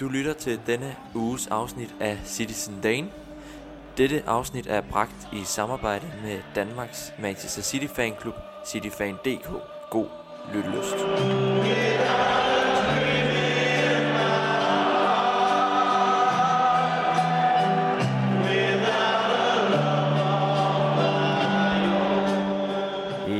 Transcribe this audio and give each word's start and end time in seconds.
Du 0.00 0.08
lytter 0.08 0.32
til 0.32 0.60
denne 0.66 0.96
uges 1.14 1.46
afsnit 1.46 1.94
af 2.00 2.18
Citizen 2.24 2.80
Dane. 2.82 3.10
Dette 3.96 4.22
afsnit 4.26 4.66
er 4.66 4.80
bragt 4.80 5.28
i 5.32 5.44
samarbejde 5.44 6.06
med 6.22 6.40
Danmarks 6.54 7.12
Manchester 7.18 7.62
City 7.62 7.86
Fanklub, 7.86 8.34
cityfan.dk. 8.66 9.48
God 9.90 10.08
lyttelyst. 10.54 10.94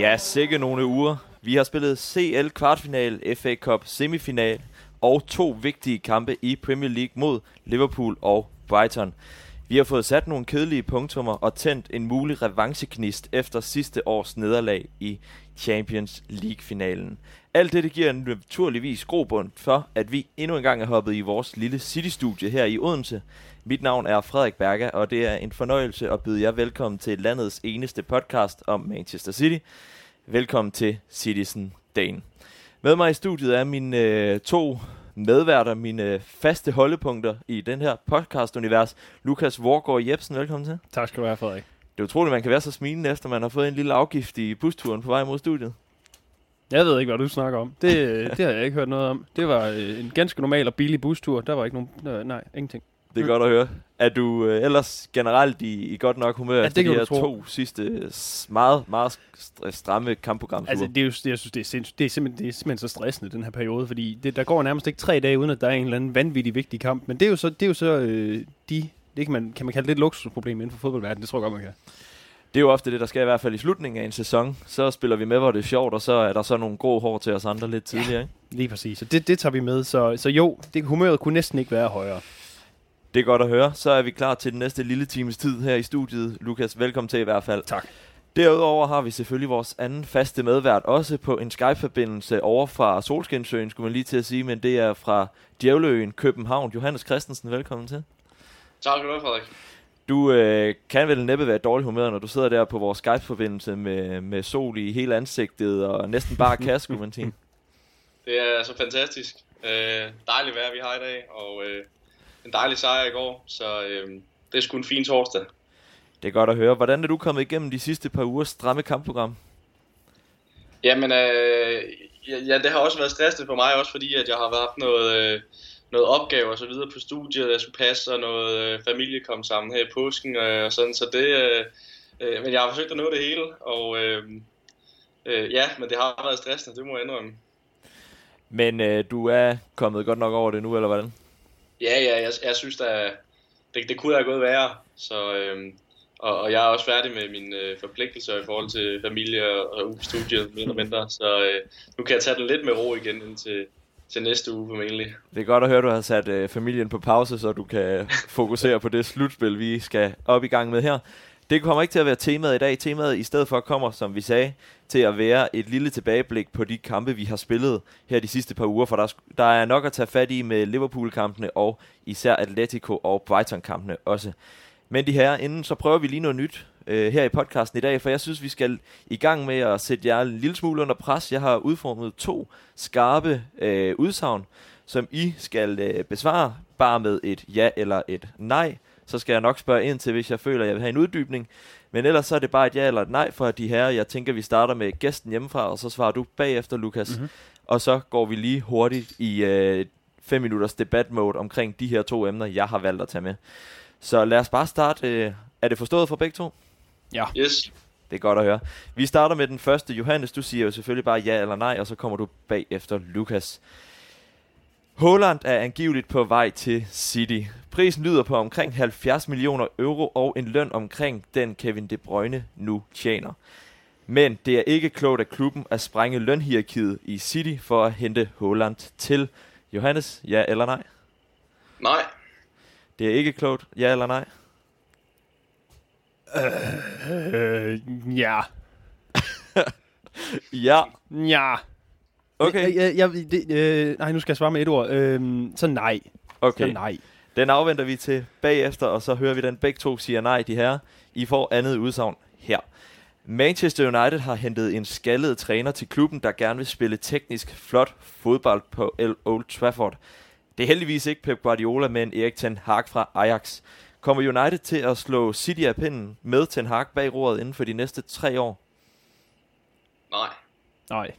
Ja, 0.01 0.17
sikke 0.17 0.59
nogle 0.59 0.87
uger. 0.87 1.17
Vi 1.43 1.57
har 1.57 1.65
spillet 1.65 1.99
CL 1.99 2.49
kvartfinal, 2.49 3.37
FA 3.37 3.55
Cup 3.55 3.83
semifinal 3.85 4.61
og 5.01 5.27
to 5.27 5.57
vigtige 5.63 5.99
kampe 5.99 6.37
i 6.43 6.57
Premier 6.57 6.91
League 6.91 7.13
mod 7.15 7.41
Liverpool 7.65 8.17
og 8.23 8.51
Brighton. 8.67 9.15
Vi 9.69 9.77
har 9.77 9.85
fået 9.85 10.05
sat 10.05 10.29
nogle 10.29 10.45
kedelige 10.45 10.83
punktummer 10.83 11.33
og 11.33 11.55
tændt 11.55 11.87
en 11.91 12.07
mulig 12.07 12.43
revancheknist 12.43 13.29
efter 13.33 13.61
sidste 13.61 14.09
års 14.09 14.37
nederlag 14.37 14.89
i 15.01 15.19
Champions 15.57 16.23
League-finalen. 16.29 17.19
Alt 17.55 17.73
det 17.73 17.93
giver 17.93 18.13
naturligvis 18.13 19.05
grobund 19.05 19.51
for, 19.57 19.89
at 19.95 20.13
vi 20.13 20.27
endnu 20.37 20.57
en 20.57 20.63
gang 20.63 20.83
er 20.83 20.87
hoppet 20.87 21.15
i 21.15 21.21
vores 21.21 21.57
lille 21.57 21.79
City-studie 21.79 22.51
her 22.51 22.65
i 22.65 22.79
Odense. 22.79 23.23
Mit 23.65 23.83
navn 23.83 24.07
er 24.07 24.21
Frederik 24.21 24.55
Berger, 24.55 24.91
og 24.91 25.11
det 25.11 25.27
er 25.27 25.35
en 25.35 25.53
fornøjelse 25.53 26.11
at 26.11 26.21
byde 26.21 26.43
jer 26.43 26.53
velkommen 26.53 26.99
til 26.99 27.21
landets 27.21 27.61
eneste 27.63 28.03
podcast 28.03 28.63
om 28.67 28.81
Manchester 28.81 29.33
City. 29.33 29.65
Velkommen 30.27 30.73
til 30.73 30.99
Citizen 31.11 31.73
Dane. 31.97 32.21
Med 32.85 32.97
mig 32.97 33.11
i 33.11 33.15
studiet 33.15 33.59
er 33.59 33.65
mine 33.65 33.99
øh, 33.99 34.41
to 34.41 34.79
medværter, 35.15 35.75
mine 35.75 36.03
øh, 36.03 36.21
faste 36.21 36.73
holdepunkter 36.73 37.35
i 37.49 37.61
den 37.61 37.81
her 37.81 37.97
podcast-univers. 38.07 38.95
Lukas 39.23 39.63
Vorgård 39.63 40.03
Jebsen, 40.03 40.37
velkommen 40.37 40.65
til. 40.65 40.79
Tak 40.93 41.09
skal 41.09 41.21
du 41.21 41.27
have, 41.27 41.37
Frederik. 41.37 41.65
Det 41.97 42.03
er 42.03 42.05
utroligt, 42.05 42.33
man 42.33 42.43
kan 42.43 42.51
være 42.51 42.61
så 42.61 42.71
smilende, 42.71 43.11
efter 43.11 43.29
man 43.29 43.43
har 43.43 43.49
fået 43.49 43.69
en 43.69 43.75
lille 43.75 43.95
afgift 43.95 44.39
i 44.39 44.55
busturen 44.55 45.03
på 45.03 45.09
vej 45.09 45.25
mod 45.25 45.39
studiet. 45.39 45.75
Jeg 46.71 46.87
ved 46.87 47.01
ikke, 47.01 47.11
hvad 47.11 47.19
du 47.19 47.29
snakker 47.29 47.59
om. 47.59 47.73
Det, 47.83 47.97
øh, 47.97 48.31
det 48.31 48.45
har 48.45 48.53
jeg 48.53 48.65
ikke 48.65 48.75
hørt 48.75 48.89
noget 48.89 49.09
om. 49.09 49.25
Det 49.37 49.49
var 49.49 49.69
øh, 49.69 50.01
en 50.01 50.13
ganske 50.15 50.41
normal 50.41 50.67
og 50.67 50.75
billig 50.75 51.01
bustur. 51.01 51.41
Der 51.41 51.53
var 51.53 51.65
ikke 51.65 51.77
nogen... 51.77 51.91
Øh, 52.07 52.25
nej, 52.25 52.45
ingenting. 52.55 52.83
Det 53.15 53.23
er 53.23 53.27
godt 53.27 53.43
at 53.43 53.49
høre. 53.49 53.69
Er 53.99 54.09
du 54.09 54.47
øh, 54.47 54.63
ellers 54.63 55.09
generelt 55.13 55.63
i, 55.63 55.75
i 55.75 55.97
godt 55.97 56.19
nok 56.19 56.37
humør 56.37 56.61
Ja, 56.61 56.67
efter 56.67 56.83
de 56.83 56.89
her 56.89 57.05
tro. 57.05 57.21
to 57.21 57.45
sidste 57.47 58.11
meget, 58.49 58.85
meget 58.89 59.19
st- 59.39 59.71
stramme 59.71 60.15
kampprogramsure? 60.15 60.71
Altså, 60.71 60.87
det 60.87 60.99
er 60.99 61.05
jo, 61.05 61.11
det, 61.11 61.27
jeg 61.27 61.39
synes, 61.39 61.53
det 61.53 61.61
er, 61.61 61.65
sindssygt, 61.65 61.99
det, 61.99 62.05
er 62.05 62.09
simpelthen, 62.09 62.45
det 62.45 62.49
er 62.49 62.53
simpelthen 62.53 62.79
så 62.79 62.89
stressende, 62.89 63.31
den 63.31 63.43
her 63.45 63.51
periode, 63.51 63.87
fordi 63.87 64.19
det, 64.23 64.37
der 64.37 64.45
går 64.45 64.63
nærmest 64.63 64.87
ikke 64.87 64.97
tre 64.97 65.21
dage, 65.21 65.39
uden 65.39 65.51
at 65.51 65.61
der 65.61 65.67
er 65.67 65.73
en 65.73 65.85
eller 65.85 65.97
anden 65.97 66.15
vanvittig 66.15 66.55
vigtig 66.55 66.81
kamp. 66.81 67.03
Men 67.07 67.17
det 67.21 67.27
er 67.27 67.31
jo 67.31 67.37
så, 67.37 67.51
det 67.51 67.63
er 67.63 67.67
jo 67.67 67.75
så 67.75 67.87
øh, 67.87 68.45
de... 68.69 68.89
Det 69.17 69.27
kan 69.27 69.33
man, 69.33 69.53
kan 69.57 69.67
man 69.67 69.73
kalde 69.73 69.87
det 69.87 69.93
et 69.93 69.99
luksusproblem 69.99 70.61
inden 70.61 70.71
for 70.71 70.79
fodboldverdenen. 70.79 71.21
Det 71.23 71.29
tror 71.29 71.39
jeg 71.39 71.43
godt, 71.43 71.53
man 71.53 71.63
kan. 71.63 71.73
Det 72.55 72.61
er 72.61 72.61
jo 72.61 72.71
ofte 72.71 72.91
det, 72.91 73.01
der 73.01 73.07
sker 73.07 73.21
i 73.23 73.25
hvert 73.25 73.41
fald 73.41 73.55
i 73.55 73.59
slutningen 73.59 74.01
af 74.03 74.05
en 74.07 74.13
sæson. 74.13 74.57
Så 74.67 74.91
spiller 74.91 75.17
vi 75.17 75.25
med, 75.25 75.39
hvor 75.39 75.51
det 75.51 75.59
er 75.59 75.63
sjovt, 75.63 75.95
og 75.95 76.03
så 76.03 76.13
er 76.13 76.33
der 76.33 76.43
så 76.43 76.57
nogle 76.57 76.77
grå 76.77 76.99
hår 77.01 77.19
til 77.19 77.33
os 77.33 77.45
andre 77.45 77.71
lidt 77.71 77.85
tidligere. 77.85 78.21
Ikke? 78.23 78.33
Lige 78.51 78.69
præcis. 78.69 78.99
Så 78.99 79.05
det, 79.05 79.29
det 79.29 79.39
tager 79.39 79.51
vi 79.51 79.61
med. 79.61 79.85
Så, 79.85 80.17
så 80.17 80.29
jo, 80.29 80.59
det, 80.75 80.85
humøret 80.85 81.21
kunne 81.21 81.35
næsten 81.35 81.59
ikke 81.59 81.71
være 81.71 81.89
højere. 81.89 82.21
Det 83.15 83.21
er 83.21 83.25
godt 83.25 83.43
at 83.43 83.49
høre. 83.49 83.75
Så 83.75 83.91
er 83.91 84.03
vi 84.03 84.11
klar 84.11 84.35
til 84.35 84.53
den 84.53 84.59
næste 84.59 84.83
lille 84.83 85.07
times 85.07 85.37
tid 85.37 85.61
her 85.61 85.75
i 85.75 85.83
studiet. 85.83 86.39
Lukas, 86.41 86.79
velkommen 86.79 87.09
til 87.09 87.21
i 87.21 87.23
hvert 87.23 87.45
fald. 87.45 87.63
Tak. 87.65 87.89
Derudover 88.37 88.87
har 88.87 89.01
vi 89.01 89.11
selvfølgelig 89.11 89.49
vores 89.49 89.75
anden 89.79 90.05
faste 90.05 90.43
medvært, 90.43 90.83
også 90.85 91.19
på 91.19 91.37
en 91.37 91.51
Skype-forbindelse 91.51 92.43
over 92.43 92.67
fra 92.67 93.03
Solskinsøen, 93.03 93.71
skulle 93.71 93.85
man 93.85 93.93
lige 93.93 94.05
til 94.05 94.17
at 94.17 94.25
sige, 94.25 94.45
men 94.45 94.59
det 94.59 94.79
er 94.79 94.95
fra 94.95 95.27
Djævleøen, 95.63 96.13
København. 96.13 96.71
Johannes 96.75 97.03
Christensen, 97.03 97.51
velkommen 97.51 97.87
til. 97.87 98.05
Tak 98.81 98.93
skal 98.99 99.07
du 99.07 99.13
have, 99.13 99.21
Frederik. 99.21 99.43
Du 100.09 100.33
øh, 100.33 100.75
kan 100.89 101.09
vel 101.09 101.25
næppe 101.25 101.47
være 101.47 101.59
dårlig 101.59 101.85
humør, 101.85 102.11
når 102.11 102.19
du 102.19 102.27
sidder 102.27 102.49
der 102.49 102.65
på 102.65 102.79
vores 102.79 102.99
Skype-forbindelse 102.99 103.77
med, 103.77 104.21
med 104.21 104.43
sol 104.43 104.79
i 104.79 104.93
hele 104.93 105.17
ansigtet 105.17 105.87
og 105.87 106.11
næsten 106.11 106.37
bare 106.37 106.57
kasse, 106.57 106.85
skulle 106.85 107.01
man 107.01 107.13
sige. 107.13 107.33
Det 108.25 108.59
er 108.59 108.63
så 108.63 108.77
fantastisk. 108.77 109.35
Øh, 109.65 109.71
dejligt 110.27 110.57
vejr, 110.57 110.73
vi 110.73 110.81
har 110.83 110.95
i 110.95 110.99
dag, 110.99 111.25
og 111.31 111.63
øh, 111.67 111.85
en 112.45 112.53
dejlig 112.53 112.79
sejr 112.79 113.05
i 113.05 113.11
går, 113.11 113.45
så 113.47 113.83
øh, 113.83 114.09
det 114.53 114.59
er 114.59 114.63
sgu 114.63 114.77
en 114.77 114.85
fin 114.85 115.05
torsdag. 115.05 115.45
Det 116.23 116.29
er 116.29 116.33
godt 116.33 116.51
at 116.51 116.57
høre. 116.57 116.75
Hvordan 116.75 117.05
er 117.05 117.09
du 117.09 117.17
kommet 117.17 117.43
igennem 117.43 117.71
de 117.71 117.79
sidste 117.79 118.11
par 118.11 118.25
ugers 118.25 118.49
stramme 118.49 118.83
kampprogram? 118.83 119.37
Jamen, 120.85 121.13
øh, 121.13 121.83
ja, 122.29 122.59
det 122.59 122.71
har 122.71 122.79
også 122.79 122.99
været 122.99 123.11
stressende 123.11 123.47
for 123.47 123.55
mig, 123.55 123.75
også 123.75 123.91
fordi 123.91 124.15
at 124.15 124.29
jeg 124.29 124.37
har 124.37 124.59
haft 124.61 124.79
noget, 124.79 125.17
øh, 125.17 125.41
noget 125.93 126.07
opgave 126.07 126.51
og 126.51 126.59
så 126.59 126.67
videre 126.67 126.91
på 126.93 127.01
studiet, 127.01 127.53
jeg 127.53 127.61
skulle 127.61 127.79
passe, 127.79 128.13
og 128.13 128.21
noget 128.21 128.59
øh, 128.59 128.81
familie 128.89 129.21
kom 129.21 129.45
sammen 129.45 129.73
her 129.73 129.83
i 129.83 129.91
påsken, 129.95 130.37
øh, 130.37 130.65
og 130.65 130.73
sådan, 130.73 130.95
så 130.95 131.09
det... 131.13 131.27
Øh, 131.27 131.65
øh, 132.21 132.43
men 132.43 132.53
jeg 132.53 132.61
har 132.61 132.69
forsøgt 132.69 132.91
at 132.91 132.97
nå 132.97 133.11
det 133.11 133.19
hele, 133.19 133.45
og 133.61 133.99
øh, 133.99 134.23
øh, 135.27 135.53
ja, 135.53 135.65
men 135.79 135.89
det 135.89 135.99
har 135.99 136.23
været 136.25 136.39
stressende, 136.39 136.77
det 136.77 136.87
må 136.87 136.93
jeg 136.97 137.03
indrømme. 137.03 137.33
Men 138.51 138.81
øh, 138.81 139.05
du 139.11 139.27
er 139.29 139.57
kommet 139.75 140.07
godt 140.07 140.19
nok 140.19 140.33
over 140.33 140.51
det 140.51 140.63
nu, 140.63 140.77
eller 140.77 140.89
hvordan? 140.89 141.13
Ja, 141.81 142.03
ja, 142.03 142.23
jeg, 142.23 142.33
jeg 142.45 142.57
synes, 142.57 142.77
der, 142.77 143.11
det, 143.75 143.89
det 143.89 143.97
kunne 143.97 144.15
have 144.15 144.25
gået 144.25 144.41
værre. 144.41 144.71
Så, 144.97 145.35
øhm, 145.35 145.73
og, 146.19 146.41
og 146.41 146.53
jeg 146.53 146.65
er 146.65 146.69
også 146.69 146.85
færdig 146.85 147.13
med 147.15 147.29
mine 147.29 147.57
øh, 147.57 147.79
forpligtelser 147.81 148.43
i 148.43 148.45
forhold 148.45 148.71
til 148.71 149.01
familie 149.03 149.51
og, 149.51 149.73
og 149.73 149.99
studiet, 150.01 150.55
mere 150.55 150.63
eller 150.63 150.75
mindre. 150.75 151.11
Så 151.11 151.43
øh, 151.45 151.61
nu 151.99 152.05
kan 152.05 152.15
jeg 152.15 152.23
tage 152.23 152.37
den 152.37 152.47
lidt 152.47 152.65
med 152.65 152.73
ro 152.73 152.95
igen 152.95 153.23
indtil 153.23 153.67
til 154.09 154.23
næste 154.23 154.53
uge 154.53 154.69
formentlig. 154.69 155.15
Det 155.35 155.41
er 155.41 155.45
godt 155.45 155.65
at 155.65 155.71
høre, 155.71 155.79
at 155.79 155.85
du 155.85 155.89
har 155.89 156.01
sat 156.01 156.29
øh, 156.29 156.49
familien 156.49 156.89
på 156.89 156.99
pause, 156.99 157.39
så 157.39 157.53
du 157.53 157.65
kan 157.65 158.07
fokusere 158.29 158.81
på 158.81 158.89
det 158.89 159.07
slutspil, 159.07 159.59
vi 159.59 159.81
skal 159.81 160.15
op 160.25 160.45
i 160.45 160.49
gang 160.49 160.71
med 160.71 160.83
her. 160.83 160.99
Det 161.51 161.63
kommer 161.63 161.83
ikke 161.83 161.93
til 161.93 161.99
at 161.99 162.07
være 162.07 162.17
temaet 162.17 162.55
i 162.55 162.59
dag. 162.59 162.79
Temaet 162.79 163.17
i 163.19 163.23
stedet 163.23 163.49
for 163.49 163.61
kommer, 163.61 163.91
som 163.91 164.15
vi 164.15 164.21
sagde, 164.21 164.53
til 164.89 164.99
at 164.99 165.19
være 165.19 165.57
et 165.57 165.69
lille 165.69 165.91
tilbageblik 165.91 166.53
på 166.53 166.65
de 166.65 166.79
kampe, 166.79 167.17
vi 167.17 167.25
har 167.25 167.37
spillet 167.37 167.81
her 168.07 168.21
de 168.21 168.29
sidste 168.29 168.55
par 168.55 168.67
uger, 168.67 168.87
for 168.87 168.97
der, 168.97 169.15
der 169.39 169.45
er 169.45 169.65
nok 169.65 169.85
at 169.85 169.93
tage 169.93 170.07
fat 170.07 170.31
i 170.31 170.43
med 170.43 170.67
Liverpool-kampene 170.67 171.57
og 171.57 171.81
især 172.07 172.37
Atletico 172.37 172.97
og 172.97 173.23
Brighton-kampene 173.23 173.97
også. 174.05 174.33
Men 174.89 175.07
de 175.07 175.13
her, 175.13 175.37
inden 175.37 175.65
så 175.65 175.75
prøver 175.75 175.99
vi 175.99 176.07
lige 176.07 176.21
noget 176.21 176.37
nyt 176.37 176.67
øh, 176.87 177.13
her 177.13 177.25
i 177.25 177.29
podcasten 177.29 177.79
i 177.79 177.81
dag, 177.81 178.01
for 178.01 178.11
jeg 178.11 178.21
synes, 178.21 178.43
vi 178.43 178.49
skal 178.49 178.79
i 179.07 179.17
gang 179.17 179.45
med 179.47 179.59
at 179.59 179.81
sætte 179.81 180.09
jer 180.09 180.23
en 180.23 180.39
lille 180.39 180.57
smule 180.57 180.83
under 180.83 180.95
pres. 180.95 181.33
Jeg 181.33 181.41
har 181.41 181.57
udformet 181.57 182.15
to 182.15 182.49
skarpe 182.77 183.43
øh, 183.59 183.95
udsagn, 183.99 184.47
som 184.87 185.09
I 185.11 185.35
skal 185.39 185.81
øh, 185.81 186.05
besvare 186.05 186.55
bare 186.79 187.01
med 187.01 187.21
et 187.25 187.45
ja 187.49 187.71
eller 187.77 188.03
et 188.09 188.29
nej. 188.39 188.77
Så 189.07 189.19
skal 189.19 189.33
jeg 189.33 189.41
nok 189.41 189.59
spørge 189.59 189.85
ind 189.85 189.99
til, 189.99 190.13
hvis 190.13 190.31
jeg 190.31 190.41
føler, 190.41 190.61
at 190.61 190.67
jeg 190.67 190.75
vil 190.75 190.81
have 190.81 190.91
en 190.91 190.97
uddybning. 190.97 191.49
Men 191.91 192.07
ellers 192.07 192.27
så 192.27 192.35
er 192.35 192.39
det 192.39 192.51
bare 192.51 192.67
et 192.67 192.77
ja 192.77 192.87
eller 192.87 193.03
et 193.03 193.11
nej 193.11 193.31
fra 193.31 193.51
de 193.51 193.69
her. 193.69 193.89
Jeg 193.89 194.09
tænker, 194.09 194.33
vi 194.33 194.43
starter 194.43 194.75
med 194.75 194.99
gæsten 194.99 195.31
hjemmefra, 195.31 195.71
og 195.71 195.79
så 195.79 195.91
svarer 195.91 196.13
du 196.13 196.27
bagefter, 196.37 196.77
Lukas. 196.77 197.11
Mm-hmm. 197.11 197.29
Og 197.67 197.81
så 197.81 198.01
går 198.11 198.27
vi 198.27 198.37
lige 198.37 198.61
hurtigt 198.61 199.13
i 199.19 199.45
øh, 199.45 199.87
fem 200.23 200.43
minutters 200.43 200.75
debatmode 200.75 201.39
omkring 201.39 201.81
de 201.81 201.87
her 201.87 202.03
to 202.03 202.27
emner, 202.27 202.47
jeg 202.47 202.67
har 202.67 202.79
valgt 202.79 203.03
at 203.03 203.09
tage 203.09 203.23
med. 203.23 203.35
Så 204.01 204.25
lad 204.25 204.39
os 204.39 204.49
bare 204.49 204.67
starte. 204.67 205.09
Øh, 205.09 205.33
er 205.63 205.69
det 205.69 205.79
forstået 205.79 206.09
for 206.09 206.17
begge 206.17 206.35
to? 206.35 206.53
Ja. 207.15 207.25
Yes. 207.37 207.73
Det 208.11 208.17
er 208.17 208.21
godt 208.21 208.39
at 208.39 208.45
høre. 208.45 208.61
Vi 208.95 209.07
starter 209.07 209.37
med 209.37 209.49
den 209.49 209.59
første. 209.59 209.95
Johannes, 209.95 210.33
du 210.33 210.43
siger 210.43 210.65
jo 210.65 210.71
selvfølgelig 210.71 211.05
bare 211.05 211.19
ja 211.21 211.41
eller 211.41 211.57
nej, 211.57 211.77
og 211.81 211.87
så 211.87 211.95
kommer 211.95 212.17
du 212.17 212.29
bagefter 212.49 213.01
Lukas. 213.07 213.61
Holland 214.95 215.41
er 215.45 215.59
angiveligt 215.59 216.09
på 216.09 216.25
vej 216.25 216.51
til 216.51 216.87
City. 216.91 217.41
Prisen 217.71 218.03
lyder 218.05 218.23
på 218.23 218.37
omkring 218.37 218.75
70 218.75 219.29
millioner 219.29 219.67
euro 219.79 220.13
og 220.15 220.35
en 220.37 220.45
løn 220.45 220.73
omkring 220.73 221.25
den 221.35 221.55
Kevin 221.55 221.87
De 221.87 221.97
Bruyne 221.97 222.45
nu 222.57 222.83
tjener. 222.95 223.33
Men 224.07 224.39
det 224.47 224.59
er 224.59 224.63
ikke 224.67 224.91
klogt 224.91 225.21
af 225.21 225.29
klubben 225.29 225.67
at 225.71 225.81
sprænge 225.81 226.19
lønhierarkiet 226.19 226.99
i 227.03 227.19
City 227.19 227.57
for 227.63 227.85
at 227.85 227.93
hente 227.93 228.31
Holland 228.37 228.77
til. 228.99 229.29
Johannes, 229.73 230.21
ja 230.25 230.45
eller 230.49 230.67
nej? 230.67 230.83
Nej. 231.81 232.03
Det 232.99 233.07
er 233.11 233.15
ikke 233.15 233.33
klogt, 233.33 233.65
ja 233.77 233.93
eller 233.93 234.07
nej? 234.07 234.25
Øh, 237.35 237.81
ja. 238.25 238.41
Ja. 240.53 240.83
Ja. 241.11 241.55
Okay. 242.49 242.75
Jeg, 242.75 242.97
jeg, 242.97 243.15
jeg, 243.15 243.31
det, 243.31 243.51
øh, 243.51 243.99
nej, 243.99 244.13
nu 244.13 244.21
skal 244.21 244.33
jeg 244.33 244.37
svare 244.37 244.51
med 244.51 244.63
et 244.63 244.69
ord. 244.69 244.91
Øh, 244.91 245.43
så 245.57 245.67
nej. 245.67 246.01
Okay. 246.41 246.67
Så 246.67 246.73
nej. 246.73 246.99
Den 247.37 247.51
afventer 247.51 247.85
vi 247.85 247.97
til 247.97 248.27
bagefter, 248.41 248.87
og 248.87 249.03
så 249.03 249.15
hører 249.15 249.35
vi 249.35 249.41
den 249.41 249.57
begge 249.57 249.79
to 249.79 249.99
siger 249.99 250.21
nej, 250.21 250.43
de 250.43 250.55
her. 250.55 250.79
I 251.15 251.27
får 251.27 251.49
andet 251.53 251.77
udsagn 251.77 252.17
her. 252.39 252.59
Manchester 253.25 253.85
United 253.85 254.19
har 254.19 254.35
hentet 254.35 254.75
en 254.75 254.85
skaldet 254.85 255.39
træner 255.39 255.71
til 255.71 255.89
klubben, 255.89 256.19
der 256.19 256.33
gerne 256.33 256.57
vil 256.57 256.67
spille 256.67 256.97
teknisk 256.97 257.55
flot 257.55 257.95
fodbold 258.01 258.63
på 258.71 258.95
El 258.99 259.15
Old 259.25 259.45
Trafford. 259.45 259.97
Det 260.59 260.65
er 260.65 260.69
heldigvis 260.69 261.07
ikke 261.07 261.23
Pep 261.23 261.43
Guardiola, 261.43 261.89
men 261.89 262.15
Erik 262.15 262.37
Ten 262.37 262.59
Hag 262.59 262.89
fra 262.89 263.09
Ajax. 263.15 263.61
Kommer 264.01 264.23
United 264.23 264.59
til 264.59 264.77
at 264.77 264.97
slå 264.97 265.33
City 265.33 265.61
af 265.61 265.77
pinden 265.77 266.19
med 266.23 266.47
Ten 266.47 266.67
Hag 266.67 266.87
bag 266.95 267.15
roret 267.15 267.41
inden 267.41 267.55
for 267.55 267.65
de 267.65 267.73
næste 267.73 268.03
tre 268.03 268.41
år? 268.41 268.61
Nej. 270.11 270.29
Nej. 270.91 271.11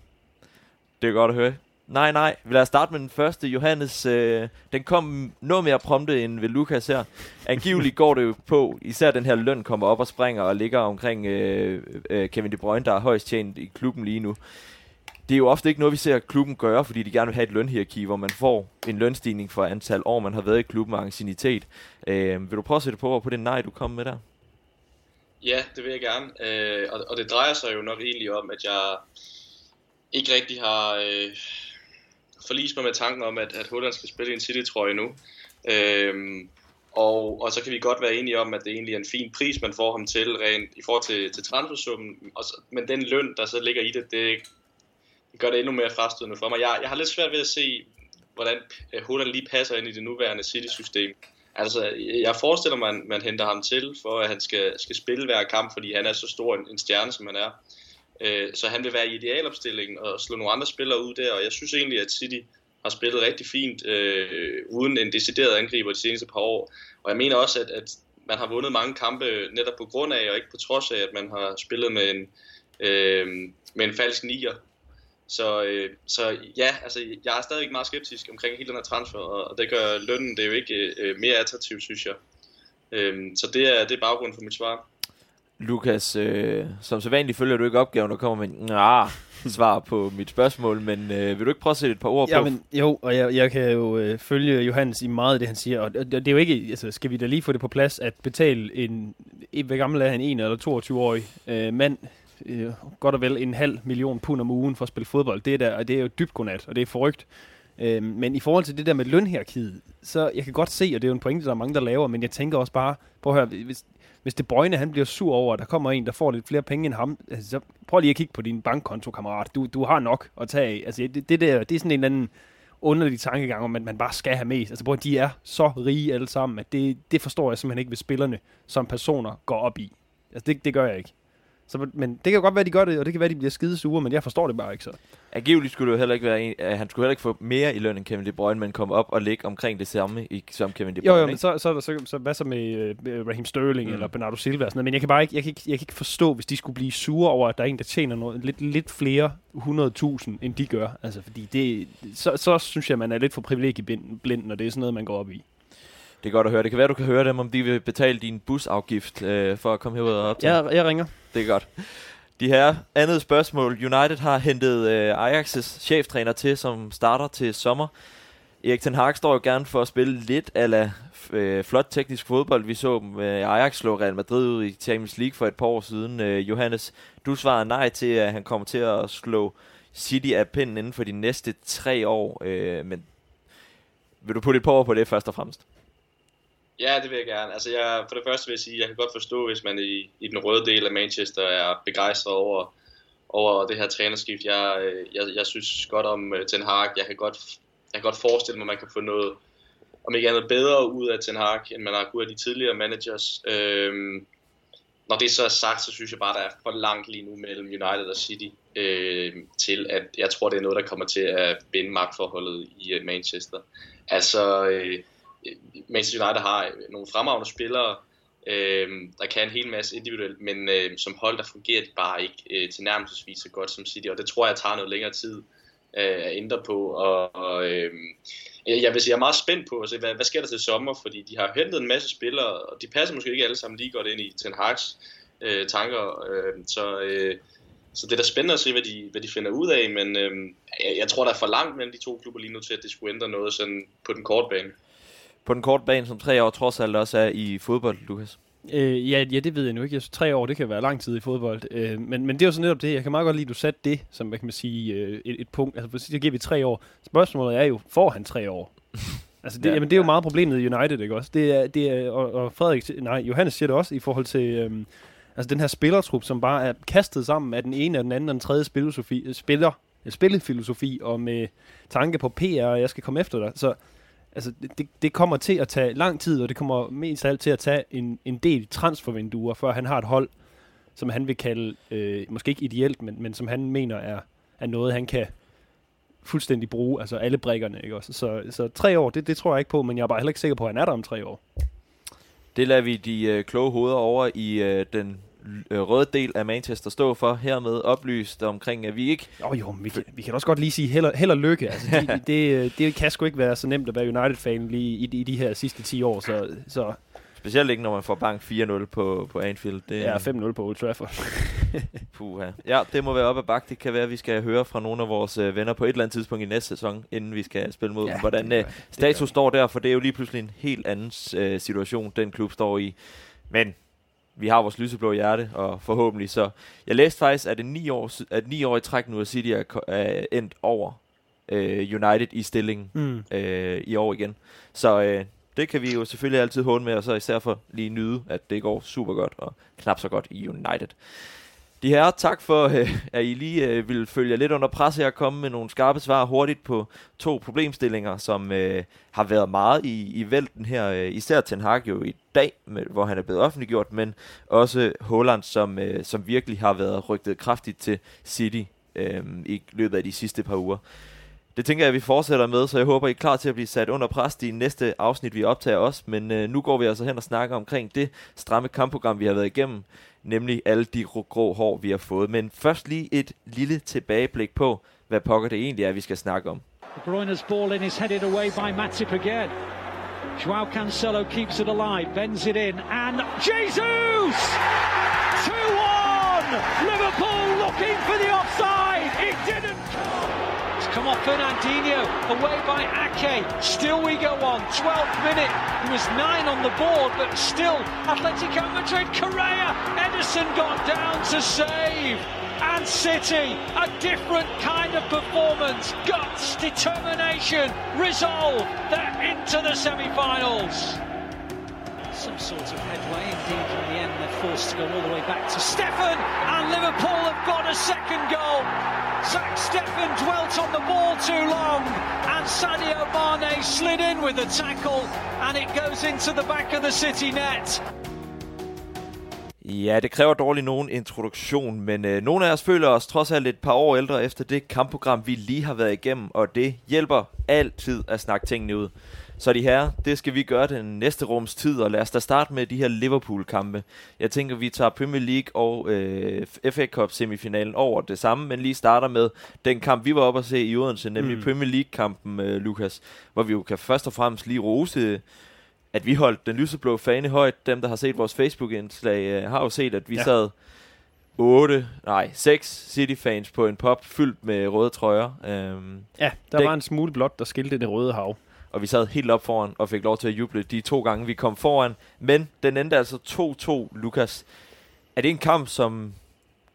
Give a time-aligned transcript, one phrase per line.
[1.02, 1.54] Det er godt at høre.
[1.88, 2.36] Nej, nej.
[2.52, 3.48] Lad os starte med den første.
[3.48, 7.04] Johannes, øh, den kom noget mere prompte end ved Lukas her.
[7.46, 10.80] Angiveligt går det jo på, især den her løn kommer op og springer og ligger
[10.80, 14.36] omkring øh, øh, øh, Kevin De Bruyne, der er højst tjent i klubben lige nu.
[15.30, 17.48] Det er jo ofte ikke noget, vi ser klubben gøre, fordi de gerne vil have
[17.48, 20.94] et lønhierarki, hvor man får en lønstigning for antal år, man har været i klubben
[20.94, 21.68] og ancienitet.
[22.08, 24.18] Øh, vil du prøve at sætte på på det nej, du kom med der?
[25.44, 26.26] Ja, det vil jeg gerne.
[26.48, 28.98] Øh, og, og det drejer sig jo nok egentlig om, at jeg
[30.12, 31.36] ikke rigtig har øh,
[32.48, 35.16] forlist mig med tanken om, at, at Holland skal spille i en City-trøje nu.
[35.72, 36.50] Øhm,
[36.92, 39.32] og, og så kan vi godt være enige om, at det egentlig er en fin
[39.32, 42.32] pris, man får ham til rent i forhold til, til transfersummen.
[42.36, 44.44] Og så, men den løn, der så ligger i det, det
[45.40, 46.60] gør det endnu mere frastødende for mig.
[46.60, 47.86] Jeg, jeg har lidt svært ved at se,
[48.34, 48.58] hvordan
[49.04, 51.16] Holland lige passer ind i det nuværende City-system.
[51.56, 51.94] Altså,
[52.24, 55.44] jeg forestiller mig, at man henter ham til, for at han skal, skal spille hver
[55.44, 57.52] kamp, fordi han er så stor en, en stjerne, som han er.
[58.22, 61.44] Øh, så han vil være i idealopstillingen og slå nogle andre spillere ud der, og
[61.44, 62.40] jeg synes egentlig, at City
[62.84, 66.74] har spillet rigtig fint, øh, uden en decideret angriber de seneste par år.
[67.04, 67.92] Og jeg mener også, at, at
[68.26, 71.10] man har vundet mange kampe netop på grund af, og ikke på trods af, at
[71.14, 72.30] man har spillet med en,
[72.80, 73.28] øh,
[73.74, 74.54] med en falsk nier.
[75.28, 79.20] Så, øh, så ja, altså, jeg er stadig meget skeptisk omkring hele den her transfer,
[79.20, 82.16] og det gør lønnen det er jo ikke øh, mere attraktivt, synes jeg.
[82.92, 84.88] Øh, så det er, det er baggrunden for mit svar.
[85.60, 89.10] Lukas, øh, som så vanligt følger du ikke opgaven, der kommer med nah,
[89.46, 92.28] svar på mit spørgsmål, men øh, vil du ikke prøve at sætte et par ord
[92.28, 92.36] på?
[92.36, 95.48] Ja, men, jo, og jeg, jeg kan jo øh, følge Johannes i meget af det,
[95.48, 97.62] han siger, og det, det er jo ikke, altså skal vi da lige få det
[97.62, 99.16] på plads, at betale en,
[99.66, 101.98] hvad gammel er han, en eller 22-årig øh, mand,
[102.46, 105.54] øh, godt og vel en halv million pund om ugen for at spille fodbold, det
[105.54, 107.26] er, der, det er jo dybt godnat, og det er forrygt.
[107.80, 111.02] Øh, men i forhold til det der med lønhierarkiet, så jeg kan godt se, og
[111.02, 112.96] det er jo en pointe, der er mange, der laver, men jeg tænker også bare,
[113.22, 113.84] prøv at høre, hvis,
[114.26, 116.62] hvis det Brøgne, han bliver sur over, at der kommer en, der får lidt flere
[116.62, 119.56] penge end ham, altså, så prøv lige at kigge på din bankkonto, kammerat.
[119.56, 120.84] Du, du har nok at tage af.
[120.86, 122.30] Altså, det, det, der, det er sådan en eller anden
[122.82, 124.72] underlig tankegang om, at man bare skal have mest.
[124.72, 127.90] Altså, hvor de er så rige alle sammen, at det, det forstår jeg simpelthen ikke,
[127.90, 129.94] hvis spillerne som personer går op i.
[130.34, 131.14] Altså, det, det gør jeg ikke.
[131.68, 133.50] Så, men det kan godt være, de gør det, og det kan være, de bliver
[133.50, 134.92] skide sure, men jeg forstår det bare ikke så.
[135.34, 137.76] Angiveligt skulle det jo heller ikke være en, at han skulle heller ikke få mere
[137.76, 140.44] i løn end Kevin De Bruyne, men komme op og ligge omkring det samme i,
[140.52, 141.16] som Kevin De Bruyne.
[141.16, 143.94] Jo, jo, men så, så, så, så, hvad så med uh, Raheem Sterling mm.
[143.94, 145.80] eller Bernardo Silva og sådan noget, men jeg kan bare ikke, jeg kan ikke, jeg
[145.80, 148.16] kan ikke forstå, hvis de skulle blive sure over, at der er en, der tjener
[148.16, 150.88] noget, lidt, lidt flere 100.000, end de gør.
[151.04, 154.72] Altså, fordi det, så, så synes jeg, man er lidt for privilegieblind, når det er
[154.72, 155.44] sådan noget, man går op i.
[156.26, 156.64] Det er godt at høre.
[156.64, 159.74] Det kan være, du kan høre dem, om de vil betale din busafgift øh, for
[159.74, 160.48] at komme herud og op til.
[160.48, 161.06] Jeg, jeg ringer.
[161.34, 161.68] Det er godt.
[162.40, 163.72] De her andet spørgsmål.
[163.72, 167.88] United har hentet øh, Ajax' cheftræner til, som starter til sommer.
[168.64, 170.92] Erik Ten Hag står jo gerne for at spille lidt ala
[171.34, 172.64] øh, flot teknisk fodbold.
[172.64, 175.82] Vi så øh, Ajax slå Real Madrid ud i Champions League for et par år
[175.82, 176.20] siden.
[176.20, 176.94] Øh, Johannes,
[177.26, 179.54] du svarer nej til, at han kommer til at slå
[179.94, 182.42] City af pinden inden for de næste tre år.
[182.46, 183.04] Øh, men
[184.22, 185.62] vil du putte et par ord på det først og fremmest?
[186.80, 187.54] Ja, det vil jeg gerne.
[187.54, 189.80] Altså, jeg, for det første vil jeg sige, at jeg kan godt forstå, hvis man
[189.80, 192.74] i, i den røde del af Manchester er begejstret over,
[193.30, 194.44] over det her trænerskift.
[194.44, 196.90] Jeg, øh, jeg, jeg synes godt om øh, Ten Hag.
[196.98, 197.38] Jeg kan, godt,
[197.94, 199.34] jeg kan godt forestille mig, at man kan få noget,
[200.08, 202.74] om ikke andet bedre ud af Ten Hag, end man har kunnet af de tidligere
[202.74, 203.42] managers.
[203.48, 204.26] Øhm,
[205.10, 207.26] når det så er sagt, så synes jeg bare, at der er for langt lige
[207.26, 211.06] nu mellem United og City øh, til, at jeg tror, det er noget, der kommer
[211.06, 213.60] til at binde magtforholdet i øh, Manchester.
[214.08, 215.00] Altså, øh,
[215.88, 217.96] Manchester United har øh, nogle fremragende spillere,
[218.48, 222.22] øh, der kan en hel masse individuelt, men øh, som hold, der fungerer de bare
[222.22, 225.12] ikke øh, til nærmelsesvis så godt som City, og det tror jeg tager noget længere
[225.12, 225.38] tid
[225.98, 227.94] øh, at ændre på, og, og øh,
[228.68, 230.60] jeg vil sige, jeg er meget spændt på at se, hvad, hvad sker der til
[230.60, 233.78] sommer, fordi de har hentet en masse spillere, og de passer måske ikke alle sammen
[233.78, 234.98] lige godt ind i Ten Hag's
[235.42, 237.00] øh, tanker, øh, så...
[237.00, 237.38] Øh,
[237.98, 240.18] så det er da spændende at se, hvad de, hvad de finder ud af, men
[240.18, 240.32] øh,
[240.84, 242.84] jeg, jeg tror, der er for langt mellem de to klubber lige nu til, at
[242.84, 244.72] det skulle ændre noget sådan på den korte bane
[245.46, 248.40] på den korte bane, som tre år trods alt også er i fodbold, Lukas?
[248.74, 249.94] Øh, ja, ja, det ved jeg nu ikke.
[249.94, 251.62] Jeg synes, tre år, det kan være lang tid i fodbold.
[251.72, 252.94] Øh, men, men det er jo så netop det.
[252.94, 255.22] Jeg kan meget godt lide, at du satte det, som hvad kan man sige, øh,
[255.26, 255.78] et, et punkt.
[255.78, 256.84] Altså, så giver vi tre år.
[257.06, 258.72] Spørgsmålet er jo, får han tre år?
[259.44, 261.32] altså, det, ja, jamen, det er jo meget problemet i United, ikke også?
[261.34, 264.42] Det er, det er, og, og Frederik, nej, Johannes siger det også i forhold til...
[264.42, 264.72] Øh,
[265.36, 268.30] altså den her spillertrup, som bare er kastet sammen af den ene og den anden
[268.30, 269.72] og den tredje spillefilosofi, spiller,
[270.10, 271.48] spillefilosofi og med
[271.90, 273.52] tanke på PR, og jeg skal komme efter dig.
[273.56, 273.74] Så
[274.36, 277.40] altså, det, det kommer til at tage lang tid, og det kommer mest af alt
[277.40, 280.30] til at tage en, en del transfervinduer, før han har et hold,
[280.96, 284.20] som han vil kalde, øh, måske ikke ideelt, men, men som han mener er,
[284.60, 285.26] er noget, han kan
[286.24, 288.14] fuldstændig bruge, altså alle brækkerne, ikke også?
[288.14, 290.30] Så, så tre år, det, det tror jeg ikke på, men jeg er bare heller
[290.30, 291.42] ikke sikker på, at han er der om tre år.
[292.56, 295.18] Det lader vi de øh, kloge hoveder over i øh, den
[295.72, 297.34] røde del af Manchester stå for.
[297.36, 299.28] Hermed oplyst omkring, at vi ikke...
[299.42, 301.38] Jo, jo, men vi kan, vi kan også godt lige sige held og, held og
[301.38, 301.70] lykke.
[301.72, 304.98] Altså, det, det, det, det kan sgu ikke være så nemt at være United-fan lige
[304.98, 306.94] i, i de her sidste 10 år, så, så
[307.36, 309.82] Specielt ikke, når man får bank 4-0 på, på Anfield.
[309.90, 311.12] Det, ja, 5-0 på Old Trafford.
[312.18, 312.52] Puha.
[312.68, 313.66] Ja, det må være op ad bakke.
[313.70, 315.90] Det kan være, at vi skal høre fra nogle af vores øh, venner på et
[315.90, 318.20] eller andet tidspunkt i næste sæson, inden vi skal spille mod Ja, dem.
[318.20, 320.40] Hvordan det øh, gør- det status gør står der, for det er jo lige pludselig
[320.40, 322.96] en helt anden øh, situation, den klub står i.
[323.50, 323.76] Men
[324.36, 326.50] vi har vores lyseblå hjerte, og forhåbentlig så...
[326.88, 329.48] Jeg læste faktisk, at det ni år, at ni år i træk nu, at City
[329.50, 330.92] er, er endt over
[331.50, 333.24] øh, United i stillingen Mm.
[333.32, 334.36] øh, i år igen.
[334.74, 335.26] Så øh,
[335.58, 338.50] det kan vi jo selvfølgelig altid håne med, og så især for lige nyde, at
[338.50, 340.88] det går super godt og knap så godt i United.
[341.86, 344.96] De her, tak for, øh, at I lige øh, vil følge jer lidt under pres
[344.96, 346.88] her og komme med nogle skarpe svar hurtigt på
[347.20, 350.90] to problemstillinger, som øh, har været meget i, i vælten her.
[350.90, 354.14] Øh, især Ten Hag jo i dag, med, hvor han er blevet offentliggjort, men
[354.48, 358.62] også Holland, som, øh, som virkelig har været rygtet kraftigt til City
[358.96, 360.78] øh, i løbet af de sidste par uger.
[361.58, 363.56] Det tænker jeg, at vi fortsætter med, så jeg håber, I er klar til at
[363.56, 366.04] blive sat under pres i næste afsnit, vi optager også.
[366.06, 369.34] Men øh, nu går vi altså hen og snakker omkring det stramme kampprogram, vi har
[369.34, 369.84] været igennem,
[370.26, 372.30] nemlig alle de grå, hår, vi har fået.
[372.30, 376.50] Men først lige et lille tilbageblik på, hvad pokker det egentlig er, vi skal snakke
[376.50, 376.62] om.
[376.82, 379.50] De Bruyne's ball in is headed away by Matip again.
[380.46, 384.36] Joao Cancelo keeps it alive, bends it in, and Jesus!
[385.46, 386.92] 2-1!
[386.92, 387.35] Liverpool
[390.96, 393.44] come off Fernandinho, away by Ake.
[393.62, 394.62] Still we go on.
[394.72, 395.52] 12th minute.
[395.84, 397.76] It was nine on the board, but still
[398.08, 399.06] Atletico Madrid.
[399.14, 402.18] Correa, Edison got down to save.
[402.62, 405.92] And City, a different kind of performance.
[406.08, 408.62] Guts, determination, resolve.
[408.90, 411.05] They're into the semi-finals.
[412.26, 413.24] Some sort of headway.
[413.36, 416.18] Indeed, in the end, they're forced to go all the way back to Stefan,
[416.54, 418.60] and Liverpool have got a second goal.
[419.34, 421.82] Zach Stefan dwelt on the ball too long,
[422.34, 425.04] and Sadio Mane slid in with a tackle,
[425.46, 427.84] and it goes into the back of the City net.
[429.66, 433.48] Ja, det kræver dårligt nogen introduktion, men øh, nogle af os føler os trods alt
[433.48, 437.24] et par år ældre efter det kampprogram, vi lige har været igennem, og det hjælper
[437.48, 438.90] altid at snakke tingene ud.
[439.38, 442.20] Så de her, det skal vi gøre den næste rums tid, og lad os da
[442.20, 443.84] starte med de her Liverpool-kampe.
[444.20, 448.60] Jeg tænker, vi tager Premier League og øh, FA Cup semifinalen over det samme, men
[448.60, 449.30] lige starter med
[449.66, 451.44] den kamp, vi var oppe at se i Odense, nemlig mm.
[451.44, 453.02] Premier League-kampen, øh, Lukas,
[453.34, 455.22] hvor vi jo kan først og fremmest lige rose
[455.94, 457.66] at vi holdt den lyseblå fane højt.
[457.66, 460.24] Dem, der har set vores Facebook-indslag, øh, har jo set, at vi ja.
[460.24, 460.50] Sad
[461.38, 465.40] 8, nej, 6 City-fans på en pop fyldt med røde trøjer.
[465.48, 468.38] Øhm, Ja, der Det- var en smule blåt, der skilte det røde hav
[468.76, 471.26] og vi sad helt op foran og fik lov til at juble de to gange,
[471.26, 471.96] vi kom foran.
[472.20, 473.18] Men den endte altså
[473.94, 474.46] 2-2, Lukas.
[475.16, 476.14] Er det en kamp, som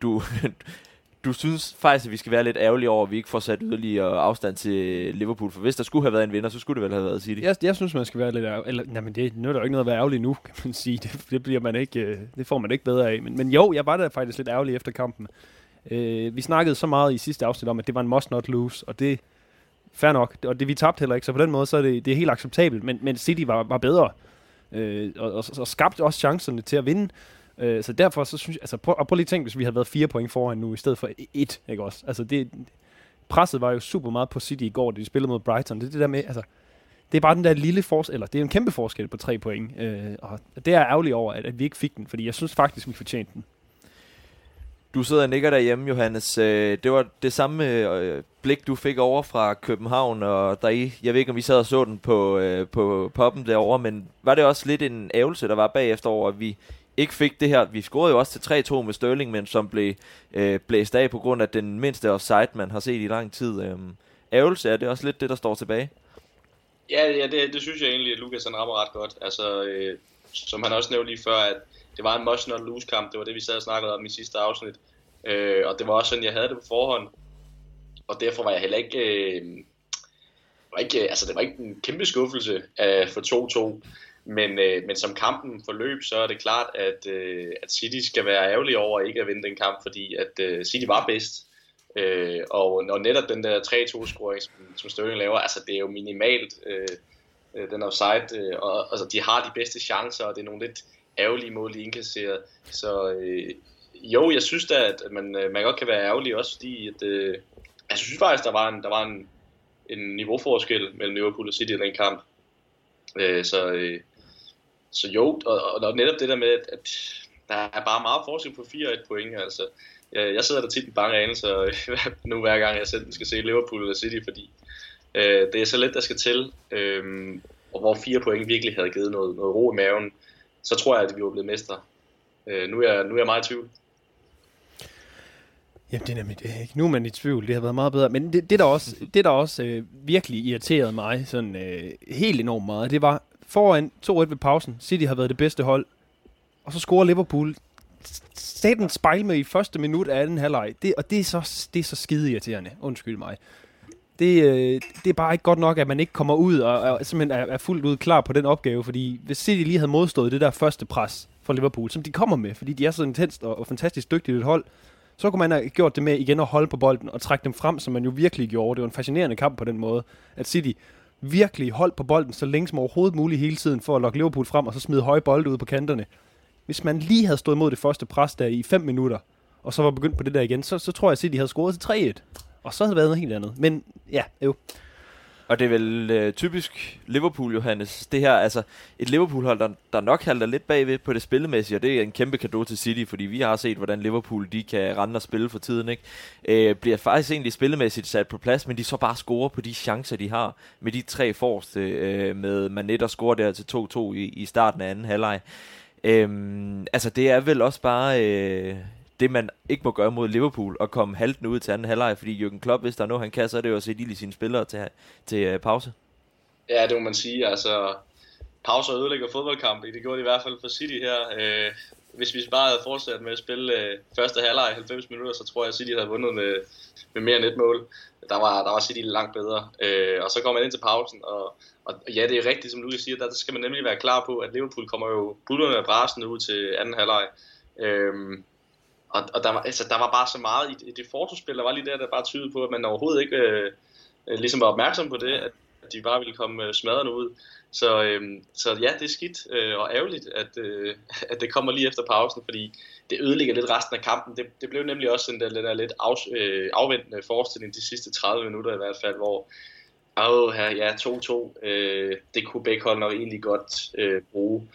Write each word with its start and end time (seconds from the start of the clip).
du, 0.03 0.23
du 1.25 1.33
synes 1.33 1.77
faktisk, 1.79 2.07
at 2.07 2.13
vi 2.13 2.17
skal 2.17 2.33
være 2.33 2.45
lidt 2.45 2.57
ærgerlige 2.57 2.91
over, 2.91 3.07
at 3.07 3.11
vi 3.11 3.17
ikke 3.17 3.29
får 3.29 3.41
sat 3.41 3.59
yderligere 3.63 4.21
afstand 4.21 4.57
til 4.57 4.75
Liverpool? 5.15 5.51
For 5.51 5.61
hvis 5.61 5.77
der 5.77 5.85
skulle 5.85 6.05
have 6.05 6.13
været 6.13 6.25
en 6.25 6.33
vinder, 6.33 6.49
så 6.49 6.59
skulle 6.59 6.83
det 6.83 6.91
vel 6.91 6.99
have 6.99 7.05
været 7.05 7.23
City. 7.23 7.43
Jeg, 7.43 7.57
jeg 7.63 7.77
synes, 7.77 7.95
man 7.95 8.05
skal 8.05 8.21
være 8.21 8.33
lidt 8.33 8.45
ærgerlig. 8.45 8.69
Eller, 8.69 8.85
nej, 8.87 9.01
men 9.01 9.13
det 9.13 9.37
nytter 9.37 9.61
jo 9.61 9.65
ikke 9.65 9.73
noget 9.73 9.85
at 9.85 9.87
være 9.87 9.97
ærgerlig 9.97 10.21
nu, 10.21 10.37
kan 10.45 10.55
man 10.65 10.75
sige. 10.75 10.99
Det, 11.03 11.27
det, 11.31 11.43
bliver 11.43 11.61
man 11.61 11.77
ikke, 11.77 12.01
øh, 12.01 12.19
det 12.37 12.47
får 12.47 12.59
man 12.59 12.71
ikke 12.71 12.85
bedre 12.85 13.11
af. 13.11 13.23
Men, 13.23 13.37
men 13.37 13.51
jo, 13.51 13.73
jeg 13.73 13.87
var 13.87 13.97
da 13.97 14.07
faktisk 14.07 14.39
lidt 14.39 14.49
ærgerlig 14.49 14.75
efter 14.75 14.93
kampen. 14.93 15.27
Øh, 15.91 16.37
vi 16.37 16.43
snakkede 16.43 16.75
så 16.75 16.87
meget 16.87 17.15
i 17.15 17.19
sidste 17.19 17.47
afsnit 17.47 17.69
om, 17.69 17.79
at 17.79 17.87
det 17.87 17.95
var 17.95 18.01
en 18.01 18.09
must 18.09 18.31
not 18.31 18.49
lose, 18.49 18.89
og 18.89 18.99
det 18.99 19.21
fair 19.93 20.13
nok. 20.13 20.37
Og 20.47 20.61
det, 20.61 20.69
vi 20.69 20.75
tabte 20.75 21.01
heller 21.01 21.15
ikke, 21.15 21.27
så 21.27 21.33
på 21.33 21.39
den 21.39 21.51
måde, 21.51 21.67
så 21.67 21.77
er 21.77 21.83
det, 21.83 22.05
det 22.05 22.13
er 22.13 22.17
helt 22.17 22.31
acceptabelt. 22.31 22.85
Men, 22.85 22.99
men 23.03 23.17
City 23.17 23.43
var, 23.47 23.63
var 23.63 23.79
bedre, 23.79 24.11
øh, 24.73 25.13
og, 25.19 25.33
og, 25.33 25.45
og 25.59 25.69
skabte 25.69 26.05
også 26.05 26.19
chancerne 26.19 26.63
til 26.63 26.77
at 26.77 26.87
vinde. 26.87 27.09
Øh, 27.59 27.83
så 27.83 27.93
derfor 27.93 28.25
så 28.25 28.39
synes 28.39 28.57
jeg, 28.57 28.63
altså 28.63 28.77
prøv, 28.77 28.95
og 28.99 29.07
prøv 29.07 29.17
lige 29.17 29.25
at 29.25 29.29
tænke, 29.29 29.45
hvis 29.45 29.59
vi 29.59 29.65
havde 29.65 29.75
været 29.75 29.87
fire 29.87 30.09
point 30.09 30.31
foran 30.31 30.59
nu, 30.59 30.75
i 30.75 30.77
stedet 30.77 30.99
for 30.99 31.11
et, 31.35 31.61
ikke 31.69 31.83
også? 31.83 32.05
Altså 32.07 32.25
det, 32.25 32.51
presset 33.29 33.61
var 33.61 33.73
jo 33.73 33.81
super 33.81 34.11
meget 34.11 34.29
på 34.29 34.41
City 34.41 34.63
i 34.63 34.69
går, 34.69 34.91
da 34.91 35.01
de 35.01 35.05
spillede 35.05 35.29
mod 35.29 35.41
Brighton. 35.41 35.81
Det 35.81 35.87
er 35.87 35.91
det 35.91 36.01
der 36.01 36.07
med, 36.07 36.25
altså, 36.25 36.43
det 37.13 37.19
er 37.19 37.21
bare 37.21 37.35
den 37.35 37.45
der 37.45 37.55
lille 37.55 37.83
forskel, 37.83 38.15
eller 38.15 38.27
det 38.27 38.39
er 38.39 38.43
en 38.43 38.49
kæmpe 38.49 38.71
forskel 38.71 39.09
på 39.09 39.17
tre 39.17 39.39
point. 39.39 39.81
Øh, 39.81 40.17
og 40.23 40.39
det 40.57 40.75
er 40.75 40.79
jeg 40.79 40.87
ærgerlig 40.91 41.15
over, 41.15 41.33
at, 41.33 41.47
at 41.47 41.59
vi 41.59 41.65
ikke 41.65 41.77
fik 41.77 41.97
den, 41.97 42.07
fordi 42.07 42.27
jeg 42.27 42.35
synes 42.35 42.55
faktisk, 42.55 42.89
vi 42.89 42.93
fortjente 42.93 43.33
den. 43.35 43.45
Du 44.95 45.03
sidder 45.03 45.23
og 45.23 45.31
nikker 45.31 45.51
derhjemme, 45.51 45.89
Johannes. 45.89 46.39
Øh, 46.39 46.79
det 46.83 46.93
var 46.93 47.07
det 47.23 47.33
samme 47.33 47.69
øh, 47.69 48.23
blik, 48.43 48.67
du 48.67 48.75
fik 48.75 48.99
over 48.99 49.23
fra 49.23 49.55
København, 49.55 50.23
og 50.23 50.63
der 50.63 50.69
I, 50.69 50.93
jeg 51.03 51.15
ved 51.15 51.21
ikke, 51.21 51.31
om 51.31 51.37
vi 51.37 51.43
sad 51.43 51.59
og 51.59 51.67
så 51.67 51.85
den 51.85 51.99
på, 51.99 52.39
øh, 52.39 52.69
på 52.69 53.13
poppen 53.15 53.47
derovre, 53.47 53.79
men 53.79 54.09
var 54.23 54.35
det 54.35 54.45
også 54.45 54.67
lidt 54.67 54.83
en 54.83 55.11
ævelse, 55.15 55.49
der 55.49 55.55
var 55.55 55.67
bagefter 55.67 56.11
over, 56.11 56.29
at 56.29 56.41
vi 56.41 56.57
ikke 56.97 57.15
fik 57.15 57.41
det 57.41 57.49
her. 57.49 57.65
Vi 57.65 57.83
scorede 57.83 58.13
jo 58.13 58.19
også 58.19 58.39
til 58.39 58.65
3-2 58.71 58.83
med 58.83 58.95
Sterling, 58.95 59.31
men 59.31 59.47
som 59.47 59.69
blev 59.69 59.95
øh, 60.33 60.61
blæst 60.61 60.95
af 60.95 61.11
på 61.11 61.19
grund 61.19 61.43
af 61.43 61.49
den 61.49 61.81
mindste 61.81 62.11
offside, 62.11 62.49
man 62.55 62.71
har 62.71 62.81
set 62.81 63.01
i 63.01 63.09
lang 63.09 63.33
tid. 63.33 63.63
Øh, 63.63 63.77
ævelse, 64.33 64.71
er 64.71 64.77
det 64.77 64.89
også 64.89 65.07
lidt 65.07 65.21
det, 65.21 65.31
der 65.31 65.37
står 65.37 65.55
tilbage? 65.55 65.91
Ja, 66.91 67.11
ja 67.11 67.27
det, 67.27 67.53
det 67.53 67.63
synes 67.63 67.83
jeg 67.83 67.89
egentlig, 67.89 68.13
at 68.13 68.19
Lukas 68.19 68.45
han 68.45 68.57
rammer 68.57 68.83
ret 68.83 68.93
godt. 68.93 69.15
Altså, 69.23 69.63
øh, 69.63 69.99
som 70.33 70.63
han 70.63 70.73
også 70.73 70.91
nævnte 70.91 71.11
lige 71.11 71.23
før, 71.25 71.37
at 71.37 71.57
det 72.01 72.05
var 72.05 72.19
en 72.19 72.25
must 72.25 72.49
not 72.49 72.61
lose 72.61 72.87
kamp. 72.87 73.13
Det 73.13 73.19
var 73.19 73.25
det, 73.25 73.35
vi 73.35 73.41
sad 73.41 73.57
og 73.57 73.63
snakkede 73.63 73.95
om 73.95 74.05
i 74.05 74.09
sidste 74.09 74.39
afsnit. 74.39 74.75
Øh, 75.27 75.67
og 75.67 75.79
det 75.79 75.87
var 75.87 75.95
også 75.95 76.09
sådan, 76.09 76.25
jeg 76.25 76.33
havde 76.33 76.49
det 76.49 76.57
på 76.57 76.67
forhånd. 76.69 77.09
Og 78.09 78.21
derfor 78.21 78.43
var 78.43 78.51
jeg 78.51 78.61
heller 78.61 78.79
ikke... 78.79 78.99
Øh, 78.99 79.59
var 80.73 80.79
ikke 80.79 81.03
øh, 81.03 81.07
altså, 81.11 81.27
det 81.27 81.35
var 81.35 81.41
ikke 81.41 81.59
en 81.59 81.81
kæmpe 81.81 82.07
skuffelse 82.07 82.63
øh, 82.81 83.09
for 83.09 83.21
2-2. 83.81 83.87
Men, 84.25 84.59
øh, 84.59 84.83
men 84.87 84.97
som 84.97 85.15
kampen 85.15 85.65
forløb, 85.65 86.03
så 86.03 86.17
er 86.17 86.27
det 86.27 86.39
klart, 86.39 86.67
at, 86.75 87.07
øh, 87.07 87.53
at 87.63 87.73
City 87.73 88.07
skal 88.07 88.25
være 88.25 88.51
ærgerlig 88.53 88.79
over 88.79 89.01
ikke 89.01 89.21
at 89.21 89.27
vinde 89.27 89.43
den 89.43 89.57
kamp, 89.57 89.79
fordi 89.83 90.15
at 90.15 90.33
øh, 90.41 90.65
City 90.65 90.87
var 90.87 91.07
bedst. 91.07 91.47
Øh, 91.97 92.41
og, 92.51 92.73
og 92.91 93.01
netop 93.01 93.29
den 93.29 93.45
der 93.45 93.61
3-2-scoring, 93.61 94.41
som, 94.41 94.53
som 94.77 94.91
Sterling 94.91 95.19
laver, 95.19 95.39
altså 95.39 95.61
det 95.67 95.75
er 95.75 95.79
jo 95.79 95.91
minimalt, 95.91 96.55
øh, 96.67 96.89
øh, 97.55 97.71
den 97.71 97.83
offside, 97.83 98.41
øh, 98.41 98.59
og 98.63 98.93
altså, 98.93 99.07
de 99.13 99.23
har 99.23 99.45
de 99.45 99.51
bedste 99.55 99.81
chancer, 99.81 100.25
og 100.25 100.35
det 100.35 100.41
er 100.41 100.45
nogle 100.45 100.67
lidt 100.67 100.85
ærgerlige 101.19 101.51
mål, 101.51 101.75
de 101.75 101.83
indkasserer. 101.83 102.39
Så 102.65 103.13
øh, 103.13 103.51
jo, 103.95 104.31
jeg 104.31 104.43
synes 104.43 104.65
da, 104.65 104.75
at 104.75 105.03
man, 105.11 105.37
øh, 105.37 105.53
man 105.53 105.63
godt 105.63 105.77
kan 105.77 105.87
være 105.87 106.05
ærgerlig 106.05 106.37
også, 106.37 106.57
fordi 106.57 106.89
at, 106.89 107.03
øh, 107.03 107.35
altså, 107.35 107.43
jeg 107.91 107.99
synes 107.99 108.19
faktisk, 108.19 108.45
der 108.45 108.53
var 108.53 108.69
en, 108.69 108.83
der 108.83 108.89
var 108.89 109.07
en, 109.07 109.29
en 109.89 110.17
niveauforskel 110.17 110.89
mellem 110.95 111.15
Liverpool 111.15 111.49
og 111.49 111.55
City 111.55 111.73
i 111.73 111.77
den 111.77 111.95
kamp. 111.95 112.23
Øh, 113.17 113.45
så, 113.45 113.71
øh, 113.71 114.01
så 114.91 115.09
jo, 115.09 115.41
og, 115.47 115.63
og, 115.63 115.83
og 115.83 115.97
netop 115.97 116.21
det 116.21 116.29
der 116.29 116.37
med, 116.37 116.49
at, 116.49 116.69
at 116.73 116.89
der 117.49 117.55
er 117.55 117.85
bare 117.85 118.03
meget 118.03 118.23
forskel 118.25 118.55
på 118.55 118.63
4-1 118.63 119.09
point. 119.09 119.41
Altså, 119.41 119.67
jeg, 120.13 120.35
jeg 120.35 120.45
sidder 120.45 120.61
der 120.61 120.69
tit 120.69 120.89
i 120.89 120.91
bange 120.91 121.19
anelser 121.19 121.61
øh, 121.61 121.73
nu 122.25 122.41
hver 122.41 122.59
gang 122.59 122.79
jeg 122.79 122.87
selv 122.87 123.13
skal 123.13 123.27
se 123.27 123.41
Liverpool 123.41 123.83
eller 123.83 123.95
City, 123.95 124.19
fordi 124.25 124.51
øh, 125.15 125.53
det 125.53 125.61
er 125.61 125.65
så 125.65 125.77
let, 125.77 125.95
der 125.95 126.01
skal 126.01 126.17
til. 126.17 126.53
Øh, 126.71 127.35
og 127.73 127.81
hvor 127.81 127.95
fire 127.95 128.21
point 128.21 128.49
virkelig 128.49 128.75
havde 128.75 128.91
givet 128.91 129.11
noget, 129.11 129.37
noget 129.37 129.55
ro 129.55 129.73
i 129.73 129.77
maven, 129.77 130.13
så 130.63 130.75
tror 130.75 130.97
jeg, 130.97 131.09
at 131.09 131.17
vi 131.17 131.23
var 131.23 131.31
blevet 131.31 131.47
mestre. 131.47 131.77
Øh, 132.47 132.71
nu, 132.71 132.83
er 132.83 132.93
jeg, 132.93 133.05
nu 133.05 133.15
er 133.15 133.19
jeg 133.19 133.27
meget 133.27 133.47
i 133.47 133.49
tvivl. 133.49 133.69
Jamen, 135.93 136.07
det 136.07 136.13
er 136.13 136.17
nemlig 136.17 136.39
det. 136.39 136.51
Ikke? 136.61 136.79
Nu 136.79 136.85
er 136.85 136.89
man 136.89 137.07
i 137.07 137.11
tvivl. 137.11 137.47
Det 137.47 137.55
har 137.55 137.61
været 137.61 137.75
meget 137.75 137.93
bedre. 137.93 138.09
Men 138.09 138.33
det, 138.33 138.51
det 138.51 138.59
der 138.59 138.65
også, 138.65 138.97
det, 139.15 139.25
der 139.25 139.31
også 139.31 139.63
øh, 139.63 139.85
virkelig 139.93 140.45
irriterede 140.45 140.93
mig 140.93 141.25
sådan 141.27 141.57
øh, 141.57 141.93
helt 142.09 142.41
enormt 142.41 142.67
meget, 142.67 142.91
det 142.91 143.03
var 143.03 143.23
foran 143.47 143.93
2-1 144.07 144.13
ved 144.13 144.37
pausen. 144.37 144.77
City 144.81 145.05
har 145.05 145.15
været 145.15 145.29
det 145.31 145.37
bedste 145.37 145.63
hold. 145.63 145.87
Og 146.65 146.73
så 146.73 146.81
scorer 146.81 147.05
Liverpool 147.05 147.55
staten 148.35 148.89
spejl 148.89 149.25
med 149.25 149.37
i 149.37 149.45
første 149.45 149.79
minut 149.79 150.09
af 150.09 150.23
anden 150.23 150.39
halvleg. 150.39 150.75
Det, 150.83 150.95
og 150.95 151.11
det 151.11 151.21
er, 151.21 151.25
så, 151.25 151.69
det 151.75 151.81
er 151.81 151.85
så 151.85 151.97
skide 151.97 152.31
irriterende. 152.31 152.71
Undskyld 152.81 153.17
mig. 153.17 153.37
Det, 154.21 154.43
øh, 154.43 154.81
det 155.05 155.11
er 155.11 155.13
bare 155.13 155.35
ikke 155.35 155.43
godt 155.43 155.59
nok, 155.59 155.79
at 155.79 155.89
man 155.89 156.01
ikke 156.01 156.13
kommer 156.13 156.35
ud 156.35 156.59
og, 156.59 156.81
og 156.81 157.07
simpelthen 157.07 157.41
er, 157.41 157.47
er 157.47 157.59
fuldt 157.59 157.85
ud 157.85 157.97
klar 157.97 158.21
på 158.21 158.33
den 158.33 158.47
opgave. 158.47 158.85
Fordi 158.85 159.21
hvis 159.25 159.39
City 159.39 159.63
lige 159.63 159.79
havde 159.79 159.91
modstået 159.91 160.33
det 160.33 160.41
der 160.41 160.51
første 160.51 160.87
pres 160.87 161.29
fra 161.43 161.53
Liverpool, 161.53 161.91
som 161.91 162.03
de 162.03 162.13
kommer 162.13 162.37
med, 162.37 162.55
fordi 162.55 162.73
de 162.73 162.87
er 162.87 162.91
så 162.91 163.03
intenst 163.03 163.43
og, 163.43 163.59
og 163.59 163.67
fantastisk 163.67 164.11
dygtigt 164.11 164.39
et 164.39 164.45
hold, 164.45 164.65
så 165.17 165.31
kunne 165.31 165.39
man 165.39 165.51
have 165.51 165.69
gjort 165.69 165.97
det 165.97 166.03
med 166.03 166.19
igen 166.19 166.41
at 166.41 166.47
holde 166.47 166.67
på 166.67 166.77
bolden 166.77 167.11
og 167.11 167.21
trække 167.21 167.45
dem 167.45 167.55
frem, 167.55 167.79
som 167.79 167.93
man 167.93 168.05
jo 168.05 168.11
virkelig 168.15 168.49
gjorde. 168.49 168.77
Det 168.77 168.83
var 168.83 168.89
en 168.89 168.93
fascinerende 168.93 169.37
kamp 169.37 169.59
på 169.59 169.65
den 169.65 169.79
måde, 169.79 170.03
at 170.37 170.49
City 170.49 170.73
virkelig 171.21 171.71
holdt 171.71 171.97
på 171.97 172.03
bolden 172.03 172.33
så 172.33 172.47
længe 172.47 172.69
som 172.69 172.79
overhovedet 172.79 173.17
muligt 173.17 173.41
hele 173.41 173.57
tiden 173.57 173.81
for 173.81 173.97
at 173.97 174.03
lokke 174.03 174.19
Liverpool 174.19 174.47
frem 174.47 174.67
og 174.67 174.75
så 174.75 174.81
smide 174.81 175.03
høje 175.03 175.21
bolde 175.21 175.51
ud 175.51 175.59
på 175.59 175.65
kanterne. 175.65 176.07
Hvis 176.67 176.85
man 176.85 176.99
lige 176.99 177.27
havde 177.27 177.39
stået 177.39 177.59
mod 177.59 177.71
det 177.71 177.79
første 177.79 178.07
pres 178.07 178.35
der 178.35 178.47
i 178.47 178.63
5 178.63 178.81
minutter, 178.81 179.19
og 179.63 179.75
så 179.75 179.83
var 179.83 179.91
begyndt 179.91 180.17
på 180.17 180.23
det 180.23 180.35
der 180.35 180.41
igen, 180.41 180.63
så, 180.63 180.79
så 180.79 180.93
tror 180.93 181.09
jeg, 181.09 181.13
at 181.13 181.19
City 181.19 181.37
havde 181.37 181.49
scoret 181.49 181.81
til 181.81 182.15
3-1. 182.19 182.41
Og 182.63 182.75
så 182.75 182.85
havde 182.85 182.91
det 182.91 182.97
været 182.97 183.09
noget 183.09 183.21
helt 183.21 183.33
andet. 183.33 183.59
Men 183.59 183.85
ja, 184.13 184.23
jo. 184.43 184.55
Og 185.51 185.59
det 185.59 185.65
er 185.65 185.69
vel 185.69 186.11
øh, 186.11 186.33
typisk 186.33 187.01
Liverpool, 187.07 187.55
Johannes. 187.55 188.07
Det 188.07 188.21
her, 188.21 188.33
altså 188.33 188.63
et 188.99 189.11
Liverpool-hold, 189.11 189.59
der, 189.59 189.69
der 189.93 190.01
nok 190.01 190.23
halter 190.23 190.47
lidt 190.47 190.67
bagved 190.67 190.99
på 190.99 191.13
det 191.13 191.23
spillemæssige, 191.23 191.79
og 191.79 191.83
det 191.83 191.99
er 191.99 192.03
en 192.03 192.13
kæmpe 192.13 192.37
gave 192.37 192.65
til 192.65 192.79
City, 192.79 193.05
fordi 193.11 193.25
vi 193.25 193.41
har 193.41 193.57
set, 193.57 193.77
hvordan 193.77 194.01
Liverpool 194.01 194.49
de 194.53 194.63
kan 194.63 194.97
rende 194.97 195.17
og 195.17 195.23
spille 195.23 195.49
for 195.49 195.59
tiden. 195.59 195.89
Ikke? 195.89 196.03
Øh, 196.49 196.75
bliver 196.75 196.97
faktisk 196.97 197.31
egentlig 197.31 197.53
spillemæssigt 197.53 198.07
sat 198.07 198.29
på 198.29 198.39
plads, 198.39 198.67
men 198.67 198.77
de 198.77 198.85
så 198.85 198.97
bare 198.97 199.17
scorer 199.17 199.49
på 199.49 199.61
de 199.61 199.75
chancer, 199.75 200.17
de 200.17 200.31
har 200.31 200.57
med 200.81 200.93
de 200.93 201.03
tre 201.03 201.35
forreste, 201.35 201.81
øh, 201.81 202.37
med 202.37 202.69
Manet, 202.69 203.01
der 203.01 203.07
scorer 203.07 203.35
der 203.35 203.53
til 203.53 203.65
2-2 203.73 204.13
i, 204.13 204.25
i 204.25 204.47
starten 204.47 204.81
af 204.81 204.91
anden 204.91 205.05
halvleg. 205.05 205.41
Øh, 206.05 206.29
altså 206.93 207.11
det 207.11 207.31
er 207.31 207.41
vel 207.41 207.63
også 207.63 207.81
bare... 207.81 208.25
Øh, 208.25 208.77
det, 209.21 209.31
man 209.31 209.51
ikke 209.69 209.83
må 209.85 209.93
gøre 209.93 210.11
mod 210.11 210.29
Liverpool, 210.29 210.77
og 210.81 210.91
komme 210.91 211.17
halten 211.17 211.47
ud 211.47 211.61
til 211.61 211.73
anden 211.73 211.89
halvleg, 211.89 212.19
fordi 212.19 212.47
Jürgen 212.47 212.59
Klopp, 212.59 212.83
hvis 212.83 212.97
der 212.97 213.05
er 213.05 213.09
noget, 213.09 213.21
han 213.21 213.31
kan, 213.31 213.49
så 213.49 213.57
er 213.57 213.61
det 213.61 213.69
jo 213.69 213.77
at 213.77 213.83
sætte 213.83 214.03
ild 214.03 214.11
i 214.11 214.15
sine 214.15 214.33
spillere 214.33 214.65
til, 214.65 214.89
til 215.27 215.39
øh, 215.39 215.61
pause. 215.61 215.93
Ja, 216.69 216.87
det 216.87 216.97
må 216.97 217.01
man 217.01 217.15
sige. 217.15 217.47
Altså, 217.47 217.95
pauser 218.65 218.97
ødelægger 218.97 219.29
fodboldkampe. 219.33 219.93
Det 219.93 220.03
gjorde 220.03 220.17
de 220.17 220.21
i 220.21 220.31
hvert 220.31 220.43
fald 220.43 220.57
for 220.61 220.69
City 220.69 220.99
her. 220.99 221.19
Øh, 221.39 221.73
hvis 222.13 222.35
vi 222.35 222.41
bare 222.51 222.69
havde 222.69 222.81
fortsat 222.85 223.21
med 223.21 223.33
at 223.33 223.39
spille 223.39 223.81
øh, 223.81 223.99
første 224.17 224.41
halvleg 224.41 224.75
90 224.75 225.11
minutter, 225.11 225.33
så 225.33 225.45
tror 225.45 225.65
jeg, 225.65 225.69
at 225.69 225.75
City 225.75 225.93
havde 225.93 226.09
vundet 226.09 226.35
med, 226.35 226.55
med 227.15 227.23
mere 227.23 227.37
end 227.37 227.45
et 227.45 227.57
mål. 227.57 227.87
Der 228.29 228.37
var, 228.37 228.65
der 228.65 228.71
var 228.71 228.81
City 228.81 229.01
langt 229.05 229.33
bedre. 229.33 229.69
Øh, 229.83 230.25
og 230.25 230.31
så 230.31 230.41
går 230.43 230.53
man 230.53 230.63
ind 230.63 230.73
til 230.73 230.81
pausen, 230.81 231.21
og, 231.25 231.55
og 231.85 231.95
ja, 232.15 232.27
det 232.27 232.37
er 232.39 232.47
rigtigt, 232.47 232.73
som 232.73 232.83
Lukas 232.83 233.01
siger, 233.01 233.17
der 233.17 233.35
skal 233.35 233.55
man 233.55 233.63
nemlig 233.63 233.85
være 233.85 233.97
klar 233.97 234.25
på, 234.27 234.39
at 234.39 234.53
Liverpool 234.53 234.89
kommer 234.89 235.09
jo 235.09 235.37
bullerne 235.47 235.77
af 235.77 235.85
brasen 235.85 236.25
ud 236.25 236.39
til 236.39 236.77
anden 236.79 236.95
halvleg. 236.95 237.29
Øh, 237.79 238.15
og, 239.11 239.23
og 239.35 239.45
der, 239.45 239.53
var, 239.53 239.61
altså, 239.61 239.85
der 239.89 239.99
var 239.99 240.11
bare 240.11 240.27
så 240.27 240.39
meget 240.39 240.71
i, 240.71 240.89
i 240.89 240.93
det 240.93 241.07
fotospil, 241.11 241.57
der 241.57 241.63
var 241.63 241.73
lige 241.73 241.87
der, 241.87 241.97
der 241.97 242.07
bare 242.07 242.25
tydede 242.25 242.53
på, 242.53 242.65
at 242.65 242.71
man 242.71 242.85
overhovedet 242.85 243.23
ikke 243.23 243.37
øh, 243.37 243.73
øh, 244.29 244.39
ligesom 244.39 244.61
var 244.61 244.67
opmærksom 244.67 245.09
på 245.09 245.17
det, 245.17 245.33
at 245.33 245.53
de 245.93 246.03
bare 246.03 246.19
ville 246.19 246.35
komme 246.35 246.65
øh, 246.65 246.75
smadrende 246.75 247.15
ud. 247.15 247.35
Så, 247.71 248.03
øh, 248.03 248.43
så 248.55 248.71
ja, 248.71 248.93
det 248.99 249.05
er 249.05 249.09
skidt 249.09 249.39
øh, 249.51 249.79
og 249.79 249.95
ærgerligt, 249.95 250.29
at, 250.35 250.59
øh, 250.59 250.97
at 251.31 251.41
det 251.41 251.53
kommer 251.53 251.73
lige 251.73 251.89
efter 251.89 252.03
pausen, 252.11 252.43
fordi 252.45 252.73
det 253.11 253.21
ødelægger 253.21 253.55
lidt 253.55 253.71
resten 253.71 253.97
af 253.97 254.03
kampen. 254.03 254.37
Det, 254.37 254.47
det 254.61 254.71
blev 254.71 254.83
nemlig 254.83 255.11
også 255.11 255.33
en 255.33 255.41
der, 255.41 255.49
der 255.49 255.75
lidt 255.75 255.93
af, 256.01 256.15
øh, 256.37 256.71
afventende 256.73 257.23
forestilling 257.27 257.75
de 257.75 257.87
sidste 257.87 258.11
30 258.11 258.45
minutter 258.45 258.75
i 258.75 258.77
hvert 258.77 258.97
fald, 259.05 259.17
hvor 259.17 259.47
åh, 260.17 260.53
her, 260.53 260.71
ja, 260.71 260.93
2-2, 260.95 261.67
øh, 261.67 262.17
det 262.35 262.47
kunne 262.47 262.63
begge 262.63 262.83
hold 262.83 262.99
nok 262.99 263.13
egentlig 263.13 263.43
godt 263.43 263.91
øh, 263.99 264.23
bruge 264.33 264.69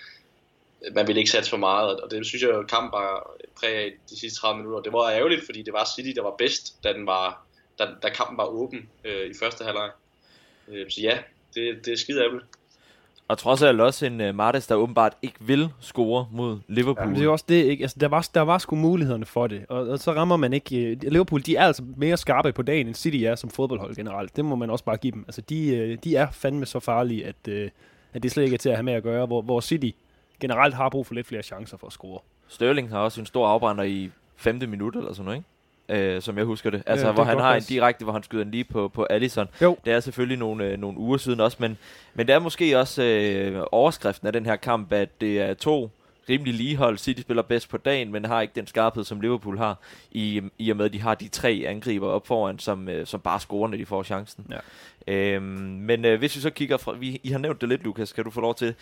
man 0.96 1.08
ville 1.08 1.20
ikke 1.20 1.32
satse 1.32 1.50
for 1.50 1.58
meget, 1.58 2.00
og 2.00 2.12
det 2.12 2.26
synes 2.26 2.44
jeg, 2.44 2.52
kampen 2.70 2.92
var 2.92 3.32
præg 3.60 3.76
af 3.76 3.92
de 4.10 4.20
sidste 4.20 4.40
30 4.40 4.58
minutter. 4.58 4.82
Det 4.82 4.94
var 4.94 5.10
ærgerligt, 5.10 5.46
fordi 5.46 5.62
det 5.62 5.74
var 5.74 5.90
City, 5.96 6.10
der 6.16 6.24
var 6.24 6.36
bedst, 6.38 6.84
da, 6.84 6.94
den 6.94 7.08
var, 7.08 7.46
da, 7.80 7.88
da 8.04 8.10
kampen 8.10 8.38
var 8.38 8.46
åben 8.46 8.90
øh, 9.06 9.30
i 9.30 9.34
første 9.40 9.64
halvleg. 9.64 9.90
Øh, 10.68 10.90
så 10.90 11.02
ja, 11.02 11.18
det, 11.56 11.86
det 11.86 11.94
er 11.94 11.98
skide 11.98 12.22
ærgerligt. 12.22 12.46
Og 13.28 13.38
trods 13.38 13.62
alt 13.62 13.82
også 13.82 14.06
en 14.06 14.22
uh, 14.22 14.36
Martes, 14.36 14.68
der 14.68 14.76
åbenbart 14.76 15.18
ikke 15.22 15.36
vil 15.40 15.70
score 15.80 16.28
mod 16.32 16.60
Liverpool. 16.68 17.10
Ja, 17.10 17.20
det 17.20 17.26
er 17.26 17.30
også 17.30 17.46
det, 17.50 17.66
ikke? 17.66 17.84
Altså, 17.84 17.98
der, 18.00 18.08
var, 18.08 18.30
der 18.34 18.42
var 18.42 18.58
sgu 18.58 18.76
mulighederne 18.76 19.26
for 19.26 19.48
det, 19.48 19.66
og, 19.70 19.88
og 19.88 20.00
så 20.00 20.14
rammer 20.14 20.38
man 20.38 20.54
ikke... 20.54 20.98
Uh, 21.04 21.12
Liverpool, 21.12 21.42
de 21.42 21.56
er 21.56 21.66
altså 21.66 21.84
mere 21.98 22.18
skarpe 22.18 22.54
på 22.54 22.62
dagen, 22.62 22.88
end 22.88 22.96
City 22.96 23.18
er 23.18 23.36
som 23.36 23.50
fodboldhold 23.50 23.96
generelt. 23.96 24.36
Det 24.36 24.46
må 24.46 24.56
man 24.56 24.70
også 24.70 24.86
bare 24.86 24.98
give 24.98 25.12
dem. 25.12 25.24
Altså, 25.28 25.42
de, 25.42 25.90
uh, 25.92 26.04
de 26.04 26.16
er 26.16 26.32
fandme 26.32 26.66
så 26.66 26.80
farlige, 26.80 27.26
at, 27.26 27.36
uh, 27.48 27.70
at 28.14 28.24
det 28.24 28.32
slet 28.32 28.44
ikke 28.44 28.54
er 28.54 28.58
til 28.58 28.70
at 28.70 28.76
have 28.76 28.84
med 28.84 28.94
at 28.94 29.04
gøre, 29.04 29.26
hvor, 29.26 29.42
hvor 29.42 29.62
City 29.62 29.90
generelt 30.40 30.74
har 30.74 30.90
brug 30.90 31.08
for 31.08 31.14
lidt 31.14 31.28
flere 31.28 31.44
chancer 31.44 31.78
for 31.78 31.88
at 31.88 31.94
score. 31.94 32.20
Sterling 32.48 32.90
har 32.90 33.00
også 33.00 33.20
en 33.20 33.26
stor 33.26 33.48
afbrænder 33.48 33.84
i 33.84 34.12
femte 34.36 34.68
minut 34.68 34.96
eller 34.96 35.14
sådan 35.14 35.26
noget, 35.26 35.38
ikke? 35.38 35.50
Øh, 35.90 36.22
som 36.22 36.38
jeg 36.38 36.46
husker 36.46 36.70
det. 36.70 36.84
Altså, 36.86 37.08
ja, 37.08 37.14
hvor 37.14 37.24
han 37.24 37.40
har 37.40 37.56
en 37.56 37.64
direkte, 37.64 38.04
hvor 38.04 38.14
han 38.14 38.24
skyder 38.24 38.44
den 38.44 38.52
lige 38.52 38.64
på, 38.64 38.88
på 38.88 39.08
Allison. 39.10 39.48
Jo. 39.62 39.78
Det 39.86 39.94
er 39.94 40.00
selvfølgelig 40.00 40.38
nogle, 40.38 40.66
øh, 40.66 40.80
nogle 40.80 40.98
uger 40.98 41.18
siden 41.18 41.40
også, 41.40 41.58
men, 41.60 41.78
men 42.14 42.28
det 42.28 42.36
er 42.36 42.40
måske 42.40 42.80
også 42.80 43.04
øh, 43.04 43.64
overskriften 43.72 44.28
af 44.28 44.34
den 44.34 44.46
her 44.46 44.56
kamp, 44.56 44.94
at 44.94 45.22
det 45.22 45.42
er 45.42 45.54
to 45.54 45.90
rimelig 46.30 46.54
ligehold. 46.54 46.98
City 46.98 47.22
spiller 47.22 47.44
bedst 47.44 47.70
på 47.70 47.78
dagen, 47.78 48.12
men 48.12 48.26
har 48.26 48.42
ikke 48.42 48.52
den 48.56 48.68
skarphed, 48.68 49.04
som 49.04 49.22
Liverpool 49.22 49.58
har, 49.58 49.80
i, 50.12 50.42
i 50.58 50.70
og 50.70 50.78
med, 50.78 50.86
at 50.86 50.94
de 50.94 51.02
har 51.02 51.16
de 51.16 51.28
tre 51.28 51.64
angriber 51.68 52.08
op 52.08 52.28
foran, 52.28 52.60
som, 52.60 52.90
øh, 52.90 53.06
som 53.06 53.20
bare 53.20 53.40
scorer, 53.40 53.68
når 53.68 53.78
de 53.78 53.86
får 53.86 54.04
chancen. 54.04 54.46
Ja. 54.52 54.58
Øhm, 55.08 55.44
men 55.82 56.06
øh, 56.06 56.20
hvis 56.20 56.36
vi 56.36 56.42
så 56.42 56.50
kigger 56.50 56.78
fra, 56.78 56.94
vi, 56.94 57.20
I 57.24 57.30
har 57.30 57.40
nævnt 57.40 57.62
det 57.62 57.70
lidt, 57.70 57.84
Lukas, 57.84 58.14
kan 58.14 58.24
du 58.24 58.32
få 58.32 58.42
lov 58.42 58.56
til 58.56 58.76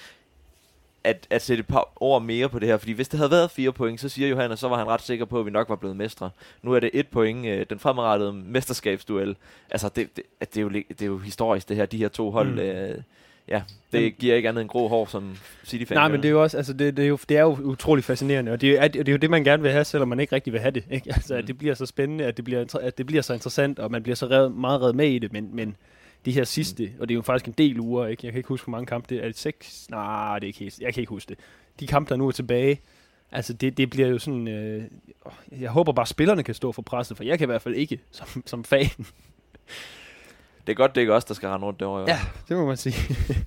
at, 1.04 1.28
at 1.30 1.42
sætte 1.42 1.62
et 1.62 1.68
par 1.68 1.92
ord 1.96 2.22
mere 2.22 2.50
på 2.50 2.60
det 2.60 2.68
her. 2.68 2.78
Fordi 2.78 2.92
hvis 2.92 3.08
det 3.08 3.18
havde 3.18 3.32
været 3.32 3.52
fire 3.52 3.72
point, 3.72 4.00
så 4.00 4.10
siger 4.10 4.28
Johannes, 4.28 4.60
så 4.60 4.68
var 4.68 4.78
han 4.78 4.88
ret 4.88 5.02
sikker 5.02 5.26
på, 5.26 5.40
at 5.40 5.46
vi 5.46 5.52
nok 5.52 5.70
var 5.70 5.76
blevet 5.76 5.98
mestre. 5.98 6.30
Nu 6.62 6.74
er 6.74 6.80
det 6.80 6.90
et 6.94 7.08
point, 7.08 7.46
øh, 7.46 7.66
den 7.70 7.80
fremadrettede 7.80 8.34
mesterskabsduel. 8.34 9.36
Altså, 9.72 9.90
det, 9.90 10.18
det, 10.18 10.24
det, 10.40 10.58
er 10.58 10.62
jo, 10.62 10.70
det 10.70 11.02
er 11.02 11.06
jo 11.06 11.18
historisk, 11.18 11.70
det 11.70 11.78
her, 11.78 11.86
de 11.86 11.98
her 11.98 12.08
to 12.08 12.32
hold. 12.32 12.52
Mm. 12.52 12.60
Øh, 12.60 13.02
ja, 13.48 13.62
det 13.92 14.00
Jamen, 14.00 14.12
giver 14.20 14.36
ikke 14.36 14.50
andet 14.50 14.62
end 14.62 14.70
grå 14.70 14.88
hår 14.88 15.06
som 15.06 15.38
City-fan. 15.66 15.98
Nej, 15.98 16.08
men 16.08 16.22
det 16.22 16.26
er 16.26 16.32
jo 16.32 16.44
også, 16.44 16.58
altså 16.58 16.74
det, 16.74 16.98
det, 16.98 17.06
er 17.06 17.10
jo, 17.10 17.18
det 17.30 17.38
er 17.38 17.42
jo 17.42 17.58
utrolig 17.64 18.04
fascinerende, 18.04 18.52
og 18.52 18.62
det 18.62 18.84
er, 18.84 18.88
det 18.88 19.08
er 19.08 19.12
jo 19.12 19.18
det, 19.18 19.30
man 19.30 19.44
gerne 19.44 19.64
vil 19.64 19.72
have, 19.72 19.86
selvom 19.86 20.08
man 20.08 20.20
ikke 20.20 20.36
rigtig 20.36 20.54
vil 20.54 20.62
have 20.62 20.72
det. 20.72 20.84
Ikke? 20.92 21.14
Altså, 21.16 21.34
mm. 21.34 21.40
at 21.40 21.48
det 21.48 21.58
bliver 21.58 21.76
så 21.76 21.86
spændende, 21.86 22.26
at 22.26 22.38
det 22.38 22.46
bliver, 22.46 22.78
at 22.82 22.98
det 22.98 23.06
bliver 23.06 23.22
så 23.22 23.34
interessant, 23.34 23.80
og 23.80 23.92
man 23.92 24.04
bliver 24.04 24.16
så 24.16 24.26
red, 24.26 24.50
meget 24.50 24.82
reddet 24.82 24.96
med 24.96 25.10
i 25.10 25.20
det, 25.20 25.34
men, 25.34 25.56
men 25.56 25.76
de 26.26 26.32
her 26.32 26.44
sidste, 26.44 26.92
og 27.00 27.10
det 27.10 27.14
er 27.14 27.16
jo 27.16 27.22
faktisk 27.22 27.48
en 27.48 27.54
del 27.58 27.80
uger, 27.80 28.08
ikke? 28.08 28.26
jeg 28.26 28.34
kan 28.34 28.40
ikke 28.40 28.50
huske, 28.50 28.66
hvor 28.66 28.72
mange 28.72 28.86
kampe 28.86 29.08
det 29.10 29.18
er. 29.18 29.22
Er 29.22 29.28
det 29.28 29.38
seks? 29.38 29.88
Nej, 29.90 30.40
det 30.40 30.44
er 30.44 30.48
ikke 30.48 30.60
helt, 30.60 30.80
jeg 30.80 30.94
kan 30.94 31.02
ikke 31.02 31.10
huske 31.10 31.30
det. 31.30 31.40
De 31.80 31.88
kampe, 31.88 32.10
der 32.10 32.16
nu 32.16 32.28
er 32.28 32.32
tilbage, 32.32 32.82
altså 33.32 33.54
det, 33.54 33.78
det 33.78 33.90
bliver 33.90 34.08
jo 34.08 34.20
sådan, 34.20 34.48
øh, 34.48 34.84
jeg 35.62 35.70
håber 35.70 35.92
bare, 35.94 36.06
spillerne 36.06 36.44
kan 36.44 36.56
stå 36.56 36.72
for 36.72 36.82
presset, 36.82 37.18
for 37.18 37.24
jeg 37.24 37.38
kan 37.38 37.46
i 37.46 37.52
hvert 37.52 37.62
fald 37.62 37.76
ikke 37.76 38.00
som, 38.12 38.44
som 38.46 38.64
fan. 38.64 38.90
Det 40.68 40.74
er 40.74 40.76
godt, 40.76 40.96
det 40.96 40.98
er 40.98 41.02
ikke 41.02 41.14
os, 41.14 41.26
der 41.26 41.34
skal 41.34 41.50
rende 41.50 41.66
rundt 41.66 41.80
derovre. 41.80 42.06
Ja, 42.08 42.20
det 42.50 42.58
må 42.58 42.66
man 42.66 42.78
sige. 42.78 42.96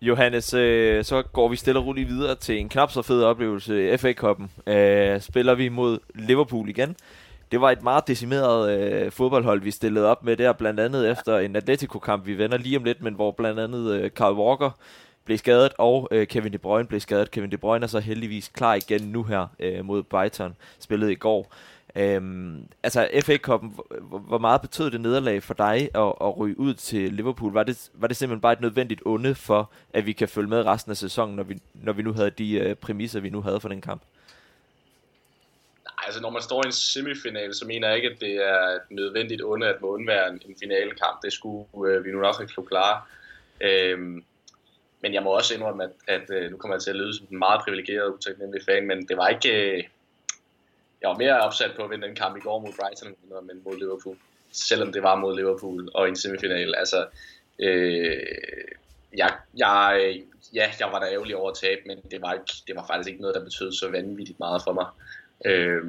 Johannes, 0.00 0.54
øh, 0.54 1.04
så 1.04 1.22
går 1.22 1.48
vi 1.48 1.56
stille 1.56 1.80
og 1.80 1.86
roligt 1.86 2.08
videre 2.08 2.34
til 2.34 2.58
en 2.58 2.68
knap 2.68 2.90
så 2.90 3.02
fed 3.02 3.22
oplevelse, 3.22 3.98
FA-koppen. 3.98 4.50
Øh, 4.66 5.20
spiller 5.20 5.54
vi 5.54 5.68
mod 5.68 5.98
Liverpool 6.14 6.68
igen 6.68 6.96
det 7.52 7.60
var 7.60 7.70
et 7.70 7.82
meget 7.82 8.08
decimeret 8.08 8.80
øh, 8.80 9.12
fodboldhold, 9.12 9.62
vi 9.62 9.70
stillede 9.70 10.06
op 10.06 10.24
med 10.24 10.36
der, 10.36 10.52
blandt 10.52 10.80
andet 10.80 11.10
efter 11.10 11.38
en 11.38 11.56
Atletico-kamp, 11.56 12.26
vi 12.26 12.38
vender 12.38 12.58
lige 12.58 12.76
om 12.76 12.84
lidt, 12.84 13.02
men 13.02 13.14
hvor 13.14 13.30
blandt 13.30 13.60
andet 13.60 13.92
øh, 13.92 14.10
Carl 14.10 14.34
Walker 14.34 14.70
blev 15.24 15.38
skadet, 15.38 15.72
og 15.78 16.08
øh, 16.10 16.26
Kevin 16.26 16.52
De 16.52 16.58
Bruyne 16.58 16.88
blev 16.88 17.00
skadet. 17.00 17.30
Kevin 17.30 17.50
De 17.50 17.56
Bruyne 17.56 17.82
er 17.82 17.88
så 17.88 18.00
heldigvis 18.00 18.48
klar 18.48 18.74
igen 18.74 19.02
nu 19.02 19.22
her 19.22 19.46
øh, 19.60 19.84
mod 19.84 20.02
Brighton, 20.02 20.56
spillet 20.78 21.10
i 21.10 21.14
går. 21.14 21.52
Øhm, 21.96 22.64
altså 22.82 23.08
FA 23.22 23.36
Cup'en, 23.48 23.80
hvor 24.00 24.38
meget 24.38 24.60
betød 24.60 24.90
det 24.90 25.00
nederlag 25.00 25.42
for 25.42 25.54
dig 25.54 25.88
at, 25.94 26.12
at 26.20 26.38
ryge 26.38 26.60
ud 26.60 26.74
til 26.74 27.12
Liverpool? 27.12 27.52
Var 27.52 27.62
det, 27.62 27.90
var 27.94 28.06
det 28.06 28.16
simpelthen 28.16 28.40
bare 28.40 28.52
et 28.52 28.60
nødvendigt 28.60 29.02
onde 29.04 29.34
for, 29.34 29.70
at 29.92 30.06
vi 30.06 30.12
kan 30.12 30.28
følge 30.28 30.48
med 30.48 30.66
resten 30.66 30.90
af 30.90 30.96
sæsonen, 30.96 31.36
når 31.36 31.42
vi, 31.42 31.58
når 31.74 31.92
vi 31.92 32.02
nu 32.02 32.12
havde 32.12 32.30
de 32.30 32.52
øh, 32.52 32.74
præmisser, 32.74 33.20
vi 33.20 33.30
nu 33.30 33.40
havde 33.40 33.60
for 33.60 33.68
den 33.68 33.80
kamp? 33.80 34.02
Altså 36.08 36.20
når 36.20 36.30
man 36.30 36.42
står 36.42 36.64
i 36.64 36.66
en 36.66 36.72
semifinal, 36.72 37.54
så 37.54 37.66
mener 37.66 37.88
jeg 37.88 37.96
ikke, 37.96 38.10
at 38.10 38.20
det 38.20 38.34
er 38.34 38.78
nødvendigt 38.90 39.42
onde 39.44 39.66
at 39.68 39.80
man 39.80 39.90
undvære 39.90 40.28
en, 40.28 40.42
en 40.48 40.56
finalekamp. 40.60 41.22
Det 41.22 41.32
skulle 41.32 41.64
øh, 41.86 42.04
vi 42.04 42.10
nu 42.12 42.20
nok 42.20 42.40
ikke 42.40 42.54
kunne 42.54 42.66
klare. 42.66 43.02
Øhm, 43.60 44.24
men 45.00 45.14
jeg 45.14 45.22
må 45.22 45.30
også 45.30 45.54
indrømme, 45.54 45.84
at, 45.84 45.90
at 46.06 46.30
øh, 46.30 46.50
nu 46.50 46.56
kommer 46.56 46.74
jeg 46.74 46.82
til 46.82 46.90
at 46.90 46.96
lyde 46.96 47.16
som 47.16 47.26
en 47.30 47.38
meget 47.38 47.60
privilegeret, 47.64 48.14
utaknemmelig 48.14 48.64
fan, 48.64 48.86
men 48.86 49.08
det 49.08 49.16
var 49.16 49.28
ikke... 49.28 49.52
Øh, 49.52 49.84
jeg 51.02 51.08
var 51.10 51.18
mere 51.18 51.40
opsat 51.40 51.72
på 51.76 51.82
at 51.82 51.90
vinde 51.90 52.06
den 52.06 52.16
kamp 52.16 52.36
i 52.36 52.40
går 52.40 52.58
mod 52.58 52.72
Brighton, 52.80 53.08
end 53.08 53.62
mod 53.64 53.78
Liverpool. 53.78 54.16
Selvom 54.52 54.92
det 54.92 55.02
var 55.02 55.14
mod 55.14 55.36
Liverpool 55.36 55.88
og 55.94 56.08
en 56.08 56.16
semifinal. 56.16 56.74
Altså, 56.74 57.06
øh, 57.58 58.26
jeg, 59.16 59.30
jeg, 59.56 60.00
øh, 60.02 60.16
ja, 60.54 60.72
jeg 60.80 60.88
var 60.92 61.00
da 61.00 61.06
ærgerlig 61.12 61.36
over 61.36 61.50
at 61.50 61.56
tabe, 61.56 61.80
men 61.86 61.98
det 62.10 62.22
var, 62.22 62.32
ikke, 62.32 62.52
det 62.66 62.76
var 62.76 62.86
faktisk 62.86 63.08
ikke 63.08 63.20
noget, 63.20 63.34
der 63.34 63.44
betød 63.44 63.72
så 63.72 63.90
vanvittigt 63.90 64.38
meget 64.38 64.62
for 64.66 64.72
mig. 64.72 64.86
Øh, 65.44 65.82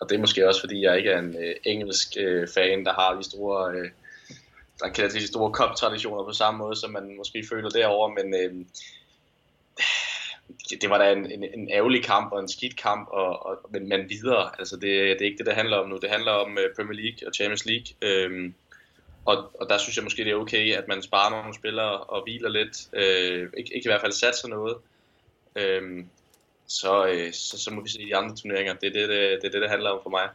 og 0.00 0.08
det 0.08 0.16
er 0.16 0.20
måske 0.20 0.48
også, 0.48 0.60
fordi 0.60 0.82
jeg 0.82 0.98
ikke 0.98 1.10
er 1.10 1.18
en 1.18 1.36
øh, 1.36 1.54
engelsk 1.64 2.08
øh, 2.18 2.48
fan, 2.54 2.84
der 2.84 2.92
har 2.92 3.14
de 3.14 3.24
store... 3.24 3.74
Øh, 3.74 3.90
der 4.80 4.88
kan 4.88 5.10
de 5.10 5.26
store 5.26 5.54
cup-traditioner 5.54 6.24
på 6.24 6.32
samme 6.32 6.58
måde, 6.58 6.76
som 6.76 6.90
man 6.90 7.16
måske 7.16 7.44
føler 7.50 7.68
derover, 7.68 8.08
men 8.08 8.34
øh, 8.34 8.66
det 10.80 10.90
var 10.90 10.98
da 10.98 11.12
en, 11.12 11.30
en, 11.32 11.44
en 11.44 11.70
ærgerlig 11.70 12.04
kamp 12.04 12.32
og 12.32 12.40
en 12.40 12.48
skidt 12.48 12.76
kamp, 12.76 13.08
og, 13.08 13.46
og, 13.46 13.58
men, 13.70 13.88
man 13.88 14.08
videre. 14.08 14.50
Altså 14.58 14.76
det, 14.76 14.82
det 14.82 15.20
er 15.20 15.24
ikke 15.24 15.38
det, 15.38 15.46
det 15.46 15.54
handler 15.54 15.76
om 15.76 15.88
nu. 15.88 15.96
Det 15.96 16.10
handler 16.10 16.32
om 16.32 16.58
øh, 16.58 16.74
Premier 16.76 17.00
League 17.00 17.28
og 17.28 17.34
Champions 17.34 17.66
League. 17.66 17.86
Øh, 18.02 18.52
og, 19.24 19.50
og 19.60 19.68
der 19.70 19.78
synes 19.78 19.96
jeg 19.96 20.04
måske, 20.04 20.24
det 20.24 20.32
er 20.32 20.36
okay, 20.36 20.74
at 20.74 20.88
man 20.88 21.02
sparer 21.02 21.30
nogle 21.30 21.54
spillere 21.54 21.98
og 21.98 22.22
hviler 22.22 22.48
lidt. 22.48 22.88
Øh, 22.92 23.50
ikke, 23.56 23.74
ikke 23.74 23.86
i 23.86 23.90
hvert 23.90 24.00
fald 24.00 24.12
satser 24.12 24.48
noget. 24.48 24.76
Øh, 25.56 26.04
så, 26.80 27.06
øh, 27.06 27.32
så, 27.32 27.58
så 27.58 27.70
må 27.74 27.82
vi 27.82 27.88
se 27.88 27.98
de 27.98 28.16
andre 28.16 28.36
turneringer. 28.36 28.74
Det 28.74 28.86
er 28.86 28.92
det, 28.92 29.08
det, 29.08 29.38
det, 29.42 29.52
det, 29.52 29.62
det 29.62 29.70
handler 29.70 29.90
om 29.90 30.00
for 30.02 30.10
mig. 30.10 30.28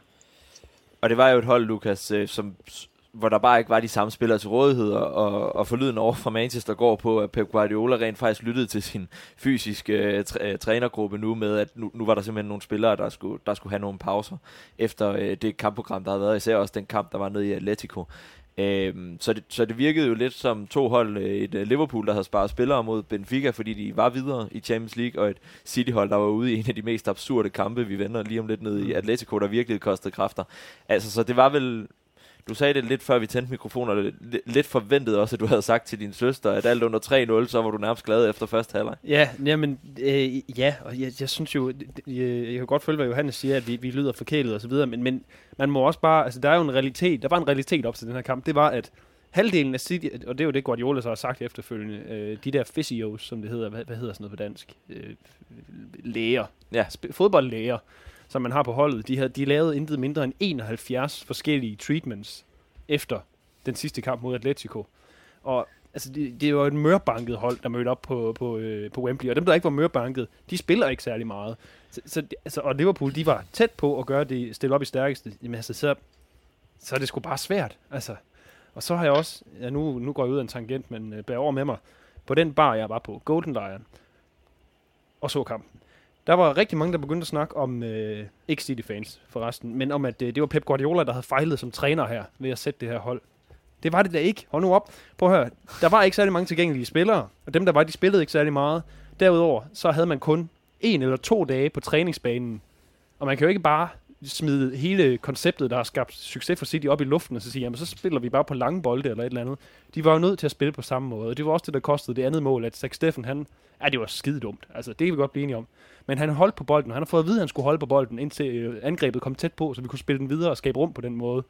Og 1.00 1.08
det 1.08 1.16
var 1.16 1.28
jo 1.28 1.38
et 1.38 1.44
hold, 1.44 1.64
Lukas, 1.64 2.10
øh, 2.10 2.28
som 2.28 2.56
hvor 3.12 3.28
der 3.28 3.38
bare 3.38 3.58
ikke 3.58 3.70
var 3.70 3.80
de 3.80 3.88
samme 3.88 4.10
spillere 4.10 4.38
til 4.38 4.48
rådighed, 4.48 4.90
og, 4.92 5.56
og, 5.56 5.66
forlyden 5.66 5.98
over 5.98 6.12
fra 6.12 6.30
Manchester 6.30 6.74
går 6.74 6.96
på, 6.96 7.20
at 7.20 7.30
Pep 7.30 7.50
Guardiola 7.50 7.96
rent 7.96 8.18
faktisk 8.18 8.42
lyttede 8.42 8.66
til 8.66 8.82
sin 8.82 9.08
fysiske 9.36 9.92
øh, 9.92 10.24
træ, 10.24 10.52
øh, 10.52 10.58
trænergruppe 10.58 11.18
nu 11.18 11.34
med, 11.34 11.58
at 11.58 11.68
nu, 11.74 11.90
nu 11.94 12.06
var 12.06 12.14
der 12.14 12.22
simpelthen 12.22 12.48
nogle 12.48 12.62
spillere, 12.62 12.96
der 12.96 13.08
skulle, 13.08 13.40
der 13.46 13.54
skulle 13.54 13.70
have 13.70 13.80
nogle 13.80 13.98
pauser 13.98 14.36
efter 14.78 15.12
øh, 15.12 15.36
det 15.36 15.56
kampprogram, 15.56 16.04
der 16.04 16.10
havde 16.10 16.22
været, 16.22 16.36
især 16.36 16.56
også 16.56 16.72
den 16.74 16.86
kamp, 16.86 17.12
der 17.12 17.18
var 17.18 17.28
nede 17.28 17.48
i 17.48 17.52
Atletico. 17.52 18.04
Uh, 18.58 19.16
så, 19.20 19.32
det, 19.32 19.44
så 19.48 19.64
det 19.64 19.78
virkede 19.78 20.08
jo 20.08 20.14
lidt 20.14 20.34
som 20.34 20.66
to 20.66 20.88
hold, 20.88 21.16
et 21.16 21.54
uh, 21.54 21.62
Liverpool, 21.62 22.06
der 22.06 22.12
havde 22.12 22.24
sparet 22.24 22.50
spillere 22.50 22.84
mod 22.84 23.02
Benfica, 23.02 23.50
fordi 23.50 23.74
de 23.74 23.96
var 23.96 24.08
videre 24.08 24.48
i 24.50 24.60
Champions 24.60 24.96
League, 24.96 25.22
og 25.22 25.30
et 25.30 25.36
City-hold, 25.66 26.10
der 26.10 26.16
var 26.16 26.26
ude 26.26 26.52
i 26.52 26.58
en 26.58 26.64
af 26.68 26.74
de 26.74 26.82
mest 26.82 27.08
absurde 27.08 27.50
kampe, 27.50 27.86
vi 27.86 27.98
vender 27.98 28.22
lige 28.22 28.40
om 28.40 28.46
lidt 28.46 28.62
ned 28.62 28.78
i 28.78 28.92
Atletico, 28.92 29.38
der 29.38 29.46
virkelig 29.46 29.80
kostede 29.80 30.14
kræfter. 30.14 30.44
Altså, 30.88 31.10
så 31.10 31.22
det 31.22 31.36
var 31.36 31.48
vel 31.48 31.88
du 32.48 32.54
sagde 32.54 32.74
det 32.74 32.84
lidt 32.84 33.02
før 33.02 33.18
vi 33.18 33.26
tændte 33.26 33.50
mikrofoner, 33.50 34.10
lidt 34.46 34.66
forventet 34.66 35.18
også, 35.18 35.36
at 35.36 35.40
du 35.40 35.46
havde 35.46 35.62
sagt 35.62 35.86
til 35.86 36.00
din 36.00 36.12
søster, 36.12 36.52
at 36.52 36.66
alt 36.66 36.82
under 36.82 36.98
3-0, 37.44 37.48
så 37.48 37.62
var 37.62 37.70
du 37.70 37.78
nærmest 37.78 38.04
glad 38.04 38.30
efter 38.30 38.46
første 38.46 38.72
halvleg. 38.72 38.96
Ja, 39.04 39.28
jamen, 39.44 39.78
øh, 40.00 40.58
ja, 40.58 40.74
og 40.84 41.00
jeg, 41.00 41.12
jeg 41.20 41.28
synes 41.28 41.54
jo, 41.54 41.72
jeg, 42.06 42.46
jeg 42.46 42.56
kan 42.56 42.66
godt 42.66 42.82
følge, 42.82 42.96
hvad 42.96 43.06
Johannes 43.06 43.34
siger, 43.34 43.56
at 43.56 43.68
vi, 43.68 43.76
vi 43.76 43.90
lyder 43.90 44.12
forkælet 44.12 44.54
og 44.54 44.60
så 44.60 44.68
videre, 44.68 44.86
men, 44.86 45.02
men 45.02 45.24
man 45.58 45.70
må 45.70 45.80
også 45.80 46.00
bare, 46.00 46.24
altså 46.24 46.40
der 46.40 46.50
er 46.50 46.56
jo 46.56 46.62
en 46.62 46.74
realitet, 46.74 47.22
der 47.22 47.28
var 47.28 47.38
en 47.38 47.48
realitet 47.48 47.86
op 47.86 47.94
til 47.94 48.06
den 48.06 48.14
her 48.14 48.22
kamp, 48.22 48.46
det 48.46 48.54
var, 48.54 48.68
at 48.68 48.90
halvdelen 49.30 49.74
af 49.74 49.80
City, 49.80 50.06
og 50.26 50.38
det 50.38 50.40
er 50.40 50.46
jo 50.46 50.50
det, 50.50 50.64
Guardiola 50.64 51.00
så 51.00 51.08
har 51.08 51.14
sagt 51.14 51.42
efterfølgende, 51.42 52.02
øh, 52.08 52.38
de 52.44 52.50
der 52.50 52.64
physios, 52.74 53.22
som 53.22 53.42
det 53.42 53.50
hedder, 53.50 53.68
hvad, 53.68 53.84
hvad 53.84 53.96
hedder 53.96 54.12
sådan 54.12 54.24
noget 54.24 54.38
på 54.38 54.44
dansk? 54.44 54.72
Øh, 54.88 55.14
læger. 56.04 56.44
Ja. 56.72 56.86
fodboldlæger 57.10 57.78
som 58.28 58.42
man 58.42 58.52
har 58.52 58.62
på 58.62 58.72
holdet, 58.72 59.08
de, 59.08 59.16
havde, 59.16 59.28
de 59.28 59.44
lavede 59.44 59.76
intet 59.76 59.98
mindre 59.98 60.24
end 60.24 60.32
71 60.40 61.24
forskellige 61.24 61.76
treatments 61.76 62.44
efter 62.88 63.20
den 63.66 63.74
sidste 63.74 64.02
kamp 64.02 64.22
mod 64.22 64.34
Atletico. 64.34 64.86
Og 65.42 65.68
altså, 65.94 66.12
det, 66.12 66.40
det 66.40 66.56
var 66.56 66.66
et 66.66 66.72
mørbanket 66.72 67.36
hold, 67.36 67.58
der 67.62 67.68
mødte 67.68 67.88
op 67.88 68.02
på, 68.02 68.32
på, 68.38 68.58
øh, 68.58 68.90
på 68.90 69.00
Wembley, 69.00 69.30
og 69.30 69.36
dem, 69.36 69.44
der 69.44 69.54
ikke 69.54 69.64
var 69.64 69.70
mørbanket, 69.70 70.28
de 70.50 70.58
spiller 70.58 70.88
ikke 70.88 71.02
særlig 71.02 71.26
meget. 71.26 71.56
Så, 71.90 72.00
så, 72.06 72.22
altså, 72.44 72.60
og 72.60 72.74
Liverpool, 72.74 73.14
de 73.14 73.26
var 73.26 73.44
tæt 73.52 73.70
på 73.70 73.98
at 73.98 74.06
gøre 74.06 74.24
det, 74.24 74.56
stille 74.56 74.74
op 74.74 74.82
i 74.82 74.84
stærkeste. 74.84 75.32
Jamen 75.42 75.54
altså, 75.54 75.74
så, 75.74 75.94
så 76.78 76.94
er 76.94 76.98
det 76.98 77.08
sgu 77.08 77.20
bare 77.20 77.38
svært. 77.38 77.76
Altså. 77.90 78.16
Og 78.74 78.82
så 78.82 78.96
har 78.96 79.04
jeg 79.04 79.12
også, 79.12 79.44
ja, 79.60 79.70
nu, 79.70 79.98
nu 79.98 80.12
går 80.12 80.24
jeg 80.24 80.32
ud 80.32 80.38
af 80.38 80.42
en 80.42 80.48
tangent, 80.48 80.90
men 80.90 81.12
øh, 81.12 81.24
bær 81.24 81.36
over 81.36 81.50
med 81.50 81.64
mig, 81.64 81.76
på 82.26 82.34
den 82.34 82.54
bar, 82.54 82.74
jeg 82.74 82.88
var 82.88 82.98
på, 82.98 83.22
Golden 83.24 83.52
Lion, 83.52 83.86
og 85.20 85.30
så 85.30 85.44
kampen. 85.44 85.80
Der 86.28 86.34
var 86.34 86.56
rigtig 86.56 86.78
mange, 86.78 86.92
der 86.92 86.98
begyndte 86.98 87.24
at 87.24 87.28
snakke 87.28 87.56
om, 87.56 87.82
øh, 87.82 88.26
ikke 88.48 88.62
City-fans 88.62 89.20
forresten, 89.28 89.74
men 89.74 89.92
om, 89.92 90.04
at 90.04 90.22
øh, 90.22 90.34
det 90.34 90.40
var 90.40 90.46
Pep 90.46 90.64
Guardiola, 90.64 91.04
der 91.04 91.12
havde 91.12 91.22
fejlet 91.22 91.58
som 91.58 91.70
træner 91.70 92.06
her 92.06 92.24
ved 92.38 92.50
at 92.50 92.58
sætte 92.58 92.80
det 92.80 92.88
her 92.88 92.98
hold. 92.98 93.20
Det 93.82 93.92
var 93.92 94.02
det 94.02 94.12
da 94.12 94.18
ikke. 94.18 94.46
Hold 94.48 94.62
nu 94.62 94.74
op. 94.74 94.90
Prøv 95.18 95.32
at 95.32 95.38
høre. 95.38 95.50
Der 95.80 95.88
var 95.88 96.02
ikke 96.02 96.16
særlig 96.16 96.32
mange 96.32 96.46
tilgængelige 96.46 96.86
spillere, 96.86 97.28
og 97.46 97.54
dem, 97.54 97.64
der 97.64 97.72
var, 97.72 97.82
de 97.82 97.92
spillede 97.92 98.22
ikke 98.22 98.32
særlig 98.32 98.52
meget. 98.52 98.82
Derudover, 99.20 99.62
så 99.72 99.90
havde 99.90 100.06
man 100.06 100.18
kun 100.18 100.50
en 100.80 101.02
eller 101.02 101.16
to 101.16 101.44
dage 101.44 101.70
på 101.70 101.80
træningsbanen. 101.80 102.62
Og 103.18 103.26
man 103.26 103.36
kan 103.36 103.44
jo 103.44 103.48
ikke 103.48 103.60
bare 103.60 103.88
smide 104.24 104.76
hele 104.76 105.18
konceptet, 105.18 105.70
der 105.70 105.76
har 105.76 105.84
skabt 105.84 106.14
succes 106.14 106.58
for 106.58 106.66
City 106.66 106.86
op 106.86 107.00
i 107.00 107.04
luften, 107.04 107.36
og 107.36 107.42
så 107.42 107.50
sige, 107.50 107.62
jamen 107.62 107.76
så 107.76 107.86
spiller 107.86 108.20
vi 108.20 108.28
bare 108.28 108.44
på 108.44 108.54
lange 108.54 108.82
bolde 108.82 109.10
eller 109.10 109.24
et 109.24 109.26
eller 109.26 109.40
andet. 109.40 109.58
De 109.94 110.04
var 110.04 110.12
jo 110.12 110.18
nødt 110.18 110.38
til 110.38 110.46
at 110.46 110.50
spille 110.50 110.72
på 110.72 110.82
samme 110.82 111.08
måde, 111.08 111.30
og 111.30 111.36
det 111.36 111.46
var 111.46 111.52
også 111.52 111.64
det, 111.66 111.74
der 111.74 111.80
kostede 111.80 112.16
det 112.16 112.26
andet 112.26 112.42
mål, 112.42 112.64
at 112.64 112.76
Zach 112.76 112.94
Steffen, 112.94 113.24
han, 113.24 113.46
ja, 113.84 113.88
det 113.88 114.00
var 114.00 114.06
skide 114.06 114.40
dumt. 114.40 114.68
Altså, 114.74 114.92
det 114.92 115.06
kan 115.06 115.12
vi 115.12 115.16
godt 115.16 115.32
blive 115.32 115.42
enige 115.42 115.56
om. 115.56 115.66
Men 116.06 116.18
han 116.18 116.28
holdt 116.28 116.54
på 116.54 116.64
bolden, 116.64 116.90
og 116.90 116.94
han 116.94 117.02
har 117.02 117.06
fået 117.06 117.22
at 117.22 117.26
vide, 117.26 117.36
at 117.36 117.40
han 117.40 117.48
skulle 117.48 117.64
holde 117.64 117.78
på 117.78 117.86
bolden, 117.86 118.18
indtil 118.18 118.46
øh, 118.46 118.80
angrebet 118.82 119.22
kom 119.22 119.34
tæt 119.34 119.52
på, 119.52 119.74
så 119.74 119.80
vi 119.82 119.88
kunne 119.88 119.98
spille 119.98 120.18
den 120.18 120.30
videre 120.30 120.50
og 120.50 120.56
skabe 120.56 120.78
rum 120.78 120.92
på 120.92 121.00
den 121.00 121.14
måde. 121.16 121.42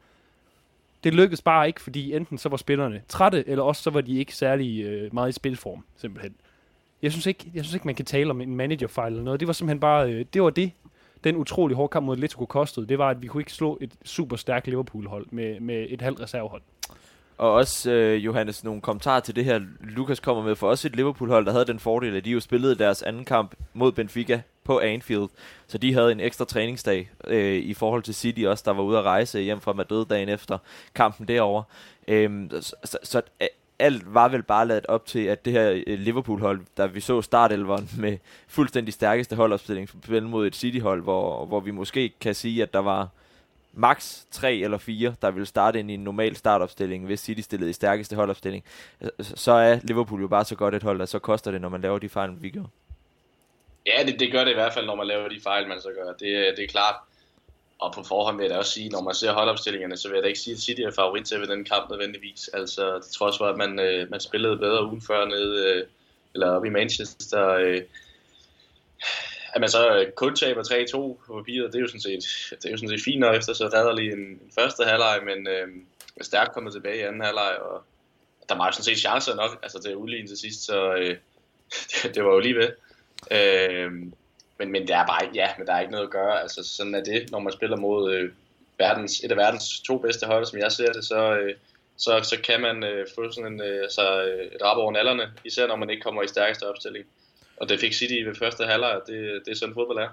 Det 1.03 1.13
lykkedes 1.13 1.41
bare 1.41 1.67
ikke, 1.67 1.81
fordi 1.81 2.13
enten 2.13 2.37
så 2.37 2.49
var 2.49 2.57
spillerne 2.57 3.01
trætte, 3.07 3.49
eller 3.49 3.63
også 3.63 3.83
så 3.83 3.89
var 3.89 4.01
de 4.01 4.17
ikke 4.17 4.35
særlig 4.35 4.83
øh, 4.83 5.13
meget 5.13 5.29
i 5.29 5.31
spilform, 5.31 5.83
simpelthen. 5.97 6.35
Jeg 7.01 7.11
synes, 7.11 7.25
ikke, 7.25 7.51
jeg 7.53 7.63
synes 7.63 7.73
ikke, 7.73 7.87
man 7.87 7.95
kan 7.95 8.05
tale 8.05 8.29
om 8.29 8.41
en 8.41 8.55
managerfejl 8.55 9.11
eller 9.11 9.23
noget. 9.23 9.39
Det 9.39 9.47
var 9.47 9.53
simpelthen 9.53 9.79
bare, 9.79 10.11
øh, 10.11 10.25
det 10.33 10.41
var 10.43 10.49
det, 10.49 10.71
den 11.23 11.35
utrolig 11.35 11.77
hårde 11.77 11.91
kamp 11.91 12.05
mod 12.05 12.15
Atletico 12.15 12.45
kostede. 12.45 12.87
Det 12.87 12.97
var, 12.97 13.09
at 13.09 13.21
vi 13.21 13.27
kunne 13.27 13.41
ikke 13.41 13.53
slå 13.53 13.77
et 13.81 13.91
super 14.05 14.35
stærkt 14.35 14.67
Liverpool-hold 14.67 15.25
med, 15.31 15.59
med 15.59 15.85
et 15.89 16.01
halvt 16.01 16.21
reservehold. 16.21 16.61
Og 17.37 17.53
også, 17.53 17.91
øh, 17.91 18.25
Johannes, 18.25 18.63
nogle 18.63 18.81
kommentarer 18.81 19.19
til 19.19 19.35
det 19.35 19.45
her, 19.45 19.61
Lukas 19.81 20.19
kommer 20.19 20.43
med. 20.43 20.55
For 20.55 20.69
også 20.69 20.87
et 20.87 20.95
Liverpool-hold, 20.95 21.45
der 21.45 21.51
havde 21.51 21.65
den 21.65 21.79
fordel, 21.79 22.15
at 22.15 22.25
de 22.25 22.31
jo 22.31 22.39
spillede 22.39 22.75
deres 22.75 23.03
anden 23.03 23.25
kamp 23.25 23.55
mod 23.73 23.91
Benfica 23.91 24.41
på 24.63 24.79
Anfield. 24.79 25.29
Så 25.67 25.77
de 25.77 25.93
havde 25.93 26.11
en 26.11 26.19
ekstra 26.19 26.45
træningsdag 26.45 27.09
øh, 27.27 27.55
i 27.55 27.73
forhold 27.73 28.03
til 28.03 28.15
City 28.15 28.41
også, 28.41 28.63
der 28.65 28.73
var 28.73 28.83
ude 28.83 28.97
at 28.97 29.03
rejse 29.03 29.41
hjem 29.41 29.61
fra 29.61 29.73
Madrid 29.73 30.05
dagen 30.05 30.29
efter 30.29 30.57
kampen 30.95 31.27
derovre. 31.27 31.63
Øh, 32.07 32.49
så, 32.61 32.75
så, 32.83 32.97
så 33.03 33.21
alt 33.79 34.13
var 34.13 34.27
vel 34.27 34.43
bare 34.43 34.67
lavet 34.67 34.85
op 34.85 35.05
til, 35.05 35.19
at 35.25 35.45
det 35.45 35.53
her 35.53 35.83
øh, 35.87 35.99
Liverpool-hold, 35.99 36.61
der 36.77 36.87
vi 36.87 36.99
så 36.99 37.21
startelveren 37.21 37.89
med 37.97 38.17
fuldstændig 38.47 38.93
stærkeste 38.93 39.35
holdopstilling 39.35 39.89
mod 40.23 40.47
et 40.47 40.55
City-hold, 40.55 41.03
hvor, 41.03 41.45
hvor 41.45 41.59
vi 41.59 41.71
måske 41.71 42.13
kan 42.21 42.35
sige, 42.35 42.63
at 42.63 42.73
der 42.73 42.79
var 42.79 43.07
max 43.73 44.23
3 44.31 44.55
eller 44.55 44.77
4, 44.77 45.15
der 45.21 45.31
ville 45.31 45.45
starte 45.45 45.79
ind 45.79 45.91
i 45.91 45.93
en 45.93 46.03
normal 46.03 46.35
startopstilling, 46.35 47.05
hvis 47.05 47.19
City 47.19 47.41
stillede 47.41 47.69
i 47.69 47.73
stærkeste 47.73 48.15
holdopstilling, 48.15 48.63
så 49.21 49.51
er 49.51 49.79
Liverpool 49.83 50.21
jo 50.21 50.27
bare 50.27 50.45
så 50.45 50.55
godt 50.55 50.75
et 50.75 50.83
hold, 50.83 51.01
at 51.01 51.09
så 51.09 51.19
koster 51.19 51.51
det, 51.51 51.61
når 51.61 51.69
man 51.69 51.81
laver 51.81 51.99
de 51.99 52.09
fejl, 52.09 52.31
vi 52.39 52.49
gør. 52.49 52.63
Ja, 53.85 54.03
det, 54.05 54.19
det 54.19 54.31
gør 54.31 54.43
det 54.43 54.51
i 54.51 54.53
hvert 54.53 54.73
fald, 54.73 54.85
når 54.85 54.95
man 54.95 55.07
laver 55.07 55.29
de 55.29 55.39
fejl, 55.43 55.67
man 55.67 55.81
så 55.81 55.89
gør. 55.97 56.05
Det, 56.11 56.57
det 56.57 56.63
er 56.63 56.67
klart. 56.67 56.95
Og 57.79 57.93
på 57.93 58.03
forhånd 58.03 58.37
vil 58.37 58.43
jeg 58.43 58.53
da 58.53 58.57
også 58.57 58.71
sige, 58.71 58.89
når 58.89 59.01
man 59.01 59.15
ser 59.15 59.31
holdopstillingerne, 59.31 59.97
så 59.97 60.07
vil 60.07 60.15
jeg 60.15 60.23
da 60.23 60.27
ikke 60.27 60.39
sige, 60.39 60.53
at 60.53 60.59
City 60.59 60.81
er 60.81 60.91
favorit 60.91 61.25
til 61.25 61.39
ved 61.39 61.47
den 61.47 61.65
kamp 61.65 61.89
nødvendigvis. 61.89 62.49
Altså, 62.53 62.95
det 62.95 63.11
trods 63.11 63.37
for, 63.37 63.45
at 63.45 63.57
man, 63.57 63.79
øh, 63.79 64.11
man 64.11 64.19
spillede 64.19 64.57
bedre 64.57 64.85
ugen 64.85 65.01
før 65.01 65.25
nede, 65.25 65.73
øh, 65.73 65.87
eller 66.33 66.51
oppe 66.51 66.67
i 66.67 66.71
Manchester. 66.71 67.47
Øh, 67.49 67.81
at 69.53 69.61
man 69.61 69.69
så 69.69 69.95
øh, 69.95 70.11
kun 70.11 70.35
taber 70.35 70.63
3-2 70.63 71.25
på 71.27 71.37
papiret, 71.37 71.73
det 71.73 71.75
er 71.75 71.81
jo 71.81 71.87
sådan 71.87 72.01
set, 72.01 72.23
det 72.49 72.65
er 72.65 72.71
jo 72.71 72.77
sådan 72.77 72.89
set 72.89 73.03
fint 73.05 73.19
nok 73.19 73.35
efter 73.35 73.53
så 73.53 73.65
redder 73.65 73.93
lige 73.93 74.13
en, 74.13 74.19
en 74.19 74.51
første 74.59 74.83
halvleg, 74.83 75.19
men 75.25 75.47
øh, 75.47 75.67
er 76.15 76.23
stærkt 76.23 76.53
kommet 76.53 76.73
tilbage 76.73 76.97
i 76.97 77.01
anden 77.01 77.21
halvleg, 77.21 77.57
og 77.61 77.83
der 78.49 78.55
var 78.57 78.65
jo 78.65 78.71
sådan 78.71 78.83
set 78.83 78.97
chancer 78.97 79.35
nok, 79.35 79.59
altså 79.63 79.81
til 79.81 79.89
at 79.89 79.95
udligne 79.95 80.27
til 80.27 80.37
sidst, 80.37 80.65
så 80.65 80.93
øh, 80.93 81.17
det, 82.03 82.15
det, 82.15 82.23
var 82.23 82.33
jo 82.33 82.39
lige 82.39 82.55
ved. 82.55 82.69
Øh, 83.31 83.91
men, 84.59 84.71
men 84.71 84.81
det 84.81 84.95
er 84.95 85.05
bare, 85.05 85.29
ja, 85.33 85.47
men 85.57 85.67
der 85.67 85.73
er 85.73 85.79
ikke 85.79 85.91
noget 85.91 86.05
at 86.05 86.11
gøre, 86.11 86.41
altså 86.41 86.63
sådan 86.63 86.95
er 86.95 87.03
det, 87.03 87.31
når 87.31 87.39
man 87.39 87.53
spiller 87.53 87.77
mod 87.77 88.13
øh, 88.13 88.31
verdens, 88.77 89.19
et 89.23 89.31
af 89.31 89.37
verdens 89.37 89.79
to 89.79 89.97
bedste 89.97 90.25
hold, 90.25 90.45
som 90.45 90.59
jeg 90.59 90.71
ser 90.71 90.91
det, 90.93 91.05
så, 91.05 91.35
øh, 91.37 91.53
så, 91.97 92.19
så 92.23 92.37
kan 92.43 92.61
man 92.61 92.83
øh, 92.83 93.07
få 93.15 93.31
sådan 93.31 93.53
en, 93.53 93.61
øh, 93.61 93.89
så 93.89 94.21
et 94.51 94.61
rap 94.63 94.77
over 94.77 94.91
nallerne, 94.91 95.31
især 95.45 95.67
når 95.67 95.75
man 95.75 95.89
ikke 95.89 96.01
kommer 96.01 96.23
i 96.23 96.27
stærkeste 96.27 96.69
opstilling. 96.69 97.05
Og 97.57 97.69
det 97.69 97.79
fik 97.79 97.93
City 97.93 98.13
ved 98.13 98.35
første 98.35 98.63
halvleg, 98.65 98.99
det, 99.07 99.41
det 99.45 99.51
er 99.51 99.55
sådan 99.55 99.73
fodbold 99.73 99.97
er. 99.97 100.09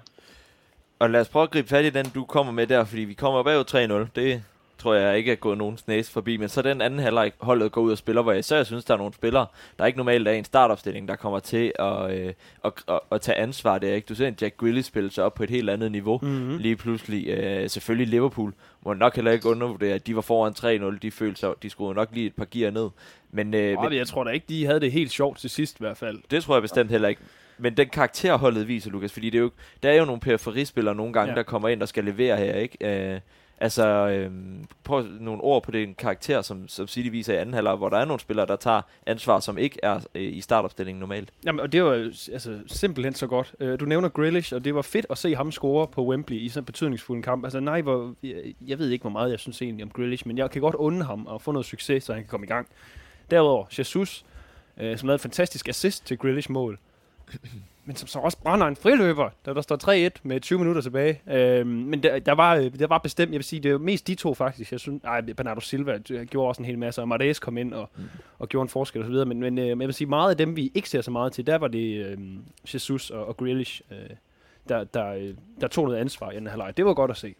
Og 0.99 1.09
lad 1.09 1.21
os 1.21 1.29
prøve 1.29 1.43
at 1.43 1.51
gribe 1.51 1.67
fat 1.67 1.85
i 1.85 1.89
den, 1.89 2.09
du 2.15 2.25
kommer 2.25 2.53
med 2.53 2.67
der, 2.67 2.85
fordi 2.85 3.01
vi 3.01 3.13
kommer 3.13 3.43
bag 3.43 3.61
3-0. 3.61 4.07
Det, 4.15 4.43
tror 4.77 4.93
jeg 4.93 5.17
ikke 5.17 5.31
er 5.31 5.35
gået 5.35 5.57
nogen 5.57 5.77
næse 5.87 6.11
forbi. 6.11 6.37
Men 6.37 6.49
så 6.49 6.61
den 6.61 6.81
anden 6.81 6.99
halvleg 6.99 7.31
holdet 7.39 7.71
går 7.71 7.81
ud 7.81 7.91
og 7.91 7.97
spiller, 7.97 8.21
hvor 8.21 8.31
jeg 8.31 8.39
især 8.39 8.63
synes, 8.63 8.85
der 8.85 8.93
er 8.93 8.97
nogle 8.97 9.13
spillere, 9.13 9.45
der 9.79 9.85
ikke 9.85 9.97
normalt 9.97 10.27
er 10.27 10.31
en 10.31 10.45
startopstilling, 10.45 11.07
der 11.07 11.15
kommer 11.15 11.39
til 11.39 11.73
at, 11.79 12.11
øh, 12.11 12.33
at, 12.65 12.73
at, 12.87 12.99
at 13.11 13.21
tage 13.21 13.37
ansvar 13.37 13.77
der. 13.77 13.93
Ikke? 13.93 14.05
Du 14.05 14.15
ser 14.15 14.27
en 14.27 14.35
Jack 14.41 14.57
Grealish 14.57 14.87
spille 14.87 15.11
sig 15.11 15.23
op 15.23 15.33
på 15.33 15.43
et 15.43 15.49
helt 15.49 15.69
andet 15.69 15.91
niveau 15.91 16.19
mm-hmm. 16.21 16.57
lige 16.57 16.75
pludselig. 16.75 17.27
Øh, 17.27 17.69
selvfølgelig 17.69 18.07
Liverpool 18.07 18.53
må 18.85 18.93
nok 18.93 19.15
heller 19.15 19.31
ikke 19.31 19.49
undervurdere, 19.49 19.93
at 19.93 20.07
de 20.07 20.15
var 20.15 20.21
foran 20.21 20.93
3-0. 20.93 20.99
De 21.01 21.11
følte 21.11 21.39
sig, 21.39 21.53
de 21.63 21.69
skulle 21.69 21.95
nok 21.95 22.09
lige 22.11 22.27
et 22.27 22.35
par 22.35 22.47
gear 22.51 22.71
ned. 22.71 22.89
Men, 23.31 23.53
øh, 23.53 23.81
men 23.81 23.93
jeg 23.93 24.07
tror 24.07 24.23
da 24.23 24.29
ikke, 24.29 24.45
de 24.49 24.65
havde 24.65 24.79
det 24.79 24.91
helt 24.91 25.11
sjovt 25.11 25.39
til 25.39 25.49
sidst 25.49 25.75
i 25.75 25.79
hvert 25.79 25.97
fald. 25.97 26.19
Det 26.31 26.43
tror 26.43 26.55
jeg 26.55 26.61
bestemt 26.61 26.91
heller 26.91 27.07
ikke. 27.07 27.21
Men 27.57 27.77
den 27.77 27.89
karakterholdet 27.89 28.67
viser, 28.67 28.91
Lukas, 28.91 29.13
fordi 29.13 29.29
det 29.29 29.37
er 29.37 29.41
jo, 29.41 29.51
der 29.83 29.89
er 29.89 29.95
jo 29.95 30.05
nogle 30.05 30.21
periferispillere 30.21 30.95
nogle 30.95 31.13
gange, 31.13 31.29
ja. 31.29 31.35
der 31.35 31.43
kommer 31.43 31.69
ind 31.69 31.81
og 31.81 31.87
skal 31.87 32.03
levere 32.03 32.37
her, 32.37 32.55
ikke? 32.55 33.13
Øh, 33.13 33.19
altså, 33.57 33.87
øhm, 33.87 34.65
prøv 34.83 35.03
nogle 35.19 35.41
ord 35.41 35.63
på 35.63 35.71
den 35.71 35.93
karakter, 35.95 36.41
som, 36.41 36.67
som 36.67 36.87
City 36.87 37.09
viser 37.09 37.33
i 37.33 37.37
anden 37.37 37.53
halvleg, 37.53 37.75
hvor 37.75 37.89
der 37.89 37.97
er 37.97 38.05
nogle 38.05 38.19
spillere, 38.19 38.45
der 38.45 38.55
tager 38.55 38.81
ansvar, 39.05 39.39
som 39.39 39.57
ikke 39.57 39.79
er 39.83 39.99
øh, 40.15 40.37
i 40.37 40.41
startopstillingen 40.41 40.99
normalt. 40.99 41.33
Jamen, 41.45 41.59
og 41.59 41.71
det 41.71 41.83
var 41.83 41.91
øh, 41.91 42.05
altså, 42.05 42.59
simpelthen 42.67 43.13
så 43.13 43.27
godt. 43.27 43.55
Øh, 43.59 43.79
du 43.79 43.85
nævner 43.85 44.09
Grealish, 44.09 44.53
og 44.53 44.65
det 44.65 44.75
var 44.75 44.81
fedt 44.81 45.05
at 45.09 45.17
se 45.17 45.35
ham 45.35 45.51
score 45.51 45.87
på 45.87 46.05
Wembley 46.05 46.37
i 46.37 46.49
sådan 46.49 46.61
en 46.61 46.65
betydningsfuld 46.65 47.23
kamp. 47.23 47.43
Altså, 47.43 47.59
nej, 47.59 47.81
hvor, 47.81 48.15
jeg, 48.23 48.35
jeg 48.67 48.79
ved 48.79 48.89
ikke, 48.89 49.03
hvor 49.03 49.11
meget 49.11 49.31
jeg 49.31 49.39
synes 49.39 49.61
egentlig 49.61 49.83
om 49.83 49.91
Grealish, 49.91 50.27
men 50.27 50.37
jeg 50.37 50.51
kan 50.51 50.61
godt 50.61 50.75
unde 50.75 51.03
ham 51.03 51.27
at 51.33 51.41
få 51.41 51.51
noget 51.51 51.65
succes, 51.65 52.03
så 52.03 52.13
han 52.13 52.21
kan 52.21 52.29
komme 52.29 52.45
i 52.45 52.49
gang. 52.49 52.67
Derudover, 53.31 53.65
Jesus, 53.79 54.25
øh, 54.77 54.97
som 54.97 55.07
lavede 55.07 55.15
et 55.15 55.21
fantastisk 55.21 55.69
assist 55.69 56.05
til 56.05 56.17
Grealish 56.17 56.51
mål 56.51 56.79
men 57.87 57.95
som 57.95 58.07
så 58.07 58.19
også 58.19 58.37
brænder 58.37 58.67
en 58.67 58.75
friløber, 58.75 59.29
da 59.45 59.53
der 59.53 59.61
står 59.61 60.07
3-1 60.15 60.19
med 60.23 60.41
20 60.41 60.59
minutter 60.59 60.81
tilbage. 60.81 61.21
Øhm, 61.27 61.67
men 61.67 62.03
der, 62.03 62.19
der, 62.19 62.31
var, 62.31 62.55
der 62.79 62.87
var 62.87 62.97
bestemt, 62.97 63.31
jeg 63.31 63.37
vil 63.37 63.43
sige, 63.43 63.59
det 63.59 63.71
er 63.71 63.77
mest 63.77 64.07
de 64.07 64.15
to 64.15 64.33
faktisk. 64.33 64.71
Jeg 64.71 64.79
synes, 64.79 65.03
nej, 65.03 65.21
Bernardo 65.21 65.59
Silva 65.59 65.97
gjorde 66.29 66.47
også 66.47 66.61
en 66.61 66.65
hel 66.65 66.77
masse, 66.77 67.01
og 67.01 67.07
Martes 67.07 67.39
kom 67.39 67.57
ind 67.57 67.73
og, 67.73 67.89
mm. 67.97 68.03
og 68.39 68.49
gjorde 68.49 68.63
en 68.63 68.69
forskel 68.69 69.01
osv. 69.01 69.27
Men, 69.27 69.39
men 69.39 69.57
øh, 69.57 69.67
jeg 69.67 69.79
vil 69.79 69.93
sige, 69.93 70.07
meget 70.07 70.29
af 70.29 70.37
dem, 70.37 70.55
vi 70.55 70.71
ikke 70.73 70.89
ser 70.89 71.01
så 71.01 71.11
meget 71.11 71.33
til, 71.33 71.47
der 71.47 71.57
var 71.57 71.67
det 71.67 72.05
øh, 72.05 72.17
Jesus 72.73 73.09
og, 73.09 73.25
og 73.25 73.37
Grealish, 73.37 73.81
øh, 73.91 73.97
der, 74.69 74.83
der, 74.83 75.07
øh, 75.13 75.33
der 75.61 75.67
tog 75.67 75.85
noget 75.85 75.99
ansvar 75.99 76.31
i 76.31 76.35
den 76.35 76.47
halvleg. 76.47 76.77
Det 76.77 76.85
var 76.85 76.93
godt 76.93 77.11
at 77.11 77.17
se. 77.17 77.35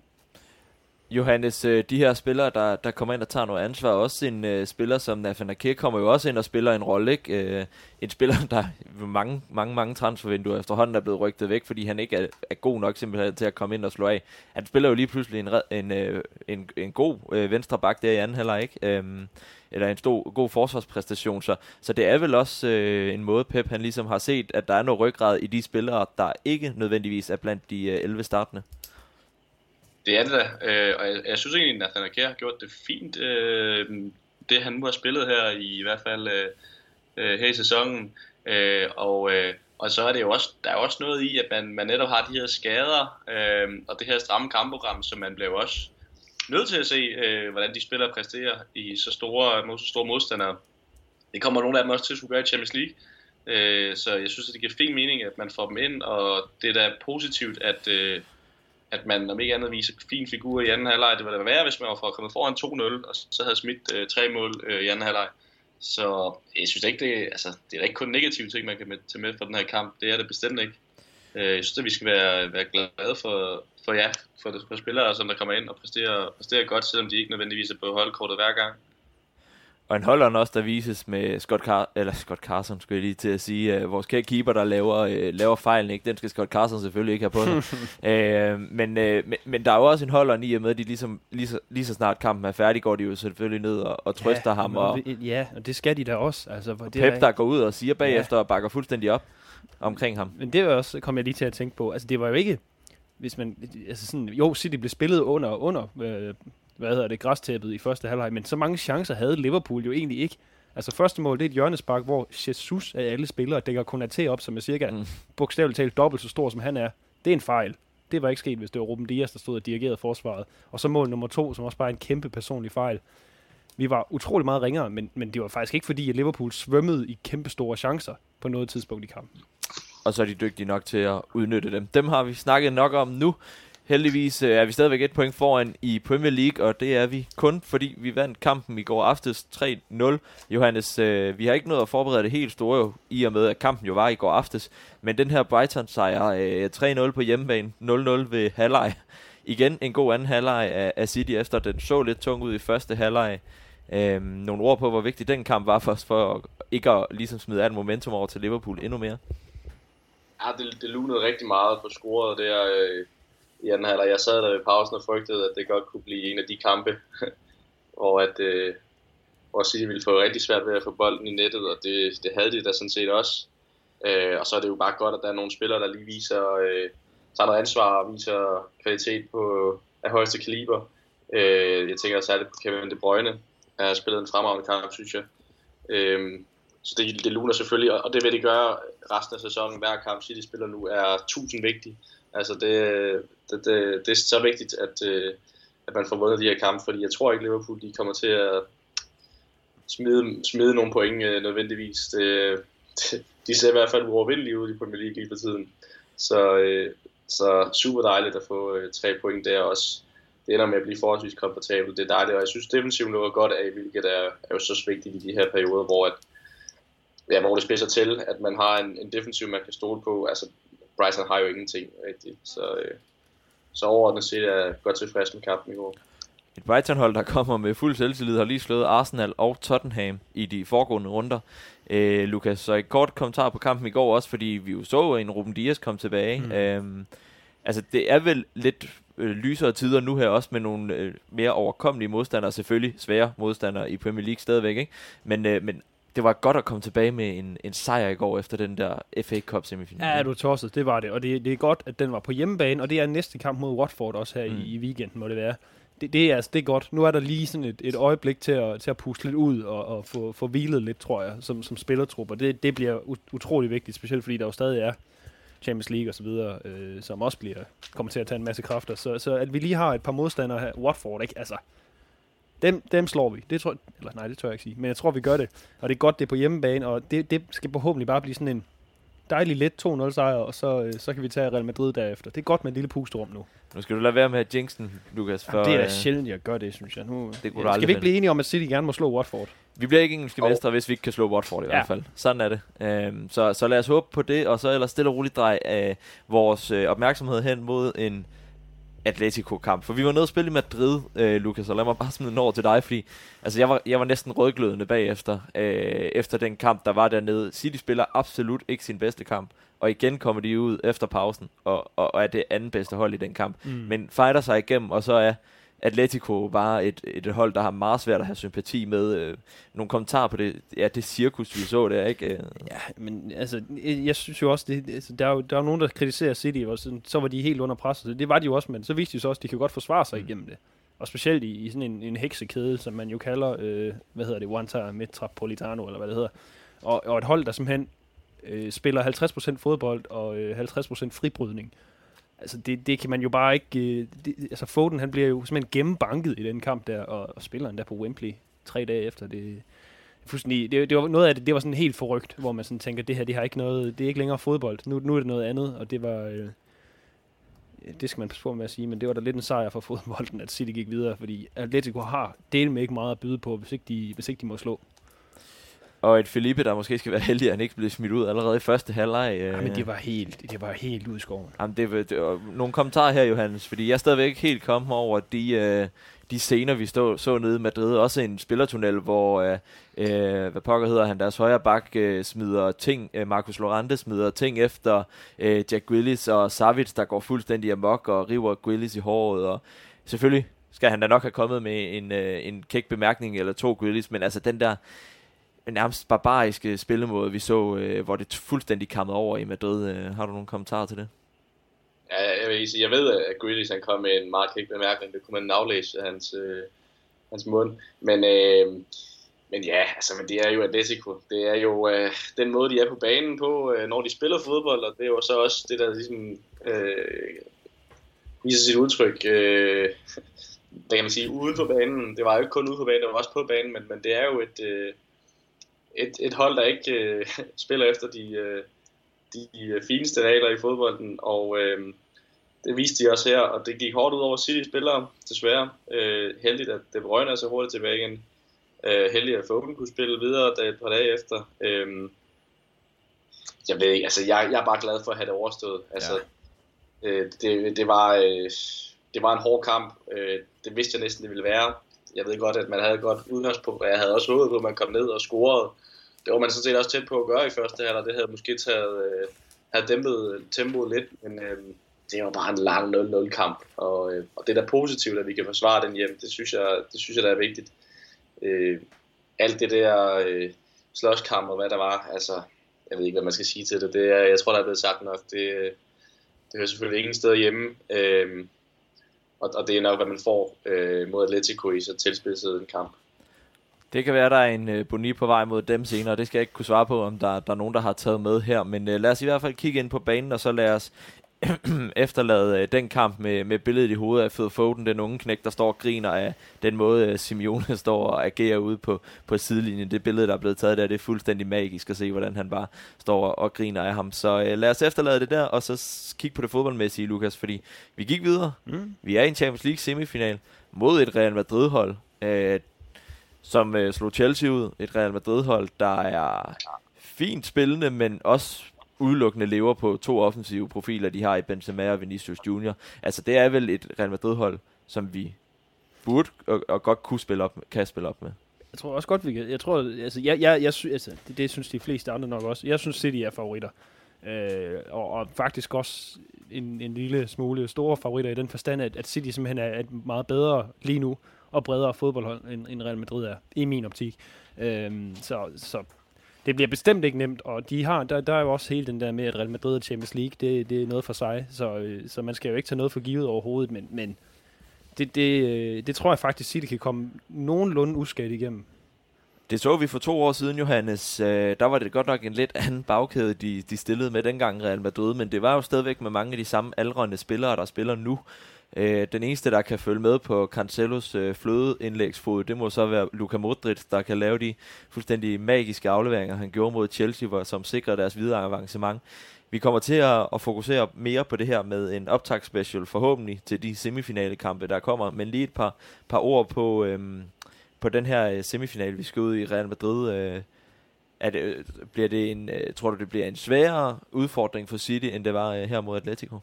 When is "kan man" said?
342.99-343.21, 420.97-421.11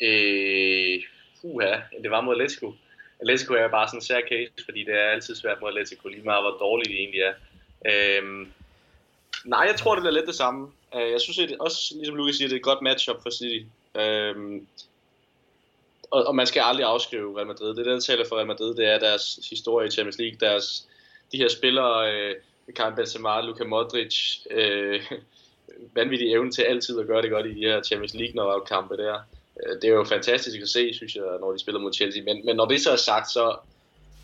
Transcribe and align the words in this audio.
Øh, 0.00 1.02
uha, 1.42 1.76
det 2.02 2.10
var 2.10 2.20
mod 2.20 2.34
Atletico. 2.34 2.74
Atletico 3.20 3.54
er 3.54 3.68
bare 3.68 3.88
sådan 3.88 3.98
en 3.98 4.02
sær 4.02 4.20
case, 4.28 4.64
fordi 4.64 4.84
det 4.84 4.94
er 4.94 5.10
altid 5.10 5.34
svært 5.34 5.60
mod 5.60 5.68
Atletico, 5.68 6.08
lige 6.08 6.22
meget 6.22 6.42
hvor 6.42 6.56
dårligt 6.66 6.88
det 6.88 6.98
egentlig 6.98 7.20
er. 7.20 7.34
Øh, 7.90 8.46
nej, 9.44 9.60
jeg 9.60 9.76
tror, 9.76 9.94
det 9.94 10.02
bliver 10.02 10.14
lidt 10.14 10.26
det 10.26 10.34
samme. 10.34 10.68
Øh, 10.94 11.10
jeg 11.10 11.20
synes 11.20 11.36
det 11.36 11.56
også, 11.60 11.94
ligesom 11.96 12.16
Lukas 12.16 12.36
siger, 12.36 12.48
det 12.48 12.54
er 12.54 12.58
et 12.58 12.62
godt 12.62 12.82
matchup 12.82 13.22
for 13.22 13.30
City. 13.30 13.66
Øh, 13.96 14.62
og, 16.10 16.24
og 16.26 16.34
man 16.34 16.46
skal 16.46 16.62
aldrig 16.64 16.86
afskrive 16.86 17.36
Real 17.36 17.46
Madrid. 17.46 17.74
Det, 17.74 17.86
der 17.86 18.00
taler 18.00 18.24
for 18.28 18.36
Real 18.36 18.46
Madrid, 18.46 18.74
det 18.74 18.86
er 18.86 18.98
deres 18.98 19.38
historie 19.50 19.88
i 19.88 19.90
Champions 19.90 20.18
League, 20.18 20.38
deres, 20.40 20.88
de 21.32 21.36
her 21.36 21.48
spillere, 21.48 22.12
øh, 22.12 22.34
Karim 22.76 22.94
Benzema, 22.94 23.40
Luka 23.40 23.64
Modric, 23.64 24.38
øh, 24.50 25.02
vanvittig 25.94 26.32
evne 26.32 26.50
til 26.50 26.62
altid 26.62 27.00
at 27.00 27.06
gøre 27.06 27.22
det 27.22 27.30
godt 27.30 27.46
i 27.46 27.54
de 27.54 27.66
her 27.66 27.82
Champions 27.82 28.14
League 28.14 28.64
kampe 28.66 28.96
der. 28.96 29.20
Øh, 29.62 29.74
det 29.82 29.84
er 29.84 29.94
jo 29.94 30.04
fantastisk 30.04 30.62
at 30.62 30.68
se, 30.68 30.94
synes 30.94 31.14
jeg, 31.14 31.24
når 31.40 31.52
de 31.52 31.58
spiller 31.58 31.80
mod 31.80 31.92
Chelsea. 31.92 32.22
Men, 32.22 32.44
men 32.44 32.56
når 32.56 32.66
det 32.66 32.80
så 32.80 32.90
er 32.92 32.96
sagt, 32.96 33.30
så, 33.30 33.56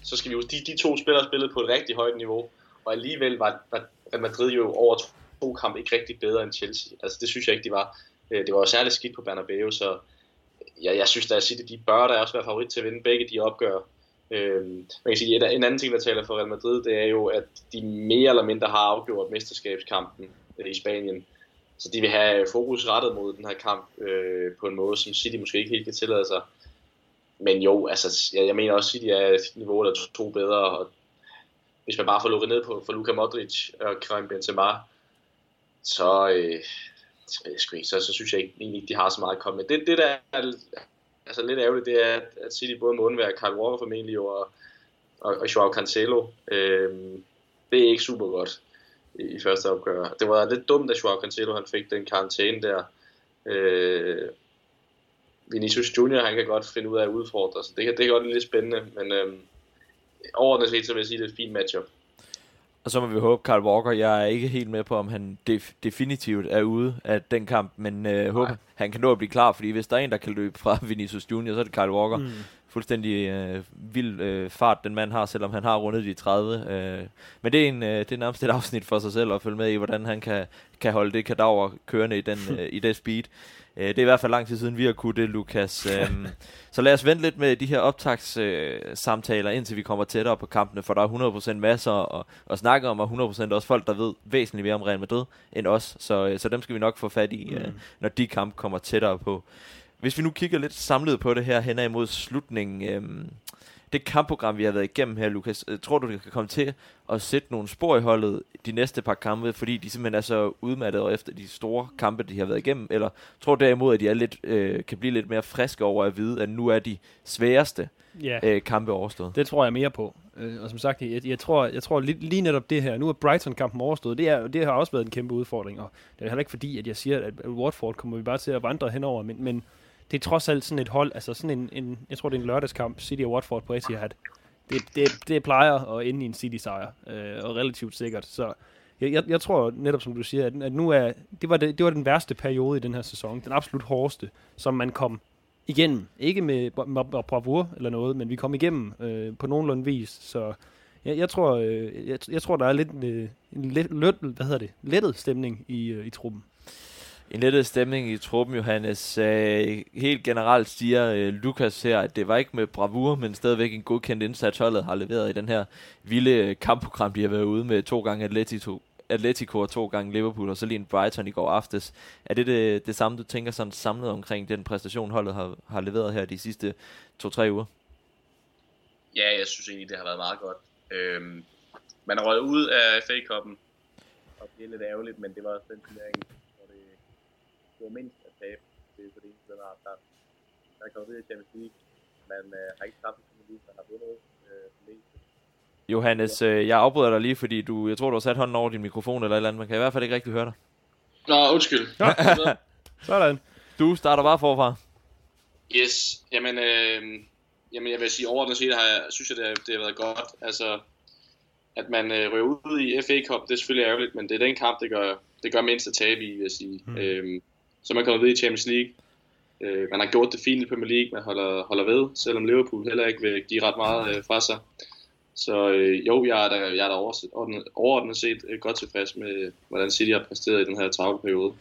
så 0.04 0.16
skal 0.16 0.30
vi 0.30 0.34
jo, 0.34 0.40
de, 0.40 0.56
de 0.66 0.76
to 0.76 0.96
spillere 0.96 1.24
spillede 1.24 1.52
på 1.52 1.60
et 1.60 1.68
rigtig 1.68 1.96
højt 1.96 2.16
niveau, 2.16 2.48
og 2.84 2.92
alligevel 2.92 3.36
var, 3.36 3.62
var 3.70 4.18
Madrid 4.18 4.50
jo 4.50 4.72
over 4.72 4.96
to 5.40 5.52
kampe 5.52 5.78
ikke 5.78 5.96
rigtig 5.96 6.20
bedre 6.20 6.42
end 6.42 6.52
Chelsea. 6.52 6.92
Altså 7.02 7.18
det 7.20 7.28
synes 7.28 7.46
jeg 7.46 7.56
ikke, 7.56 7.64
de 7.64 7.70
var. 7.70 7.98
Øh, 8.30 8.46
det 8.46 8.54
var 8.54 8.60
jo 8.60 8.66
særligt 8.66 8.94
skidt 8.94 9.14
på 9.14 9.22
Bernabeu, 9.22 9.70
så 9.70 9.98
ja, 10.82 10.96
jeg 10.96 11.08
synes 11.08 11.26
da, 11.26 11.36
at 11.36 11.42
City, 11.42 11.62
de 11.68 11.82
bør 11.86 12.06
da 12.06 12.14
også 12.14 12.32
være 12.34 12.44
favorit 12.44 12.70
til 12.70 12.80
at 12.80 12.86
vinde 12.86 13.02
begge 13.02 13.28
de 13.32 13.40
opgør. 13.40 13.78
Øhm, 14.30 14.86
man 15.04 15.12
kan 15.12 15.16
sige, 15.16 15.36
at 15.36 15.54
en 15.54 15.64
anden 15.64 15.78
ting, 15.78 15.92
der 15.92 16.00
taler 16.00 16.24
for 16.24 16.36
Real 16.36 16.48
Madrid, 16.48 16.82
det 16.82 16.98
er 16.98 17.06
jo, 17.06 17.26
at 17.26 17.44
de 17.72 17.82
mere 17.82 18.30
eller 18.30 18.42
mindre 18.42 18.66
har 18.66 18.78
afgjort 18.78 19.30
mesterskabskampen 19.30 20.28
øh, 20.58 20.70
i 20.70 20.74
Spanien. 20.74 21.26
Så 21.82 21.88
de 21.92 22.00
vil 22.00 22.10
have 22.10 22.46
fokus 22.52 22.86
rettet 22.86 23.14
mod 23.14 23.34
den 23.34 23.44
her 23.44 23.54
kamp 23.54 23.88
øh, 23.98 24.52
på 24.60 24.66
en 24.66 24.74
måde, 24.74 24.96
som 24.96 25.14
City 25.14 25.36
måske 25.36 25.58
ikke 25.58 25.70
helt 25.70 25.84
kan 25.84 25.94
tillade 25.94 26.24
sig. 26.26 26.40
Men 27.38 27.62
jo, 27.62 27.86
altså, 27.86 28.30
jeg, 28.34 28.46
jeg 28.46 28.56
mener 28.56 28.72
også, 28.72 28.88
at 28.88 28.92
City 28.92 29.06
er 29.06 29.26
et 29.28 29.40
niveau, 29.54 29.84
der 29.84 29.90
er 29.90 29.94
to 30.14 30.30
bedre. 30.30 30.78
Og 30.78 30.90
hvis 31.84 31.96
man 31.96 32.06
bare 32.06 32.20
får 32.22 32.28
lukket 32.28 32.48
ned 32.48 32.64
på 32.64 32.82
for 32.86 32.92
Luka 32.92 33.12
Modric 33.12 33.70
og 33.80 34.00
Karim 34.00 34.28
Benzema, 34.28 34.72
så, 35.82 36.28
øh, 36.28 36.60
så, 37.26 37.38
så, 37.84 38.00
så 38.00 38.12
synes 38.12 38.32
jeg 38.32 38.40
ikke, 38.40 38.54
egentlig, 38.60 38.88
de 38.88 38.94
har 38.94 39.08
så 39.08 39.20
meget 39.20 39.36
at 39.36 39.42
komme 39.42 39.56
med. 39.56 39.64
Det, 39.64 39.86
det 39.86 39.98
der 39.98 40.16
er 40.32 40.52
altså, 41.26 41.42
lidt 41.42 41.58
ærgerligt, 41.58 41.86
det 41.86 42.06
er, 42.06 42.20
at 42.44 42.54
City 42.54 42.78
både 42.80 42.96
må 42.96 43.02
undvære 43.02 43.32
Kyle 43.36 43.56
Walker 43.56 43.78
formentlig 43.78 44.18
og, 44.18 44.50
og, 45.20 45.36
og 45.36 45.54
Joao 45.54 45.72
Cancelo. 45.72 46.26
Øh, 46.48 46.90
det 47.70 47.84
er 47.84 47.88
ikke 47.88 48.02
super 48.02 48.26
godt 48.26 48.60
i, 49.14 49.40
første 49.42 49.70
opgør. 49.70 50.14
Det 50.20 50.28
var 50.28 50.50
lidt 50.50 50.68
dumt, 50.68 50.90
at 50.90 51.04
Joao 51.04 51.20
Cancelo 51.20 51.54
han 51.54 51.64
fik 51.70 51.90
den 51.90 52.04
karantæne 52.04 52.62
der. 52.62 52.82
Øh, 53.46 54.28
Vinicius 55.46 55.98
Junior, 55.98 56.20
han 56.20 56.36
kan 56.36 56.46
godt 56.46 56.66
finde 56.74 56.88
ud 56.88 56.98
af 56.98 57.02
at 57.02 57.08
udfordre, 57.08 57.64
så 57.64 57.72
det, 57.76 57.86
det 57.86 57.98
kan 57.98 58.08
godt 58.08 58.22
blive 58.22 58.34
lidt 58.34 58.44
spændende, 58.44 58.82
men 58.96 59.12
øh, 59.12 59.32
overordnet 60.34 60.70
set, 60.70 60.86
så 60.86 60.92
vil 60.92 61.00
jeg 61.00 61.06
sige, 61.06 61.16
at 61.16 61.20
det 61.20 61.26
er 61.26 61.30
et 61.30 61.36
fint 61.36 61.52
matchup. 61.52 61.84
Og 62.84 62.90
så 62.90 63.00
må 63.00 63.06
vi 63.06 63.18
håbe, 63.18 63.42
Carl 63.42 63.62
Walker, 63.62 63.90
jeg 63.90 64.22
er 64.22 64.26
ikke 64.26 64.48
helt 64.48 64.70
med 64.70 64.84
på, 64.84 64.96
om 64.96 65.08
han 65.08 65.38
def- 65.50 65.72
definitivt 65.82 66.46
er 66.50 66.62
ude 66.62 66.96
af 67.04 67.22
den 67.22 67.46
kamp, 67.46 67.72
men 67.76 68.06
øh, 68.06 68.32
håber, 68.32 68.56
han 68.74 68.92
kan 68.92 69.00
nå 69.00 69.12
at 69.12 69.18
blive 69.18 69.30
klar, 69.30 69.52
fordi 69.52 69.70
hvis 69.70 69.86
der 69.86 69.96
er 69.96 70.00
en, 70.00 70.10
der 70.10 70.16
kan 70.16 70.32
løbe 70.32 70.58
fra 70.58 70.78
Vinicius 70.82 71.30
Junior, 71.30 71.54
så 71.54 71.60
er 71.60 71.64
det 71.64 71.72
Carl 71.72 71.90
Walker. 71.90 72.16
Mm. 72.16 72.30
Fuldstændig 72.72 73.28
øh, 73.28 73.64
vild 73.72 74.20
øh, 74.20 74.50
fart, 74.50 74.78
den 74.84 74.94
mand 74.94 75.12
har, 75.12 75.26
selvom 75.26 75.52
han 75.52 75.62
har 75.62 75.76
rundet 75.76 76.04
de 76.04 76.14
30. 76.14 76.70
Øh. 76.70 77.06
Men 77.42 77.52
det 77.52 77.64
er, 77.64 77.68
en, 77.68 77.82
øh, 77.82 77.98
det 77.98 78.12
er 78.12 78.16
nærmest 78.16 78.42
et 78.42 78.50
afsnit 78.50 78.84
for 78.84 78.98
sig 78.98 79.12
selv 79.12 79.32
at 79.32 79.42
følge 79.42 79.56
med 79.56 79.70
i, 79.70 79.76
hvordan 79.76 80.06
han 80.06 80.20
kan, 80.20 80.46
kan 80.80 80.92
holde 80.92 81.12
det 81.12 81.24
kadaver 81.24 81.70
kørende 81.86 82.18
i, 82.18 82.20
den, 82.20 82.38
øh, 82.58 82.68
i 82.72 82.78
det 82.78 82.96
speed. 82.96 83.22
Øh, 83.76 83.88
det 83.88 83.98
er 83.98 84.02
i 84.02 84.04
hvert 84.04 84.20
fald 84.20 84.30
lang 84.30 84.46
tid 84.46 84.58
siden, 84.58 84.76
vi 84.76 84.84
har 84.84 84.92
kunnet 84.92 85.16
det, 85.16 85.28
Lukas. 85.28 85.86
Øhm, 85.92 86.26
så 86.70 86.82
lad 86.82 86.92
os 86.92 87.04
vente 87.04 87.22
lidt 87.22 87.38
med 87.38 87.56
de 87.56 87.66
her 87.66 87.78
optagssamtaler, 87.78 89.50
indtil 89.50 89.76
vi 89.76 89.82
kommer 89.82 90.04
tættere 90.04 90.36
på 90.36 90.46
kampene, 90.46 90.82
for 90.82 90.94
der 90.94 91.02
er 91.02 91.52
100% 91.52 91.52
masser 91.52 92.18
at, 92.18 92.24
at 92.50 92.58
snakke 92.58 92.88
om, 92.88 93.00
og 93.00 93.30
100% 93.30 93.52
også 93.54 93.66
folk, 93.66 93.86
der 93.86 93.94
ved 93.94 94.14
væsentligt 94.24 94.64
mere 94.64 94.74
om 94.74 94.82
Real 94.82 95.00
Madrid 95.00 95.24
end 95.52 95.66
os. 95.66 95.96
Så, 95.98 96.26
øh, 96.26 96.38
så 96.38 96.48
dem 96.48 96.62
skal 96.62 96.74
vi 96.74 96.80
nok 96.80 96.98
få 96.98 97.08
fat 97.08 97.32
i, 97.32 97.54
mm. 97.54 97.72
når 98.00 98.08
de 98.08 98.26
kampe 98.26 98.56
kommer 98.56 98.78
tættere 98.78 99.18
på. 99.18 99.44
Hvis 100.02 100.18
vi 100.18 100.22
nu 100.22 100.30
kigger 100.30 100.58
lidt 100.58 100.72
samlet 100.72 101.20
på 101.20 101.34
det 101.34 101.44
her 101.44 101.60
hen 101.60 101.78
imod 101.78 102.06
slutningen, 102.06 102.88
øhm, 102.88 103.30
det 103.92 104.04
kampprogram, 104.04 104.58
vi 104.58 104.64
har 104.64 104.72
været 104.72 104.84
igennem 104.84 105.16
her, 105.16 105.28
Lukas, 105.28 105.64
øh, 105.68 105.78
tror 105.82 105.98
du, 105.98 106.10
det 106.10 106.22
kan 106.22 106.30
komme 106.30 106.48
til 106.48 106.74
at 107.12 107.22
sætte 107.22 107.48
nogle 107.50 107.68
spor 107.68 107.96
i 107.96 108.00
holdet 108.00 108.42
de 108.66 108.72
næste 108.72 109.02
par 109.02 109.14
kampe, 109.14 109.52
fordi 109.52 109.76
de 109.76 109.90
simpelthen 109.90 110.14
er 110.14 110.20
så 110.20 110.52
udmattede 110.60 111.12
efter 111.12 111.32
de 111.32 111.48
store 111.48 111.88
kampe, 111.98 112.22
de 112.22 112.38
har 112.38 112.44
været 112.46 112.58
igennem? 112.58 112.86
Eller 112.90 113.08
tror 113.40 113.54
du 113.54 113.64
derimod, 113.64 113.94
at 113.94 114.00
de 114.00 114.08
er 114.08 114.14
lidt, 114.14 114.36
øh, 114.44 114.84
kan 114.84 114.98
blive 114.98 115.14
lidt 115.14 115.28
mere 115.30 115.42
friske 115.42 115.84
over 115.84 116.04
at 116.04 116.16
vide, 116.16 116.42
at 116.42 116.48
nu 116.48 116.66
er 116.66 116.78
de 116.78 116.96
sværeste 117.24 117.88
Ja. 118.22 118.38
øh, 118.42 118.62
kampe 118.62 118.92
overstået? 118.92 119.36
Det 119.36 119.46
tror 119.46 119.64
jeg 119.64 119.72
mere 119.72 119.90
på. 119.90 120.16
Øh, 120.36 120.62
og 120.62 120.70
som 120.70 120.78
sagt, 120.78 121.02
jeg, 121.02 121.26
jeg 121.26 121.38
tror, 121.38 121.66
jeg 121.66 121.82
tror 121.82 122.00
lige, 122.00 122.18
lige 122.20 122.42
netop 122.42 122.70
det 122.70 122.82
her, 122.82 122.98
nu 122.98 123.08
er 123.08 123.12
Brighton-kampen 123.12 123.80
overstået, 123.80 124.18
det, 124.18 124.28
er, 124.28 124.46
det 124.46 124.64
har 124.64 124.72
også 124.72 124.92
været 124.92 125.04
en 125.04 125.10
kæmpe 125.10 125.34
udfordring, 125.34 125.80
og 125.80 125.90
det 126.18 126.24
er 126.24 126.28
heller 126.28 126.40
ikke 126.40 126.50
fordi, 126.50 126.78
at 126.78 126.86
jeg 126.86 126.96
siger, 126.96 127.18
at 127.26 127.46
Watford 127.46 127.94
kommer 127.94 128.16
vi 128.16 128.22
bare 128.22 128.38
til 128.38 128.50
at 128.50 128.62
vandre 128.62 128.90
henover, 128.90 129.22
men, 129.22 129.44
men 129.44 129.64
det 130.12 130.18
er 130.18 130.22
trods 130.30 130.48
alt 130.48 130.64
sådan 130.64 130.78
et 130.78 130.88
hold, 130.88 131.12
altså 131.14 131.34
sådan 131.34 131.58
en, 131.58 131.68
en 131.72 131.98
jeg 132.10 132.18
tror 132.18 132.28
det 132.28 132.36
er 132.36 132.40
en 132.40 132.46
lørdagskamp, 132.46 133.00
City 133.00 133.22
og 133.22 133.30
Watford 133.30 133.62
på 133.62 133.74
Etihad. 133.74 134.08
Det, 134.70 134.82
det, 134.94 135.08
det 135.28 135.42
plejer 135.42 135.96
at 135.96 136.06
ende 136.06 136.22
i 136.22 136.24
en 136.24 136.34
City-sejr, 136.34 136.92
øh, 137.06 137.44
og 137.44 137.56
relativt 137.56 137.96
sikkert, 137.96 138.26
så 138.26 138.52
jeg, 139.00 139.12
jeg, 139.12 139.24
jeg 139.28 139.40
tror 139.40 139.72
netop, 139.76 140.02
som 140.02 140.14
du 140.14 140.22
siger, 140.22 140.46
at, 140.46 140.62
at 140.62 140.72
nu 140.72 140.88
er, 140.88 141.12
det 141.40 141.48
var, 141.48 141.56
det, 141.56 141.78
det 141.78 141.84
var 141.84 141.90
den 141.90 142.04
værste 142.04 142.34
periode 142.34 142.76
i 142.76 142.80
den 142.80 142.94
her 142.94 143.02
sæson, 143.02 143.40
den 143.40 143.52
absolut 143.52 143.82
hårdeste, 143.82 144.30
som 144.56 144.74
man 144.74 144.90
kom 144.90 145.20
igennem. 145.66 146.06
Ikke 146.18 146.42
med, 146.42 146.70
med, 146.76 146.86
med 146.86 147.22
bravur 147.22 147.68
eller 147.76 147.90
noget, 147.90 148.16
men 148.16 148.28
vi 148.28 148.36
kom 148.36 148.54
igennem 148.54 148.92
øh, 149.00 149.36
på 149.36 149.46
nogenlunde 149.46 149.84
vis, 149.84 150.08
så 150.08 150.52
jeg, 151.04 151.18
jeg, 151.18 151.28
tror, 151.28 151.54
øh, 151.54 152.08
jeg, 152.08 152.18
jeg 152.28 152.42
tror, 152.42 152.56
der 152.56 152.66
er 152.66 152.72
lidt 152.72 153.04
øh, 153.04 153.28
en 153.52 153.70
let, 153.70 153.94
let, 153.94 154.14
hvad 154.20 154.46
hedder 154.46 154.58
det, 154.58 154.70
lettet 154.82 155.16
stemning 155.16 155.64
i, 155.68 155.88
øh, 155.88 156.06
i 156.06 156.10
truppen. 156.10 156.44
En 157.32 157.40
lettet 157.40 157.66
stemning 157.66 158.10
i 158.10 158.18
truppen, 158.18 158.56
Johannes. 158.56 159.18
Øh, 159.18 159.84
helt 159.92 160.22
generelt 160.24 160.68
siger 160.68 161.12
øh, 161.12 161.34
Lukas 161.34 161.82
her, 161.82 162.00
at 162.00 162.16
det 162.16 162.28
var 162.28 162.36
ikke 162.36 162.50
med 162.52 162.66
bravur, 162.66 163.14
men 163.14 163.34
stadigvæk 163.34 163.72
en 163.74 163.82
godkendt 163.82 164.22
indsats, 164.22 164.58
holdet 164.58 164.84
har 164.84 164.94
leveret 164.94 165.30
i 165.30 165.32
den 165.32 165.48
her 165.48 165.64
vilde 166.02 166.30
øh, 166.30 166.56
kampprogram, 166.60 167.12
de 167.12 167.22
har 167.22 167.28
været 167.28 167.42
ude 167.42 167.64
med 167.64 167.82
to 167.82 168.00
gange 168.00 168.24
Atletico, 168.24 168.82
Atletico 169.08 169.58
og 169.58 169.70
to 169.70 169.86
gange 169.86 170.12
Liverpool, 170.12 170.50
og 170.50 170.56
så 170.56 170.66
lige 170.66 170.78
en 170.78 170.84
Brighton 170.84 171.28
i 171.28 171.30
går 171.30 171.50
aftes. 171.50 171.92
Er 172.24 172.34
det 172.34 172.46
det, 172.46 172.86
det 172.86 172.96
samme, 172.96 173.18
du 173.18 173.22
tænker 173.22 173.50
sådan 173.52 173.72
samlet 173.72 174.10
omkring 174.10 174.48
den 174.48 174.64
præstation, 174.64 175.10
holdet 175.10 175.34
har, 175.34 175.56
har 175.68 175.80
leveret 175.80 176.12
her 176.12 176.24
de 176.24 176.38
sidste 176.38 176.74
to-tre 177.18 177.52
uger? 177.52 177.64
Ja, 179.16 179.38
jeg 179.38 179.46
synes 179.46 179.68
egentlig, 179.68 179.88
det 179.88 179.96
har 179.96 180.04
været 180.04 180.18
meget 180.18 180.38
godt. 180.40 180.56
Øhm, 180.90 181.44
man 182.04 182.18
er 182.18 182.22
røget 182.22 182.40
ud 182.40 182.66
af 182.66 183.02
FA-koppen, 183.06 183.58
og 184.40 184.48
det 184.58 184.64
er 184.64 184.68
lidt 184.70 184.82
ærgerligt, 184.82 185.18
men 185.18 185.34
det 185.34 185.44
var 185.44 185.50
også 185.50 185.66
den 185.68 185.80
turnering, 185.88 186.14
var 187.86 187.94
mindst 187.98 188.18
at 188.28 188.32
tabe. 188.40 188.62
Det 188.96 189.02
er 189.06 189.10
for 189.14 189.20
det 189.20 189.28
eneste, 189.30 189.52
der, 189.62 189.70
der, 189.84 189.94
er 190.84 190.90
kommet 190.94 191.08
ud 191.12 191.18
i 191.22 191.26
Champions 191.28 191.52
League. 191.54 191.76
man 192.32 192.44
øh, 192.60 192.68
har 192.78 192.84
ikke 192.88 192.98
tabt 193.04 193.18
i 193.20 193.22
Premier 193.28 193.46
League, 193.50 193.64
man 193.68 193.74
har 193.80 193.86
vundet 193.90 194.16
øh, 194.48 194.66
det 194.76 194.82
meste. 194.88 195.12
Johannes, 195.88 196.42
øh, 196.42 196.68
jeg 196.68 196.78
afbryder 196.78 197.10
dig 197.10 197.20
lige, 197.20 197.36
fordi 197.36 197.62
du, 197.62 197.88
jeg 197.88 197.96
tror, 197.98 198.10
du 198.10 198.16
har 198.18 198.26
sat 198.28 198.36
hånden 198.36 198.56
over 198.56 198.70
din 198.70 198.82
mikrofon 198.82 199.22
eller 199.22 199.36
et 199.36 199.38
eller 199.38 199.48
andet. 199.48 199.58
Man 199.58 199.68
kan 199.68 199.76
i 199.76 199.82
hvert 199.84 199.92
fald 199.92 200.04
ikke 200.04 200.14
rigtig 200.14 200.32
høre 200.32 200.44
dig. 200.44 200.56
Nå, 201.28 201.38
undskyld. 201.54 201.86
Sådan. 203.10 203.38
Du 203.78 203.96
starter 203.96 204.22
bare 204.22 204.38
forfra. 204.38 204.74
Yes, 205.74 206.22
jamen, 206.32 206.58
øh, 206.58 207.02
jamen 207.72 207.92
jeg 207.92 208.00
vil 208.00 208.10
sige, 208.10 208.28
overordnet 208.28 208.56
set 208.56 208.74
har 208.74 208.86
jeg, 208.86 209.02
synes 209.10 209.30
jeg, 209.30 209.36
det 209.36 209.46
har, 209.46 209.54
det 209.54 209.74
har 209.74 209.78
været 209.78 209.96
godt. 209.96 210.28
Altså, 210.40 210.80
at 211.76 211.88
man 211.88 212.12
øh, 212.12 212.32
rører 212.32 212.42
ud 212.42 212.80
i 212.80 213.02
FA 213.02 213.20
Cup, 213.28 213.48
det 213.48 213.54
er 213.54 213.58
selvfølgelig 213.58 213.86
ærgerligt, 213.86 214.14
men 214.14 214.28
det 214.28 214.34
er 214.34 214.46
den 214.46 214.56
kamp, 214.56 214.80
det 214.80 214.90
gør, 214.90 215.14
det 215.42 215.52
gør 215.52 215.60
mindst 215.60 215.86
at 215.86 215.94
tabe 215.94 216.24
i, 216.24 216.30
vil 216.30 216.42
jeg 216.42 216.50
sige. 216.50 216.80
Mm. 216.86 216.96
Øh, 216.96 217.40
som 217.82 217.94
man 217.94 218.04
kommet 218.04 218.22
ved 218.22 218.32
i 218.32 218.36
Champions 218.36 218.66
League. 218.66 218.90
Øh, 219.60 219.90
man 219.90 220.00
har 220.00 220.10
gjort 220.10 220.32
det 220.32 220.40
fint 220.40 220.62
i 220.62 220.66
Premier 220.66 220.88
League, 220.88 221.10
man 221.12 221.22
holder, 221.22 221.62
holder 221.62 221.84
ved, 221.84 222.08
selvom 222.14 222.46
Liverpool 222.46 222.84
heller 222.84 223.06
ikke 223.06 223.20
vil 223.22 223.44
give 223.48 223.62
ret 223.62 223.76
meget 223.76 224.16
øh, 224.16 224.24
fra 224.24 224.40
sig. 224.40 224.58
Så 225.34 225.70
øh, 225.70 226.06
jo, 226.06 226.24
jeg 226.24 226.44
er 226.44 226.48
da, 226.48 226.54
jeg 226.54 226.84
er 226.84 226.88
da 226.88 226.94
overordnet, 226.94 227.64
overordnet 227.74 228.16
set 228.16 228.44
øh, 228.48 228.58
godt 228.58 228.78
tilfreds 228.78 229.16
med, 229.16 229.52
hvordan 229.68 229.90
City 229.90 230.12
har 230.12 230.24
præsteret 230.28 230.60
i 230.60 230.64
den 230.64 230.76
her 230.80 230.90
travle 230.90 231.18
periode. 231.18 231.52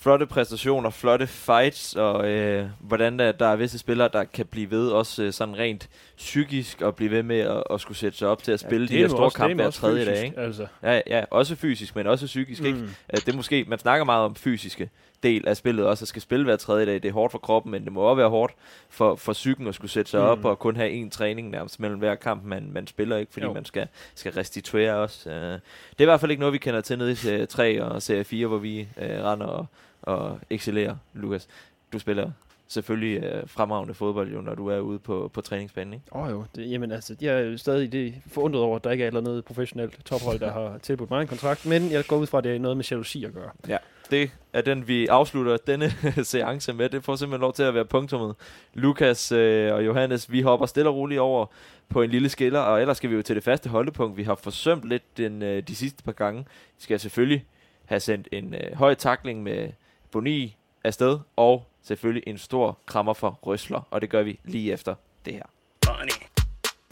Flotte 0.00 0.26
præstationer, 0.26 0.90
flotte 0.90 1.26
fights, 1.26 1.96
og 1.96 2.28
øh, 2.28 2.66
hvordan 2.80 3.18
der, 3.18 3.32
der 3.32 3.46
er 3.46 3.56
visse 3.56 3.78
spillere, 3.78 4.08
der 4.12 4.24
kan 4.24 4.46
blive 4.46 4.70
ved, 4.70 4.88
også 4.88 5.22
øh, 5.22 5.32
sådan 5.32 5.58
rent 5.58 5.88
psykisk, 6.16 6.82
og 6.82 6.96
blive 6.96 7.10
ved 7.10 7.22
med 7.22 7.40
at, 7.40 7.62
at 7.70 7.80
skulle 7.80 7.98
sætte 7.98 8.18
sig 8.18 8.28
op 8.28 8.42
til 8.42 8.52
at 8.52 8.60
spille 8.60 8.86
ja, 8.90 8.94
de 8.94 9.00
her 9.00 9.08
store 9.08 9.30
kampe 9.30 9.54
hver 9.54 9.70
tredje 9.70 10.04
dag. 10.04 10.24
Ikke? 10.24 10.40
Altså. 10.40 10.66
Ja, 10.82 11.00
ja, 11.06 11.24
også 11.30 11.56
fysisk, 11.56 11.96
men 11.96 12.06
også 12.06 12.26
psykisk. 12.26 12.60
Mm. 12.60 12.66
Ikke? 12.66 12.80
Det 13.12 13.28
er 13.28 13.36
måske, 13.36 13.64
man 13.68 13.78
snakker 13.78 14.04
meget 14.04 14.24
om 14.24 14.34
fysiske 14.34 14.90
del 15.22 15.48
af 15.48 15.56
spillet 15.56 15.86
også, 15.86 16.04
at 16.04 16.08
skal 16.08 16.22
spille 16.22 16.44
hver 16.44 16.56
tredje 16.56 16.86
dag. 16.86 16.94
Det 16.94 17.04
er 17.04 17.12
hårdt 17.12 17.32
for 17.32 17.38
kroppen, 17.38 17.72
men 17.72 17.84
det 17.84 17.92
må 17.92 18.00
også 18.00 18.16
være 18.16 18.28
hårdt 18.28 18.54
for, 18.88 19.16
for 19.16 19.32
psyken 19.32 19.66
at 19.66 19.74
skulle 19.74 19.90
sætte 19.90 20.10
sig 20.10 20.20
mm. 20.20 20.26
op 20.26 20.44
og 20.44 20.58
kun 20.58 20.76
have 20.76 20.90
en 20.90 21.10
træning 21.10 21.50
nærmest 21.50 21.80
mellem 21.80 21.98
hver 21.98 22.14
kamp, 22.14 22.44
man, 22.44 22.70
man 22.72 22.86
spiller, 22.86 23.16
ikke 23.16 23.32
fordi 23.32 23.46
jo. 23.46 23.52
man 23.52 23.64
skal, 23.64 23.88
skal 24.14 24.32
restituere 24.32 24.94
også. 24.94 25.30
Uh, 25.30 25.34
det 25.34 25.60
er 25.98 26.02
i 26.02 26.04
hvert 26.04 26.20
fald 26.20 26.30
ikke 26.30 26.40
noget, 26.40 26.52
vi 26.52 26.58
kender 26.58 26.80
til 26.80 26.98
nede 26.98 27.12
i 27.12 27.14
serie 27.14 27.46
3 27.46 27.82
og 27.82 28.02
serie 28.02 28.24
4, 28.24 28.46
hvor 28.46 28.58
vi 28.58 28.88
uh, 28.96 29.02
render 29.02 29.46
og, 29.46 29.66
og 30.08 30.38
excellerer, 30.50 30.96
Lukas. 31.14 31.48
Du 31.92 31.98
spiller 31.98 32.30
selvfølgelig 32.68 33.24
øh, 33.24 33.48
fremragende 33.48 33.94
fodbold, 33.94 34.32
jo, 34.32 34.40
når 34.40 34.54
du 34.54 34.66
er 34.66 34.78
ude 34.78 34.98
på, 34.98 35.30
på 35.34 35.40
træningsbanen, 35.40 35.94
ikke? 35.94 36.06
Åh 36.12 36.22
oh, 36.22 36.30
jo, 36.30 36.44
det, 36.54 36.70
jamen 36.70 36.92
altså, 36.92 37.16
jeg 37.20 37.34
er 37.34 37.38
jo 37.38 37.58
stadig 37.58 37.92
det 37.92 38.14
forundret 38.26 38.62
over, 38.62 38.76
at 38.76 38.84
der 38.84 38.90
ikke 38.90 39.04
er 39.04 39.10
noget 39.10 39.44
professionelt 39.44 40.04
tophold, 40.04 40.38
der 40.38 40.52
har 40.52 40.78
tilbudt 40.82 41.10
mig 41.10 41.20
en 41.20 41.26
kontrakt, 41.26 41.66
men 41.66 41.90
jeg 41.90 42.04
går 42.06 42.16
ud 42.16 42.26
fra, 42.26 42.38
at 42.38 42.44
det 42.44 42.54
er 42.54 42.58
noget 42.58 42.76
med 42.76 42.84
jalousi 42.90 43.24
at 43.24 43.34
gøre. 43.34 43.50
Ja, 43.68 43.76
det 44.10 44.30
er 44.52 44.60
den, 44.60 44.88
vi 44.88 45.06
afslutter 45.06 45.56
denne 45.56 45.90
seance 46.24 46.72
med. 46.72 46.88
Det 46.88 47.04
får 47.04 47.16
simpelthen 47.16 47.40
lov 47.40 47.52
til 47.52 47.62
at 47.62 47.74
være 47.74 47.84
punktummet. 47.84 48.34
Lukas 48.74 49.32
øh, 49.32 49.74
og 49.74 49.86
Johannes, 49.86 50.32
vi 50.32 50.40
hopper 50.40 50.66
stille 50.66 50.90
og 50.90 50.96
roligt 50.96 51.20
over 51.20 51.46
på 51.88 52.02
en 52.02 52.10
lille 52.10 52.28
skiller, 52.28 52.60
og 52.60 52.80
ellers 52.80 52.96
skal 52.96 53.10
vi 53.10 53.14
jo 53.14 53.22
til 53.22 53.36
det 53.36 53.44
faste 53.44 53.68
holdepunkt. 53.68 54.16
Vi 54.16 54.22
har 54.22 54.34
forsømt 54.34 54.84
lidt 54.84 55.16
den, 55.16 55.42
øh, 55.42 55.62
de 55.62 55.74
sidste 55.74 56.02
par 56.02 56.12
gange. 56.12 56.44
Vi 56.76 56.82
skal 56.82 57.00
selvfølgelig 57.00 57.44
have 57.84 58.00
sendt 58.00 58.28
en 58.32 58.54
øh, 58.54 58.74
høj 58.74 58.94
takling 58.94 59.42
med 59.42 59.68
Boni 60.10 60.56
afsted, 60.84 61.18
og 61.36 61.66
selvfølgelig 61.82 62.22
en 62.26 62.38
stor 62.38 62.78
krammer 62.86 63.12
for 63.12 63.38
Røsler, 63.42 63.80
og 63.90 64.00
det 64.00 64.10
gør 64.10 64.22
vi 64.22 64.40
lige 64.44 64.72
efter 64.72 64.94
det 65.24 65.34
her. 65.34 65.42
Bunny, 65.86 66.18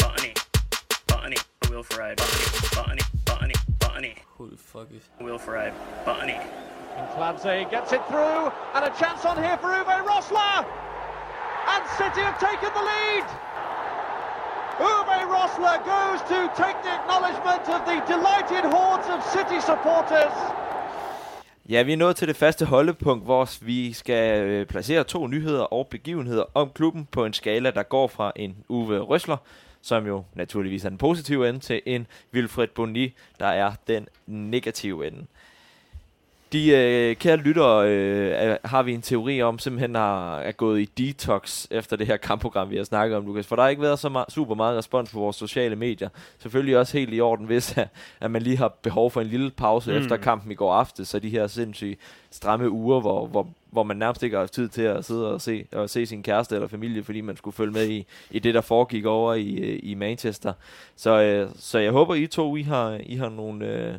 Bunny, 0.02 0.32
Bunny, 1.12 1.38
Will 1.70 1.84
Ferrari, 1.84 2.14
Bunny, 2.22 2.46
Bunny, 2.76 3.04
Bunny, 3.30 3.58
Bunny. 3.84 4.14
Who 4.38 4.46
the 4.54 4.58
fuck 4.58 4.88
is 4.98 5.04
Will 5.20 5.38
Ferrari, 5.38 5.72
Bunny. 6.04 6.38
And 6.96 7.06
Clancy 7.14 7.58
gets 7.74 7.90
it 7.92 8.02
through, 8.10 8.42
and 8.74 8.82
a 8.90 8.92
chance 9.02 9.20
on 9.30 9.36
here 9.44 9.58
for 9.62 9.70
Uwe 9.78 9.96
Rosler! 10.10 10.58
And 11.72 11.82
City 11.98 12.22
have 12.28 12.38
taken 12.48 12.70
the 12.78 12.84
lead! 12.92 13.26
Uwe 14.90 15.18
Rosler 15.34 15.78
goes 15.94 16.20
to 16.32 16.38
take 16.62 16.78
the 16.86 16.92
acknowledgement 16.98 17.64
of 17.76 17.80
the 17.90 17.98
delighted 18.12 18.64
hordes 18.74 19.08
of 19.14 19.18
City 19.36 19.60
supporters. 19.60 20.36
Ja, 21.68 21.82
vi 21.82 21.92
er 21.92 21.96
nået 21.96 22.16
til 22.16 22.28
det 22.28 22.36
faste 22.36 22.64
holdepunkt, 22.64 23.24
hvor 23.24 23.64
vi 23.64 23.92
skal 23.92 24.42
øh, 24.42 24.66
placere 24.66 25.04
to 25.04 25.26
nyheder 25.26 25.62
og 25.62 25.88
begivenheder 25.88 26.44
om 26.54 26.70
klubben 26.74 27.08
på 27.12 27.24
en 27.24 27.32
skala, 27.32 27.70
der 27.70 27.82
går 27.82 28.08
fra 28.08 28.32
en 28.36 28.56
Uwe 28.68 28.98
Røsler, 28.98 29.36
som 29.82 30.06
jo 30.06 30.24
naturligvis 30.34 30.84
er 30.84 30.88
den 30.88 30.98
positive 30.98 31.48
ende, 31.48 31.60
til 31.60 31.82
en 31.86 32.06
Wilfred 32.34 32.68
Boni, 32.68 33.14
der 33.38 33.46
er 33.46 33.72
den 33.88 34.08
negative 34.26 35.06
ende. 35.06 35.26
De 36.53 36.70
øh, 36.70 37.16
kære 37.16 37.36
lyttere 37.36 37.88
øh, 37.88 38.57
har 38.64 38.82
vi 38.82 38.94
en 38.94 39.03
teori 39.03 39.42
om, 39.42 39.59
simpelthen 39.59 39.94
har, 39.94 40.38
er 40.38 40.53
gået 40.53 40.80
i 40.80 40.84
detox 40.84 41.66
efter 41.70 41.97
det 41.97 42.07
her 42.07 42.16
kampprogram, 42.16 42.70
vi 42.70 42.76
har 42.76 42.84
snakket 42.84 43.16
om, 43.16 43.26
Lukas. 43.26 43.47
For 43.47 43.57
der 43.57 43.62
har 43.62 43.70
ikke 43.70 43.82
været 43.82 43.99
så 43.99 44.09
meget, 44.09 44.32
super 44.32 44.55
meget 44.55 44.78
respons 44.78 45.11
på 45.11 45.18
vores 45.18 45.36
sociale 45.36 45.76
medier. 45.76 46.09
Selvfølgelig 46.38 46.78
også 46.78 46.99
helt 46.99 47.14
i 47.14 47.20
orden, 47.20 47.47
hvis 47.47 47.78
at, 47.78 47.88
at 48.20 48.30
man 48.30 48.42
lige 48.42 48.57
har 48.57 48.68
behov 48.82 49.11
for 49.11 49.20
en 49.20 49.26
lille 49.26 49.51
pause 49.51 49.90
mm. 49.90 49.97
efter 49.97 50.16
kampen 50.16 50.53
i 50.53 50.55
går 50.55 50.72
aftes, 50.72 51.09
så 51.09 51.18
de 51.18 51.28
her 51.28 51.47
sindssyge 51.47 51.97
stramme 52.30 52.70
uger, 52.70 53.01
hvor, 53.01 53.26
hvor, 53.26 53.49
hvor 53.70 53.82
man 53.82 53.97
nærmest 53.97 54.22
ikke 54.22 54.36
har 54.36 54.42
haft 54.42 54.53
tid 54.53 54.68
til 54.68 54.82
at 54.82 55.05
sidde 55.05 55.32
og 55.32 55.40
se, 55.40 55.66
og 55.72 55.90
se 55.90 56.07
sin 56.07 56.22
kæreste 56.22 56.55
eller 56.55 56.68
familie, 56.68 57.05
fordi 57.05 57.20
man 57.20 57.36
skulle 57.36 57.55
følge 57.55 57.72
med 57.72 57.88
i, 57.88 58.07
i 58.30 58.38
det, 58.38 58.55
der 58.55 58.61
foregik 58.61 59.05
over 59.05 59.34
i, 59.34 59.78
i 59.78 59.94
Manchester. 59.94 60.53
Så, 60.97 61.22
øh, 61.22 61.49
så 61.57 61.78
jeg 61.78 61.92
håber, 61.92 62.14
I 62.14 62.26
to 62.26 62.57
I 62.57 62.62
har, 62.62 63.01
I 63.07 63.16
har 63.16 63.28
nogle... 63.28 63.66
Øh, 63.66 63.94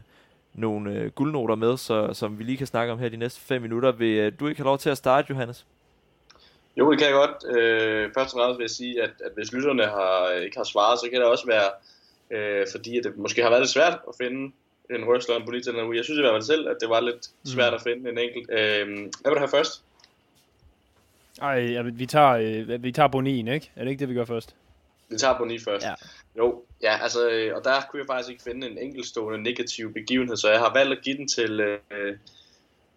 nogle 0.58 0.92
øh, 0.92 1.12
guldnoter 1.12 1.56
med, 1.56 1.78
så, 1.78 2.14
som 2.14 2.40
vi 2.40 2.44
lige 2.44 2.58
kan 2.58 2.68
snakke 2.68 2.94
om 2.94 3.00
her 3.00 3.10
de 3.10 3.18
næste 3.18 3.42
fem 3.42 3.62
minutter. 3.62 3.92
Vil 3.92 4.18
øh, 4.18 4.32
du 4.40 4.48
ikke 4.48 4.60
have 4.60 4.66
lov 4.66 4.78
til 4.78 4.90
at 4.90 4.98
starte, 4.98 5.28
Johannes? 5.30 5.66
Jo, 6.78 6.92
det 6.92 7.00
kan 7.00 7.08
jeg 7.08 7.16
godt. 7.16 7.58
Øh, 7.58 8.12
først 8.18 8.34
og 8.34 8.40
fremmest 8.40 8.58
vil 8.58 8.64
jeg 8.64 8.70
sige, 8.70 9.04
at, 9.04 9.10
at 9.26 9.32
hvis 9.36 9.54
lytterne 9.54 9.84
har, 9.84 10.30
ikke 10.30 10.58
har 10.58 10.64
svaret, 10.64 11.00
så 11.00 11.10
kan 11.12 11.22
det 11.22 11.30
også 11.30 11.48
være, 11.48 11.70
øh, 12.32 12.66
fordi 12.72 12.98
at 12.98 13.04
det 13.04 13.18
måske 13.18 13.42
har 13.42 13.50
været 13.50 13.62
lidt 13.62 13.72
svært 13.72 14.00
at 14.08 14.14
finde 14.22 14.54
en 14.90 15.04
og 15.04 15.38
en 15.38 15.46
politik 15.46 15.74
den 15.74 15.86
uge. 15.86 15.98
Jeg 15.98 16.04
synes 16.04 16.18
i 16.18 16.22
hvert 16.22 16.34
fald 16.34 16.44
selv, 16.44 16.68
at 16.68 16.78
det 16.82 16.90
var 16.90 17.00
lidt 17.00 17.28
mm. 17.44 17.50
svært 17.50 17.74
mm. 17.74 17.76
at 17.76 17.82
finde 17.82 18.10
en 18.10 18.18
enkelt. 18.18 18.50
Øh, 18.52 18.88
hvad 19.22 19.32
vil 19.32 19.34
du 19.34 19.40
have 19.40 19.56
først? 19.58 19.84
Ej, 21.42 21.82
vi 21.82 22.06
tager, 22.06 22.32
øh, 22.32 22.84
vi 22.84 22.92
tager 22.92 23.08
Bonien, 23.08 23.48
ikke? 23.48 23.72
Er 23.76 23.84
det 23.84 23.92
ikke 23.92 24.00
det, 24.00 24.10
vi 24.10 24.14
gør 24.14 24.26
først? 24.26 24.56
Vi 25.10 25.18
tager 25.18 25.38
Boni 25.38 25.60
først. 25.60 25.86
Ja. 25.86 25.94
Jo, 26.38 26.64
ja, 26.82 26.98
altså, 27.04 27.30
øh, 27.30 27.56
og 27.56 27.64
der 27.64 27.82
kunne 27.90 28.00
jeg 28.00 28.08
faktisk 28.08 28.32
ikke 28.32 28.44
finde 28.44 28.68
en 28.68 28.78
enkeltstående 28.78 29.44
negativ 29.44 29.94
begivenhed, 29.94 30.38
så 30.38 30.50
jeg 30.50 30.60
har 30.60 30.74
valgt 30.74 30.98
at 30.98 31.04
give 31.04 31.18
den 31.18 31.28
til 31.28 31.60
øh, 31.60 31.80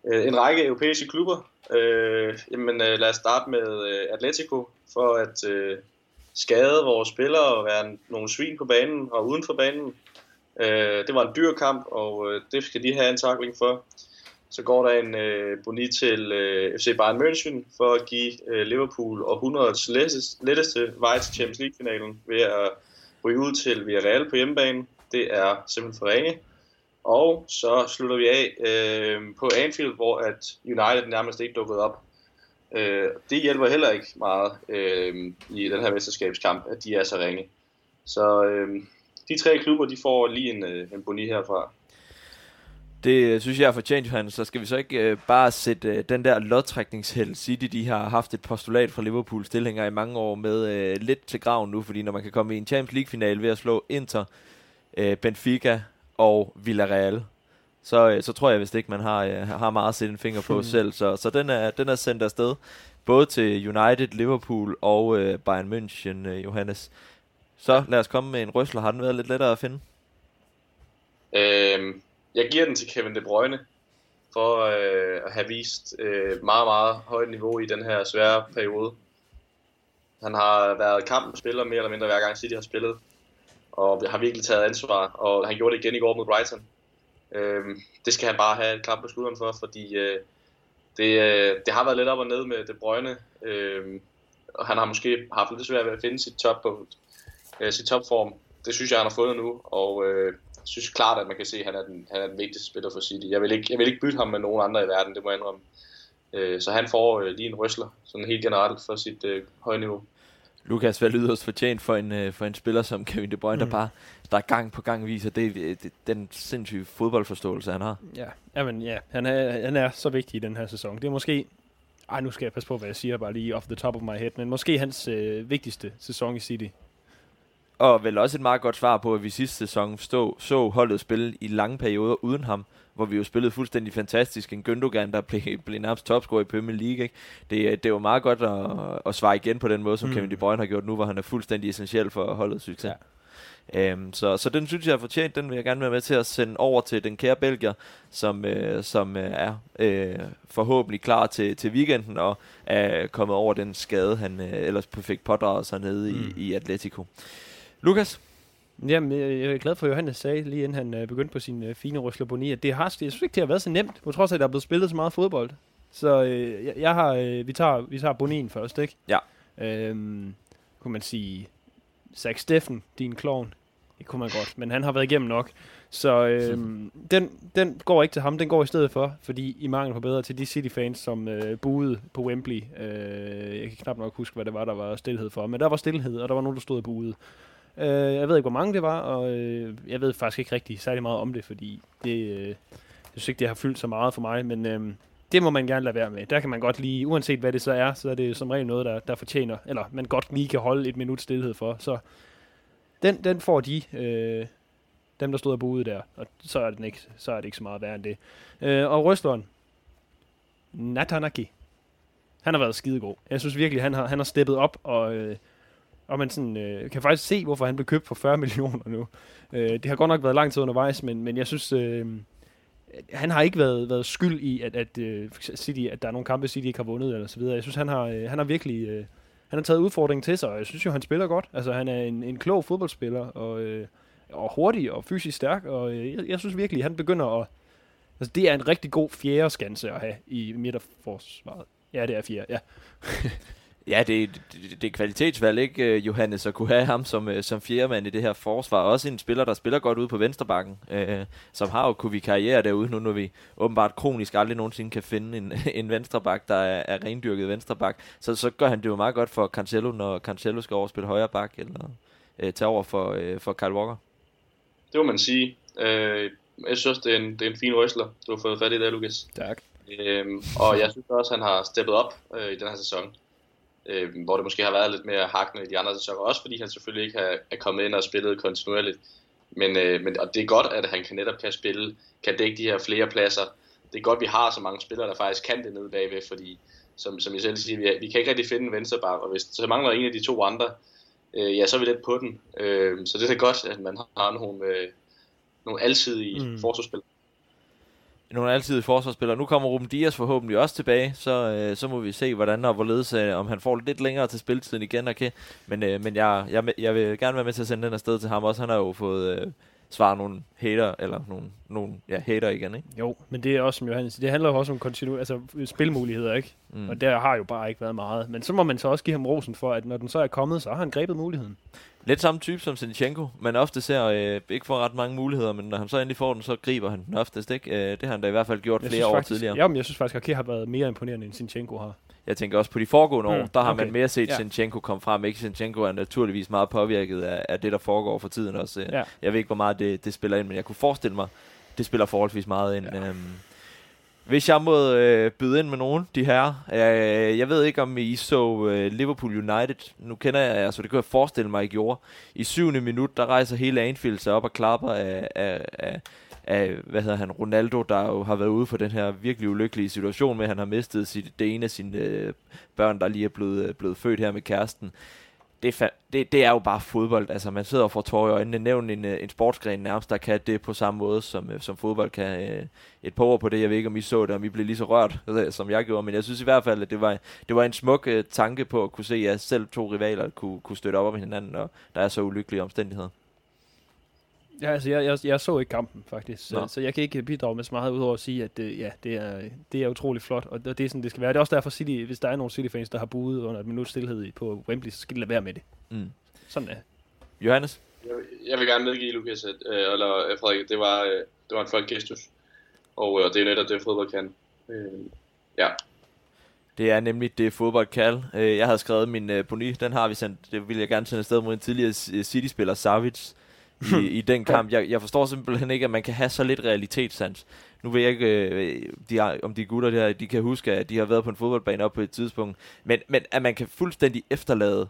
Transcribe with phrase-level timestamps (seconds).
[0.04, 1.50] øh, en række europæiske klubber.
[1.70, 5.78] Øh, jamen, øh, lad os starte med øh, Atletico, for at øh,
[6.34, 9.94] skade vores spillere og være nogle svin på banen og uden for banen.
[10.60, 13.84] Øh, det var en dyr kamp, og øh, det skal de have en takling for.
[14.50, 18.66] Så går der en øh, boni til øh, FC Bayern München for at give øh,
[18.66, 19.90] Liverpool århundredets
[20.42, 22.70] letteste vej til Champions League-finalen ved at
[23.24, 24.86] ryge ud til Villarreal på hjemmebane.
[25.12, 26.38] Det er simpelthen for ringe.
[27.04, 32.02] Og så slutter vi af øh, på Anfield, hvor at United nærmest ikke dukkede op.
[32.72, 37.18] Øh, det hjælper heller ikke meget øh, i den her mesterskabskamp, at de er så
[37.18, 37.48] ringe.
[38.04, 38.82] Så øh,
[39.28, 41.70] de tre klubber, de får lige en, øh, en boni herfra.
[43.04, 44.30] Det øh, synes jeg er fortjent, Johan.
[44.30, 48.08] Så skal vi så ikke øh, bare sætte øh, den der lodtrækningsheld City, de har
[48.08, 51.82] haft et postulat fra Liverpool stillinger i mange år med øh, lidt til graven nu,
[51.82, 54.24] fordi når man kan komme i en Champions League-finale ved at slå Inter,
[54.96, 55.82] øh, Benfica
[56.18, 57.24] og Villarreal,
[57.82, 60.18] så, øh, så tror jeg vist ikke, man har, øh, har meget at sætte en
[60.18, 60.92] finger på selv.
[60.92, 62.54] Så, så den, er, den er sendt afsted,
[63.04, 66.90] både til United, Liverpool og øh, Bayern München, øh, Johannes.
[67.56, 68.80] Så lad os komme med en røsler.
[68.80, 69.80] Har den været lidt lettere at finde?
[71.32, 72.02] Øhm,
[72.34, 73.66] jeg giver den til Kevin De Bruyne
[74.32, 78.92] for øh, at have vist øh, meget, meget højt niveau i den her svære periode.
[80.22, 82.96] Han har været kampen spiller mere eller mindre hver gang City har spillet,
[83.72, 86.62] og har virkelig taget ansvar, og han gjorde det igen i går mod Brighton.
[87.32, 87.64] Øh,
[88.04, 90.18] det skal han bare have et klap på skulderen for, fordi øh,
[90.96, 93.16] det, øh, det har været lidt op og ned med De Bruyne.
[93.42, 94.00] Øh,
[94.54, 96.86] og han har måske haft lidt svært ved at finde sit top på,
[97.60, 98.34] øh, sit topform.
[98.64, 101.58] Det synes jeg, han har fundet nu, og øh, synes klart, at man kan se,
[101.58, 103.26] at han er den, han er den vigtigste spiller for City.
[103.30, 105.30] Jeg vil, ikke, jeg vil ikke bytte ham med nogen andre i verden, det må
[105.30, 105.60] jeg indrømme.
[106.32, 109.78] Øh, så han får øh, lige en røsler, sådan helt generelt for sit øh, høje
[109.78, 110.02] niveau.
[110.64, 113.70] Lukas vel yderst fortjent for en, øh, for en spiller som Kevin De Bruyne, mm.
[113.70, 113.88] der bare
[114.32, 117.96] der gang på gang viser det, det, den sindssyge fodboldforståelse, han har.
[118.16, 118.98] Ja, Jamen, ja.
[119.08, 120.96] Han, er, han er så vigtig i den her sæson.
[120.96, 121.44] Det er måske...
[122.10, 124.02] Ej, nu skal jeg passe på, hvad jeg siger, bare lige off the top of
[124.02, 126.66] my head, men måske hans øh, vigtigste sæson i City.
[127.80, 131.00] Og vel også et meget godt svar på, at vi sidste sæson stå, så holdet
[131.00, 132.64] spille i lange perioder uden ham,
[132.94, 134.52] hvor vi jo spillede fuldstændig fantastisk.
[134.52, 137.02] En Gündogan, der blev, blev nærmest topscorer i Premier League.
[137.02, 137.14] Ikke?
[137.50, 140.14] Det, det var meget godt at, at svare igen på den måde, som mm.
[140.14, 142.90] Kevin De Bruyne har gjort nu, hvor han er fuldstændig essentiel for holdets succes.
[143.74, 143.92] Ja.
[143.92, 145.34] Um, så, så den synes jeg er fortjent.
[145.34, 147.72] Den vil jeg gerne være med til at sende over til den kære Belgier,
[148.10, 153.54] som, uh, som uh, er uh, forhåbentlig klar til, til weekenden og er kommet over
[153.54, 156.32] den skade, han uh, ellers fik pådraget sig nede mm.
[156.36, 157.06] i, i Atletico.
[157.82, 158.20] Lukas?
[158.88, 161.62] Jamen, jeg er glad for, at Johannes sagde, lige inden han øh, begyndte på sin
[161.62, 164.00] øh, fine Røsler Boni, at det har, jeg synes ikke, det har været så nemt,
[164.04, 165.50] på trods af, at der er blevet spillet så meget fodbold.
[165.90, 168.94] Så øh, jeg, jeg har, øh, vi tager, vi tager Bonin først, ikke?
[169.08, 169.18] Ja.
[169.58, 170.34] Øhm,
[170.80, 171.48] kunne man sige,
[172.16, 173.54] Zach Steffen, din klovn.
[173.98, 175.50] Det kunne man godt, men han har været igennem nok.
[175.90, 176.58] Så øh,
[177.10, 180.00] den, den går ikke til ham, den går i stedet for, fordi i mangel på
[180.00, 182.62] bedre til de City-fans, som øh, buede på Wembley.
[182.80, 185.66] Øh, jeg kan knap nok huske, hvad det var, der var stillhed for, men der
[185.66, 187.14] var stillhed, og der var nogen, der stod og buede.
[187.76, 190.80] Øh, jeg ved ikke, hvor mange det var, og øh, jeg ved faktisk ikke rigtig
[190.80, 192.56] særlig meget om det, fordi det, øh, jeg
[193.12, 194.94] synes ikke, det har fyldt så meget for mig, men øh,
[195.32, 196.26] det må man gerne lade være med.
[196.26, 198.66] Der kan man godt lige, uanset hvad det så er, så er det som regel
[198.66, 201.76] noget, der, der fortjener, eller man godt lige kan holde et minut stillhed for.
[201.78, 201.98] Så
[203.02, 204.46] den, den får de, øh,
[205.20, 207.56] dem der stod og boede der, og så er, den ikke, så er det ikke
[207.56, 208.16] så meget værd end det.
[208.60, 209.46] Øh, og Røstleren,
[210.72, 211.50] Natanaki,
[212.42, 213.14] han har været skidegod.
[213.30, 215.36] Jeg synes virkelig, han har, han har steppet op, og øh,
[216.10, 219.06] og man sådan, øh, kan faktisk se, hvorfor han blev købt for 40 millioner nu.
[219.52, 222.06] Øh, det har godt nok været lang tid undervejs, men, men jeg synes, øh,
[223.12, 226.24] han har ikke været, været skyld i, at, at, øh, City, at der er nogle
[226.24, 227.54] kampe, City ikke har vundet, eller så videre.
[227.54, 228.88] Jeg synes, han har, øh, han har virkelig...
[228.88, 229.04] Øh,
[229.48, 231.48] han har taget udfordringen til sig, og jeg synes jo, han spiller godt.
[231.52, 233.86] Altså, han er en, en klog fodboldspiller, og, øh,
[234.32, 237.46] og hurtig og fysisk stærk, og øh, jeg, jeg synes virkelig, han begynder at...
[238.20, 241.64] Altså, det er en rigtig god fjerde skanse at have i midterforsvaret.
[241.92, 242.58] Ja, det er fjerde, ja.
[243.86, 247.42] Ja, det, det, det er kvalitetsvalg, ikke, øh, Johannes, at kunne have ham som, øh,
[247.42, 248.82] som fjerdemand i det her forsvar.
[248.82, 252.18] Også en spiller, der spiller godt ud på venstrebakken, øh, som har jo kunne vi
[252.18, 256.54] karriere derude nu, når vi åbenbart kronisk aldrig nogensinde kan finde en, en venstrebak, der
[256.54, 257.98] er, er rendyrket venstrebak.
[258.20, 261.28] Så, så gør han det jo meget godt for Cancelo, når Cancelo skal overspille højre
[261.28, 261.90] bak, eller
[262.38, 263.96] øh, tage over for, øh, for Kyle Walker.
[264.92, 265.56] Det må man sige.
[265.78, 266.30] Øh,
[266.68, 268.78] jeg synes, det er en, det er en fin røsler, du har fået fat i
[268.78, 269.28] der, Lukas.
[269.34, 269.62] Tak.
[269.98, 270.26] Øh,
[270.60, 273.14] og jeg synes også, han har steppet op øh, i den her sæson
[273.86, 276.60] øh, hvor det måske har været lidt mere hakkende i de andre sæsoner, også fordi
[276.60, 278.98] han selvfølgelig ikke har, er kommet ind og spillet kontinuerligt.
[279.50, 282.56] Men, øh, men og det er godt, at han kan netop kan spille, kan dække
[282.56, 283.42] de her flere pladser.
[283.92, 286.58] Det er godt, vi har så mange spillere, der faktisk kan det nede bagved, fordi
[286.96, 289.42] som, som jeg selv siger, vi, vi kan ikke rigtig finde en venstreback, og hvis
[289.42, 290.70] så mangler en af de to andre,
[291.34, 292.40] øh, ja, så er vi lidt på den.
[292.56, 294.88] Øh, så det er godt, at man har nogle, øh,
[295.66, 296.58] nogle alsidige mm.
[296.58, 297.09] forsvarsspillere
[298.32, 299.38] nogle altid forsvarsspillere.
[299.38, 302.74] Nu kommer Ruben Dias forhåbentlig også tilbage, så, øh, så må vi se, hvordan og
[302.74, 305.08] hvorledes, øh, om han får lidt længere til spiltiden igen.
[305.08, 305.30] Okay.
[305.66, 308.18] Men, øh, men jeg, jeg, jeg vil gerne være med til at sende den afsted
[308.18, 308.62] til ham også.
[308.62, 309.46] Han har jo fået øh,
[309.90, 312.88] svaret nogle hater, eller nogle, nogle ja, hater igen, ikke?
[312.98, 316.34] Jo, men det er også, som Johannes det handler jo også om kontinu altså, spilmuligheder,
[316.34, 316.54] ikke?
[316.68, 316.88] Mm.
[316.88, 318.30] Og der har jo bare ikke været meget.
[318.30, 320.26] Men så må man så også give ham rosen for, at når den så er
[320.26, 321.56] kommet, så har han grebet muligheden.
[322.04, 325.68] Lidt samme type som Sinchenko, men ofte ser øh, ikke får ret mange muligheder, men
[325.68, 327.70] når han så endelig får den, så griber han den oftest, ikke?
[327.70, 329.56] Øh, det har han da i hvert fald gjort jeg flere år faktisk, tidligere.
[329.56, 331.94] Ja, men jeg synes faktisk, at Ake har været mere imponerende, end Sinchenko har.
[332.26, 333.84] Jeg tænker også på de foregående mm, år, der har okay.
[333.84, 334.36] man mere set ja.
[334.36, 335.24] Sinchenko komme frem.
[335.24, 338.80] Ikke Sinchenko er naturligvis meget påvirket af, af det, der foregår for tiden også.
[338.92, 339.02] Ja.
[339.22, 341.26] Jeg ved ikke, hvor meget det, det spiller ind, men jeg kunne forestille mig,
[341.78, 342.86] det spiller forholdsvis meget ind.
[342.92, 343.08] Ja.
[343.08, 343.16] Øhm,
[344.24, 346.64] hvis jeg må øh, byde ind med nogen, de her.
[346.72, 349.92] Øh, jeg ved ikke, om I så øh, Liverpool United.
[349.98, 352.00] Nu kender jeg jer, så det kan jeg forestille mig, I gjorde.
[352.34, 356.00] I syvende minut, der rejser hele Anfield sig op og klapper af, af, af,
[356.44, 359.88] af, hvad hedder han, Ronaldo, der jo har været ude for den her virkelig ulykkelige
[359.88, 362.32] situation med, at han har mistet sit, det ene af sine øh,
[362.76, 364.92] børn, der lige er blevet, øh, blevet født her med kæresten
[365.62, 367.30] det, er det, det er jo bare fodbold.
[367.30, 368.58] Altså, man sidder og får tårer i øjnene.
[368.58, 371.76] Nævn en, øh, en sportsgren nærmest, der kan det på samme måde, som, øh, som
[371.76, 372.50] fodbold kan.
[372.50, 372.66] Øh,
[373.02, 373.60] et par ord på det.
[373.60, 375.18] Jeg ved ikke, om I så det, om I blev lige så rørt,
[375.54, 376.02] som jeg gjorde.
[376.02, 378.64] Men jeg synes i hvert fald, at det var, det var en smuk øh, tanke
[378.64, 381.70] på at kunne se, at selv to rivaler kunne, kunne støtte op om hinanden, og
[381.94, 383.08] der er så ulykkelige omstændigheder.
[384.62, 386.48] Ja, altså, jeg, jeg, jeg så ikke kampen, faktisk.
[386.48, 386.66] Så, Nå.
[386.66, 389.14] så jeg kan ikke bidrage med så meget, udover at sige, at øh, ja, det
[389.14, 389.40] er,
[389.72, 391.28] det er utrolig flot, og det er sådan, det skal være.
[391.32, 393.66] Det er også derfor, City, hvis der er nogle City-fans, der har buet under et
[393.66, 395.62] minut stillhed på Wembley, så skal de lade være med det.
[395.90, 396.10] Mm.
[396.48, 396.74] Sådan er
[397.40, 397.80] Johannes?
[398.06, 401.10] Jeg, vil- jeg vil gerne medgive Lukas, at, øh, eller øh, Frederik, det var, øh,
[401.10, 402.18] det var en flot gestus.
[402.96, 404.34] Og øh, det er netop det, fodbold kan.
[404.68, 405.00] Øh,
[405.58, 405.68] ja,
[406.78, 408.24] Det er nemlig det fodbold kan.
[408.34, 411.18] Øh, Jeg havde skrevet min boni, den har vi sendt, det ville jeg gerne sende
[411.18, 411.92] afsted mod en tidligere
[412.24, 413.32] City-spiller, Savic,
[413.80, 414.72] i, i den kamp.
[414.72, 417.46] Jeg, jeg forstår simpelthen ikke, at man kan have så lidt realitetssans.
[417.82, 420.88] Nu ved jeg ikke, øh, de har, om de gutter der, de kan huske, at
[420.88, 423.68] de har været på en fodboldbane op på et tidspunkt, men, men at man kan
[423.68, 424.88] fuldstændig efterlade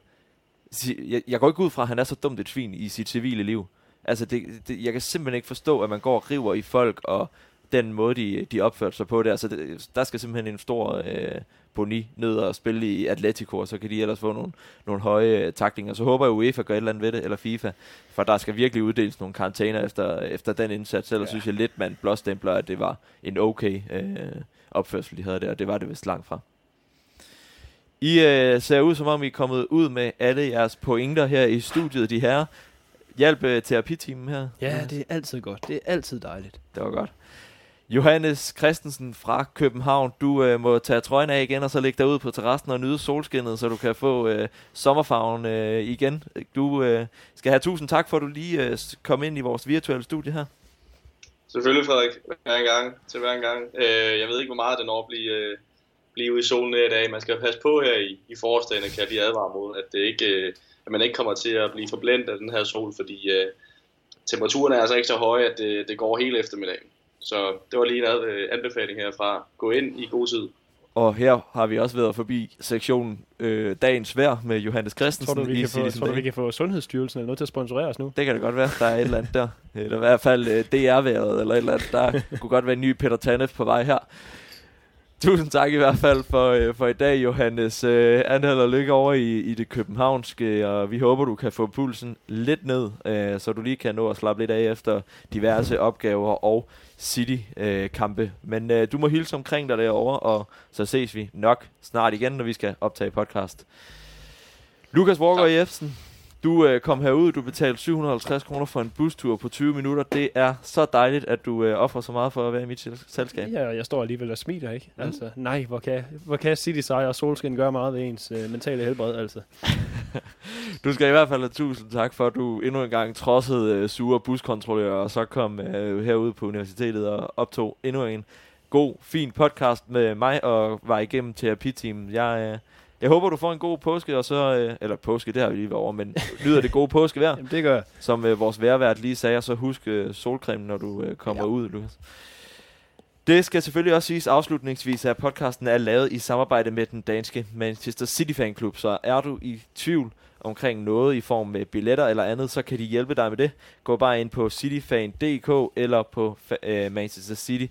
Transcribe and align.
jeg, 0.88 1.22
jeg 1.28 1.41
går 1.41 1.49
ikke 1.49 1.61
ud 1.61 1.70
fra, 1.70 1.82
at 1.82 1.88
han 1.88 1.99
er 1.99 2.05
så 2.05 2.14
dumt 2.14 2.41
et 2.41 2.49
svin 2.49 2.74
i 2.74 2.88
sit 2.88 3.09
civile 3.09 3.43
liv. 3.43 3.66
Altså, 4.05 4.24
det, 4.24 4.68
det, 4.68 4.84
jeg 4.84 4.93
kan 4.93 5.01
simpelthen 5.01 5.36
ikke 5.36 5.47
forstå, 5.47 5.80
at 5.80 5.91
man 5.91 6.01
går 6.01 6.14
og 6.16 6.30
river 6.30 6.55
i 6.55 6.62
folk, 6.62 7.01
og 7.05 7.30
den 7.72 7.93
måde, 7.93 8.14
de, 8.14 8.45
de 8.53 8.61
opførte 8.61 8.97
sig 8.97 9.07
på 9.07 9.22
der. 9.22 9.36
Så 9.36 9.49
det, 9.49 9.88
der 9.95 10.05
skal 10.05 10.20
simpelthen 10.20 10.55
en 10.55 10.59
stor 10.59 11.03
øh, 11.07 11.41
boni 11.74 12.06
ned 12.16 12.36
og 12.36 12.54
spille 12.54 12.86
i 12.86 13.06
Atletico, 13.06 13.58
og 13.58 13.68
så 13.68 13.78
kan 13.78 13.90
de 13.90 14.02
ellers 14.02 14.18
få 14.18 14.32
nogle, 14.32 14.52
nogle 14.86 15.02
høje 15.02 15.38
øh, 15.38 15.52
taklinger. 15.52 15.94
Så 15.94 16.04
håber 16.04 16.26
jeg, 16.26 16.32
UEFA 16.32 16.62
gør 16.62 16.74
et 16.74 16.76
eller 16.76 16.92
andet 16.92 17.02
ved 17.02 17.12
det, 17.12 17.24
eller 17.24 17.36
FIFA, 17.36 17.70
for 18.10 18.24
der 18.24 18.38
skal 18.38 18.56
virkelig 18.56 18.82
uddeles 18.82 19.20
nogle 19.20 19.32
karantæner 19.32 19.84
efter, 19.84 20.18
efter 20.18 20.52
den 20.52 20.70
indsats. 20.70 21.12
Ellers 21.12 21.26
ja. 21.26 21.30
synes 21.30 21.46
jeg 21.46 21.54
lidt, 21.54 21.78
man 21.78 21.98
blåstempler, 22.00 22.52
at 22.52 22.68
det 22.68 22.78
var 22.78 22.96
en 23.22 23.38
okay 23.38 23.82
øh, 23.90 24.42
opførsel, 24.70 25.16
de 25.16 25.22
havde 25.22 25.40
der, 25.40 25.50
og 25.50 25.58
det 25.58 25.66
var 25.66 25.78
det 25.78 25.88
vist 25.88 26.06
langt 26.06 26.26
fra. 26.26 26.40
I 28.00 28.20
øh, 28.20 28.62
ser 28.62 28.80
ud, 28.80 28.94
som 28.94 29.06
om 29.06 29.22
I 29.22 29.26
er 29.26 29.30
kommet 29.30 29.66
ud 29.70 29.88
med 29.88 30.12
alle 30.18 30.42
jeres 30.42 30.76
pointer 30.76 31.26
her 31.26 31.44
i 31.44 31.60
studiet, 31.60 32.10
de 32.10 32.20
her. 32.20 32.44
Hjælp 33.16 33.44
øh, 33.44 33.62
terapiteamen 33.62 34.28
her. 34.28 34.48
Ja, 34.60 34.86
det 34.90 34.98
er 34.98 35.04
altid 35.08 35.40
godt. 35.40 35.68
Det 35.68 35.76
er 35.76 35.92
altid 35.92 36.20
dejligt. 36.20 36.60
Det 36.74 36.82
var 36.82 36.90
godt. 36.90 37.12
Johannes 37.91 38.55
Christensen 38.59 39.14
fra 39.14 39.45
København, 39.55 40.12
du 40.20 40.45
øh, 40.45 40.61
må 40.61 40.78
tage 40.78 41.01
trøjen 41.01 41.30
af 41.30 41.43
igen, 41.43 41.62
og 41.62 41.70
så 41.70 41.80
lægge 41.80 41.99
dig 41.99 42.07
ud 42.07 42.18
på 42.18 42.30
terrassen 42.30 42.70
og 42.70 42.80
nyde 42.80 42.99
solskinnet, 42.99 43.59
så 43.59 43.68
du 43.68 43.76
kan 43.76 43.95
få 43.95 44.28
øh, 44.28 44.49
sommerfarven 44.72 45.47
øh, 45.47 45.84
igen. 45.84 46.24
Du 46.55 46.82
øh, 46.82 47.07
skal 47.34 47.51
have 47.51 47.61
tusind 47.61 47.88
tak 47.88 48.09
for, 48.09 48.16
at 48.16 48.20
du 48.20 48.26
lige 48.26 48.66
øh, 48.66 48.78
kom 49.03 49.22
ind 49.22 49.38
i 49.38 49.41
vores 49.41 49.68
virtuelle 49.68 50.05
studie 50.05 50.32
her. 50.32 50.45
selvfølgelig 51.49 51.86
Frederik, 51.86 52.11
hver 52.43 52.57
en 52.57 52.64
gang, 52.64 52.97
til 53.09 53.20
hver 53.20 53.32
en 53.32 53.41
gang. 53.41 53.62
Øh, 53.74 54.20
jeg 54.20 54.28
ved 54.28 54.38
ikke, 54.41 54.49
hvor 54.49 54.62
meget 54.64 54.78
det 54.78 54.86
når 54.86 54.99
at 54.99 55.09
blive, 55.09 55.32
øh, 55.32 55.59
blive 56.12 56.32
ude 56.32 56.41
i 56.41 56.43
solen 56.43 56.74
i 56.74 56.88
dag. 56.88 57.11
Man 57.11 57.20
skal 57.20 57.41
passe 57.41 57.61
på 57.61 57.80
her 57.80 57.97
i, 57.99 58.18
i 58.28 58.34
forårsdagen, 58.41 58.82
kan 58.82 58.99
jeg 58.99 59.09
lige 59.09 59.22
advare 59.22 59.55
mod, 59.55 59.76
at, 59.78 59.84
det 59.93 59.99
ikke, 59.99 60.26
øh, 60.26 60.53
at 60.86 60.93
man 60.93 61.01
ikke 61.01 61.14
kommer 61.14 61.34
til 61.34 61.55
at 61.55 61.72
blive 61.72 61.88
forblændt 61.88 62.30
af 62.30 62.38
den 62.38 62.51
her 62.51 62.64
sol, 62.64 62.93
fordi 62.97 63.30
øh, 63.30 63.47
temperaturen 64.30 64.72
er 64.72 64.80
altså 64.80 64.95
ikke 64.95 65.09
så 65.09 65.16
høje, 65.16 65.45
at 65.45 65.59
det, 65.59 65.88
det 65.88 65.99
går 65.99 66.18
hele 66.18 66.38
eftermiddagen. 66.38 66.86
Så 67.20 67.52
det 67.70 67.78
var 67.78 67.84
lige 67.84 67.98
en 67.98 68.48
anbefaling 68.52 68.98
herfra. 68.98 69.46
Gå 69.58 69.70
ind 69.70 70.00
i 70.00 70.08
god 70.10 70.26
tid. 70.26 70.48
Og 70.94 71.14
her 71.14 71.38
har 71.52 71.66
vi 71.66 71.78
også 71.78 71.96
været 71.96 72.16
forbi 72.16 72.56
sektionen 72.60 73.24
øh, 73.38 73.76
Dagens 73.82 74.16
Vejr 74.16 74.36
med 74.44 74.58
Johannes 74.58 74.92
Christensen 74.98 75.34
Tror 75.34 75.44
du, 75.44 75.50
vi 75.50 75.58
i 75.58 75.60
kan, 75.60 75.68
få, 75.68 75.90
tror 75.90 76.06
du, 76.06 76.12
vi 76.12 76.22
kan 76.22 76.32
få 76.32 76.50
Sundhedsstyrelsen 76.50 77.20
eller 77.20 77.26
noget 77.26 77.38
til 77.38 77.44
at 77.44 77.48
sponsorere 77.48 77.86
os 77.88 77.98
nu? 77.98 78.12
Det 78.16 78.24
kan 78.24 78.34
det 78.34 78.42
godt 78.42 78.56
være, 78.56 78.68
der 78.78 78.86
er 78.86 78.94
et 78.94 79.00
eller 79.00 79.18
andet 79.18 79.34
der. 79.34 79.48
Eller 79.74 79.96
i 79.96 79.98
hvert 79.98 80.20
fald 80.20 80.48
øh, 80.48 80.64
DR-været, 80.64 81.40
eller 81.40 81.54
et 81.54 81.58
eller 81.58 81.72
andet. 81.72 81.88
Der 81.92 82.20
kunne 82.40 82.50
godt 82.50 82.66
være 82.66 82.72
en 82.72 82.80
ny 82.80 82.92
Peter 82.92 83.16
Tanef 83.16 83.54
på 83.54 83.64
vej 83.64 83.82
her. 83.82 83.98
Tusind 85.20 85.50
tak 85.50 85.72
i 85.72 85.76
hvert 85.76 85.96
fald 85.96 86.24
for, 86.24 86.50
øh, 86.50 86.74
for 86.74 86.86
i 86.86 86.92
dag, 86.92 87.16
Johannes. 87.16 87.84
Øh, 87.84 88.22
Anheld 88.26 88.58
og 88.58 88.68
lykke 88.68 88.92
over 88.92 89.12
i, 89.12 89.38
i 89.38 89.54
det 89.54 89.68
københavnske, 89.68 90.68
og 90.68 90.90
vi 90.90 90.98
håber, 90.98 91.24
du 91.24 91.34
kan 91.34 91.52
få 91.52 91.66
pulsen 91.66 92.16
lidt 92.26 92.66
ned, 92.66 92.90
øh, 93.04 93.40
så 93.40 93.52
du 93.52 93.62
lige 93.62 93.76
kan 93.76 93.94
nå 93.94 94.10
at 94.10 94.16
slappe 94.16 94.42
lidt 94.42 94.50
af 94.50 94.72
efter 94.72 95.00
diverse 95.32 95.80
opgaver 95.80 96.44
og 96.44 96.68
City-kampe. 96.98 98.32
Men 98.42 98.70
øh, 98.70 98.88
du 98.92 98.98
må 98.98 99.08
hilse 99.08 99.36
omkring 99.36 99.68
dig 99.68 99.78
derovre, 99.78 100.18
og 100.18 100.48
så 100.72 100.84
ses 100.86 101.14
vi 101.14 101.30
nok 101.32 101.66
snart 101.82 102.14
igen, 102.14 102.32
når 102.32 102.44
vi 102.44 102.52
skal 102.52 102.74
optage 102.80 103.10
podcast. 103.10 103.66
Lukas 104.92 105.20
Walker 105.20 105.44
Jebsen, 105.44 105.96
du 106.45 106.66
øh, 106.66 106.80
kom 106.80 107.01
herud, 107.01 107.32
du 107.32 107.43
betalte 107.43 107.80
750 107.80 108.43
kroner 108.43 108.64
for 108.66 108.80
en 108.80 108.93
bustur 108.97 109.36
på 109.36 109.49
20 109.49 109.74
minutter. 109.74 110.03
Det 110.03 110.30
er 110.34 110.55
så 110.62 110.86
dejligt, 110.93 111.24
at 111.24 111.45
du 111.45 111.64
øh, 111.64 111.78
offrer 111.78 112.01
så 112.01 112.12
meget 112.12 112.32
for 112.32 112.47
at 112.49 112.53
være 112.53 112.62
i 112.62 112.66
mit 112.66 112.80
sel- 112.80 113.05
selskab. 113.07 113.49
Ja, 113.53 113.68
og 113.68 113.76
jeg 113.76 113.84
står 113.84 114.03
alligevel 114.03 114.30
og 114.30 114.38
smiler, 114.38 114.70
ikke? 114.70 114.93
Mm. 114.97 115.03
Altså, 115.03 115.30
nej, 115.36 115.64
hvor 115.68 115.78
kan, 115.78 116.05
hvor 116.24 116.36
kan 116.36 116.57
City 116.57 116.80
sejre 116.80 117.09
og 117.09 117.14
solskin 117.14 117.57
gøre 117.57 117.72
meget 117.72 117.95
ved 117.95 118.01
ens 118.01 118.32
øh, 118.34 118.51
mentale 118.51 118.84
helbred, 118.84 119.14
altså. 119.16 119.41
Du 120.84 120.93
skal 120.93 121.09
i 121.09 121.11
hvert 121.11 121.28
fald 121.28 121.41
have 121.41 121.49
tusind 121.49 121.91
tak 121.91 122.14
for, 122.14 122.26
at 122.26 122.34
du 122.34 122.61
endnu 122.61 122.82
en 122.84 122.91
gang 122.91 123.16
trodsede 123.16 123.74
øh, 123.74 123.88
sure 123.88 124.20
buskontrollører, 124.20 124.95
og 124.95 125.11
så 125.11 125.24
kom 125.24 125.61
øh, 125.61 126.05
herud 126.05 126.32
på 126.32 126.47
universitetet 126.47 127.09
og 127.09 127.32
optog 127.36 127.76
endnu 127.82 128.05
en 128.07 128.24
god, 128.70 128.95
fin 129.01 129.30
podcast 129.32 129.91
med 129.91 130.14
mig 130.14 130.45
og 130.45 130.80
var 130.82 130.99
igennem 130.99 131.34
terapiteamen. 131.34 132.12
Jeg, 132.12 132.51
øh, 132.53 132.59
jeg 133.01 133.09
håber, 133.09 133.30
du 133.30 133.36
får 133.36 133.53
en 133.53 133.59
god 133.59 133.78
påske, 133.78 134.18
og 134.18 134.24
så, 134.24 134.55
øh, 134.55 134.76
eller 134.80 134.96
påske, 134.96 135.32
det 135.32 135.42
har 135.42 135.48
vi 135.48 135.57
lige 135.57 135.70
været 135.70 135.80
over, 135.80 135.92
men 135.92 136.14
nyder 136.44 136.61
det 136.61 136.72
gode 136.72 136.88
påskevejr, 136.88 137.30
Jamen, 137.36 137.48
det 137.51 137.62
gør 137.62 137.74
jeg. 137.74 137.82
som 138.01 138.24
øh, 138.24 138.40
vores 138.40 138.61
vejrvært 138.61 139.01
lige 139.01 139.16
sagde, 139.16 139.36
og 139.36 139.44
så 139.44 139.55
husk 139.55 139.82
øh, 139.86 140.14
solcreme, 140.14 140.66
når 140.66 140.76
du 140.76 141.03
øh, 141.03 141.16
kommer 141.16 141.42
ja. 141.42 141.48
Ud, 141.48 141.68
Lukas. 141.68 141.98
Det 143.26 143.44
skal 143.44 143.62
selvfølgelig 143.62 143.94
også 143.94 144.07
siges 144.07 144.26
afslutningsvis, 144.26 145.05
at 145.05 145.16
podcasten 145.16 145.66
er 145.66 145.78
lavet 145.78 146.12
i 146.12 146.18
samarbejde 146.18 146.70
med 146.70 146.86
den 146.86 147.01
danske 147.01 147.46
Manchester 147.55 148.07
City 148.07 148.32
Fan 148.32 148.55
Club, 148.55 148.76
så 148.76 148.98
er 149.03 149.20
du 149.20 149.38
i 149.42 149.62
tvivl 149.74 150.12
omkring 150.40 150.82
noget 150.82 151.14
i 151.14 151.20
form 151.20 151.46
med 151.46 151.64
billetter 151.64 152.07
eller 152.07 152.24
andet, 152.24 152.51
så 152.51 152.62
kan 152.62 152.78
de 152.78 152.84
hjælpe 152.84 153.14
dig 153.14 153.28
med 153.28 153.36
det. 153.36 153.51
Gå 153.84 153.96
bare 153.96 154.20
ind 154.20 154.30
på 154.30 154.51
cityfan.dk 154.51 155.72
eller 155.76 156.03
på 156.03 156.38
øh, 156.62 156.92
Manchester 156.92 157.34
City 157.34 157.66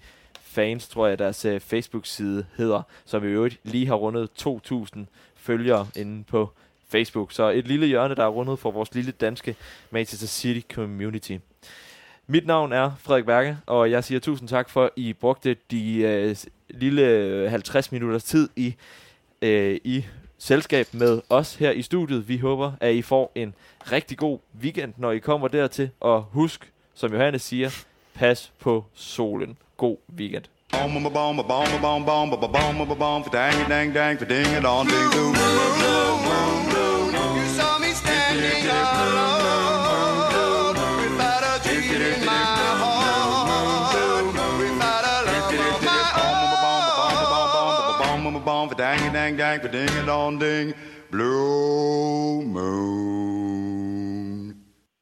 Fans, 0.49 0.87
tror 0.87 1.07
jeg 1.07 1.19
deres 1.19 1.45
øh, 1.45 1.59
Facebook-side 1.59 2.45
hedder, 2.57 2.81
som 3.05 3.23
i 3.23 3.27
øvrigt 3.27 3.59
lige 3.63 3.87
har 3.87 3.95
rundet 3.95 4.29
2.000 4.39 4.99
følgere 5.35 5.87
inde 5.95 6.23
på 6.23 6.49
Facebook. 6.87 7.31
Så 7.31 7.49
et 7.49 7.67
lille 7.67 7.87
hjørne, 7.87 8.15
der 8.15 8.23
er 8.23 8.27
rundet 8.27 8.59
for 8.59 8.71
vores 8.71 8.93
lille 8.95 9.11
danske 9.11 9.55
Manchester 9.91 10.27
City 10.27 10.73
Community. 10.73 11.37
Mit 12.27 12.47
navn 12.47 12.73
er 12.73 12.91
Frederik 12.99 13.25
Berge, 13.25 13.57
og 13.65 13.91
jeg 13.91 14.03
siger 14.03 14.19
tusind 14.19 14.49
tak 14.49 14.69
for, 14.69 14.83
at 14.83 14.89
I 14.95 15.13
brugte 15.13 15.55
de 15.71 15.97
øh, 15.97 16.35
lille 16.69 17.01
øh, 17.01 17.49
50 17.49 17.91
minutters 17.91 18.23
tid 18.23 18.49
i, 18.55 18.75
øh, 19.41 19.79
i 19.83 20.05
selskab 20.37 20.87
med 20.93 21.21
os 21.29 21.55
her 21.55 21.71
i 21.71 21.81
studiet. 21.81 22.27
Vi 22.27 22.37
håber, 22.37 22.71
at 22.79 22.93
I 22.93 23.01
får 23.01 23.31
en 23.35 23.53
rigtig 23.91 24.17
god 24.17 24.39
weekend, 24.61 24.93
når 24.97 25.11
I 25.11 25.19
kommer 25.19 25.47
dertil. 25.47 25.89
Og 25.99 26.21
husk, 26.31 26.71
som 26.93 27.13
Johannes 27.13 27.41
siger, 27.41 27.69
pas 28.13 28.51
på 28.59 28.85
solen. 28.93 29.57
God 29.79 29.97
weekend. 30.13 30.49
dang 48.79 49.11
dang 49.11 49.35
dang 49.35 49.59
ding 49.71 49.91
bom 49.97 50.05
dong 50.05 50.39
ding 50.39 50.73
blue 51.11 52.41
moon 52.45 53.88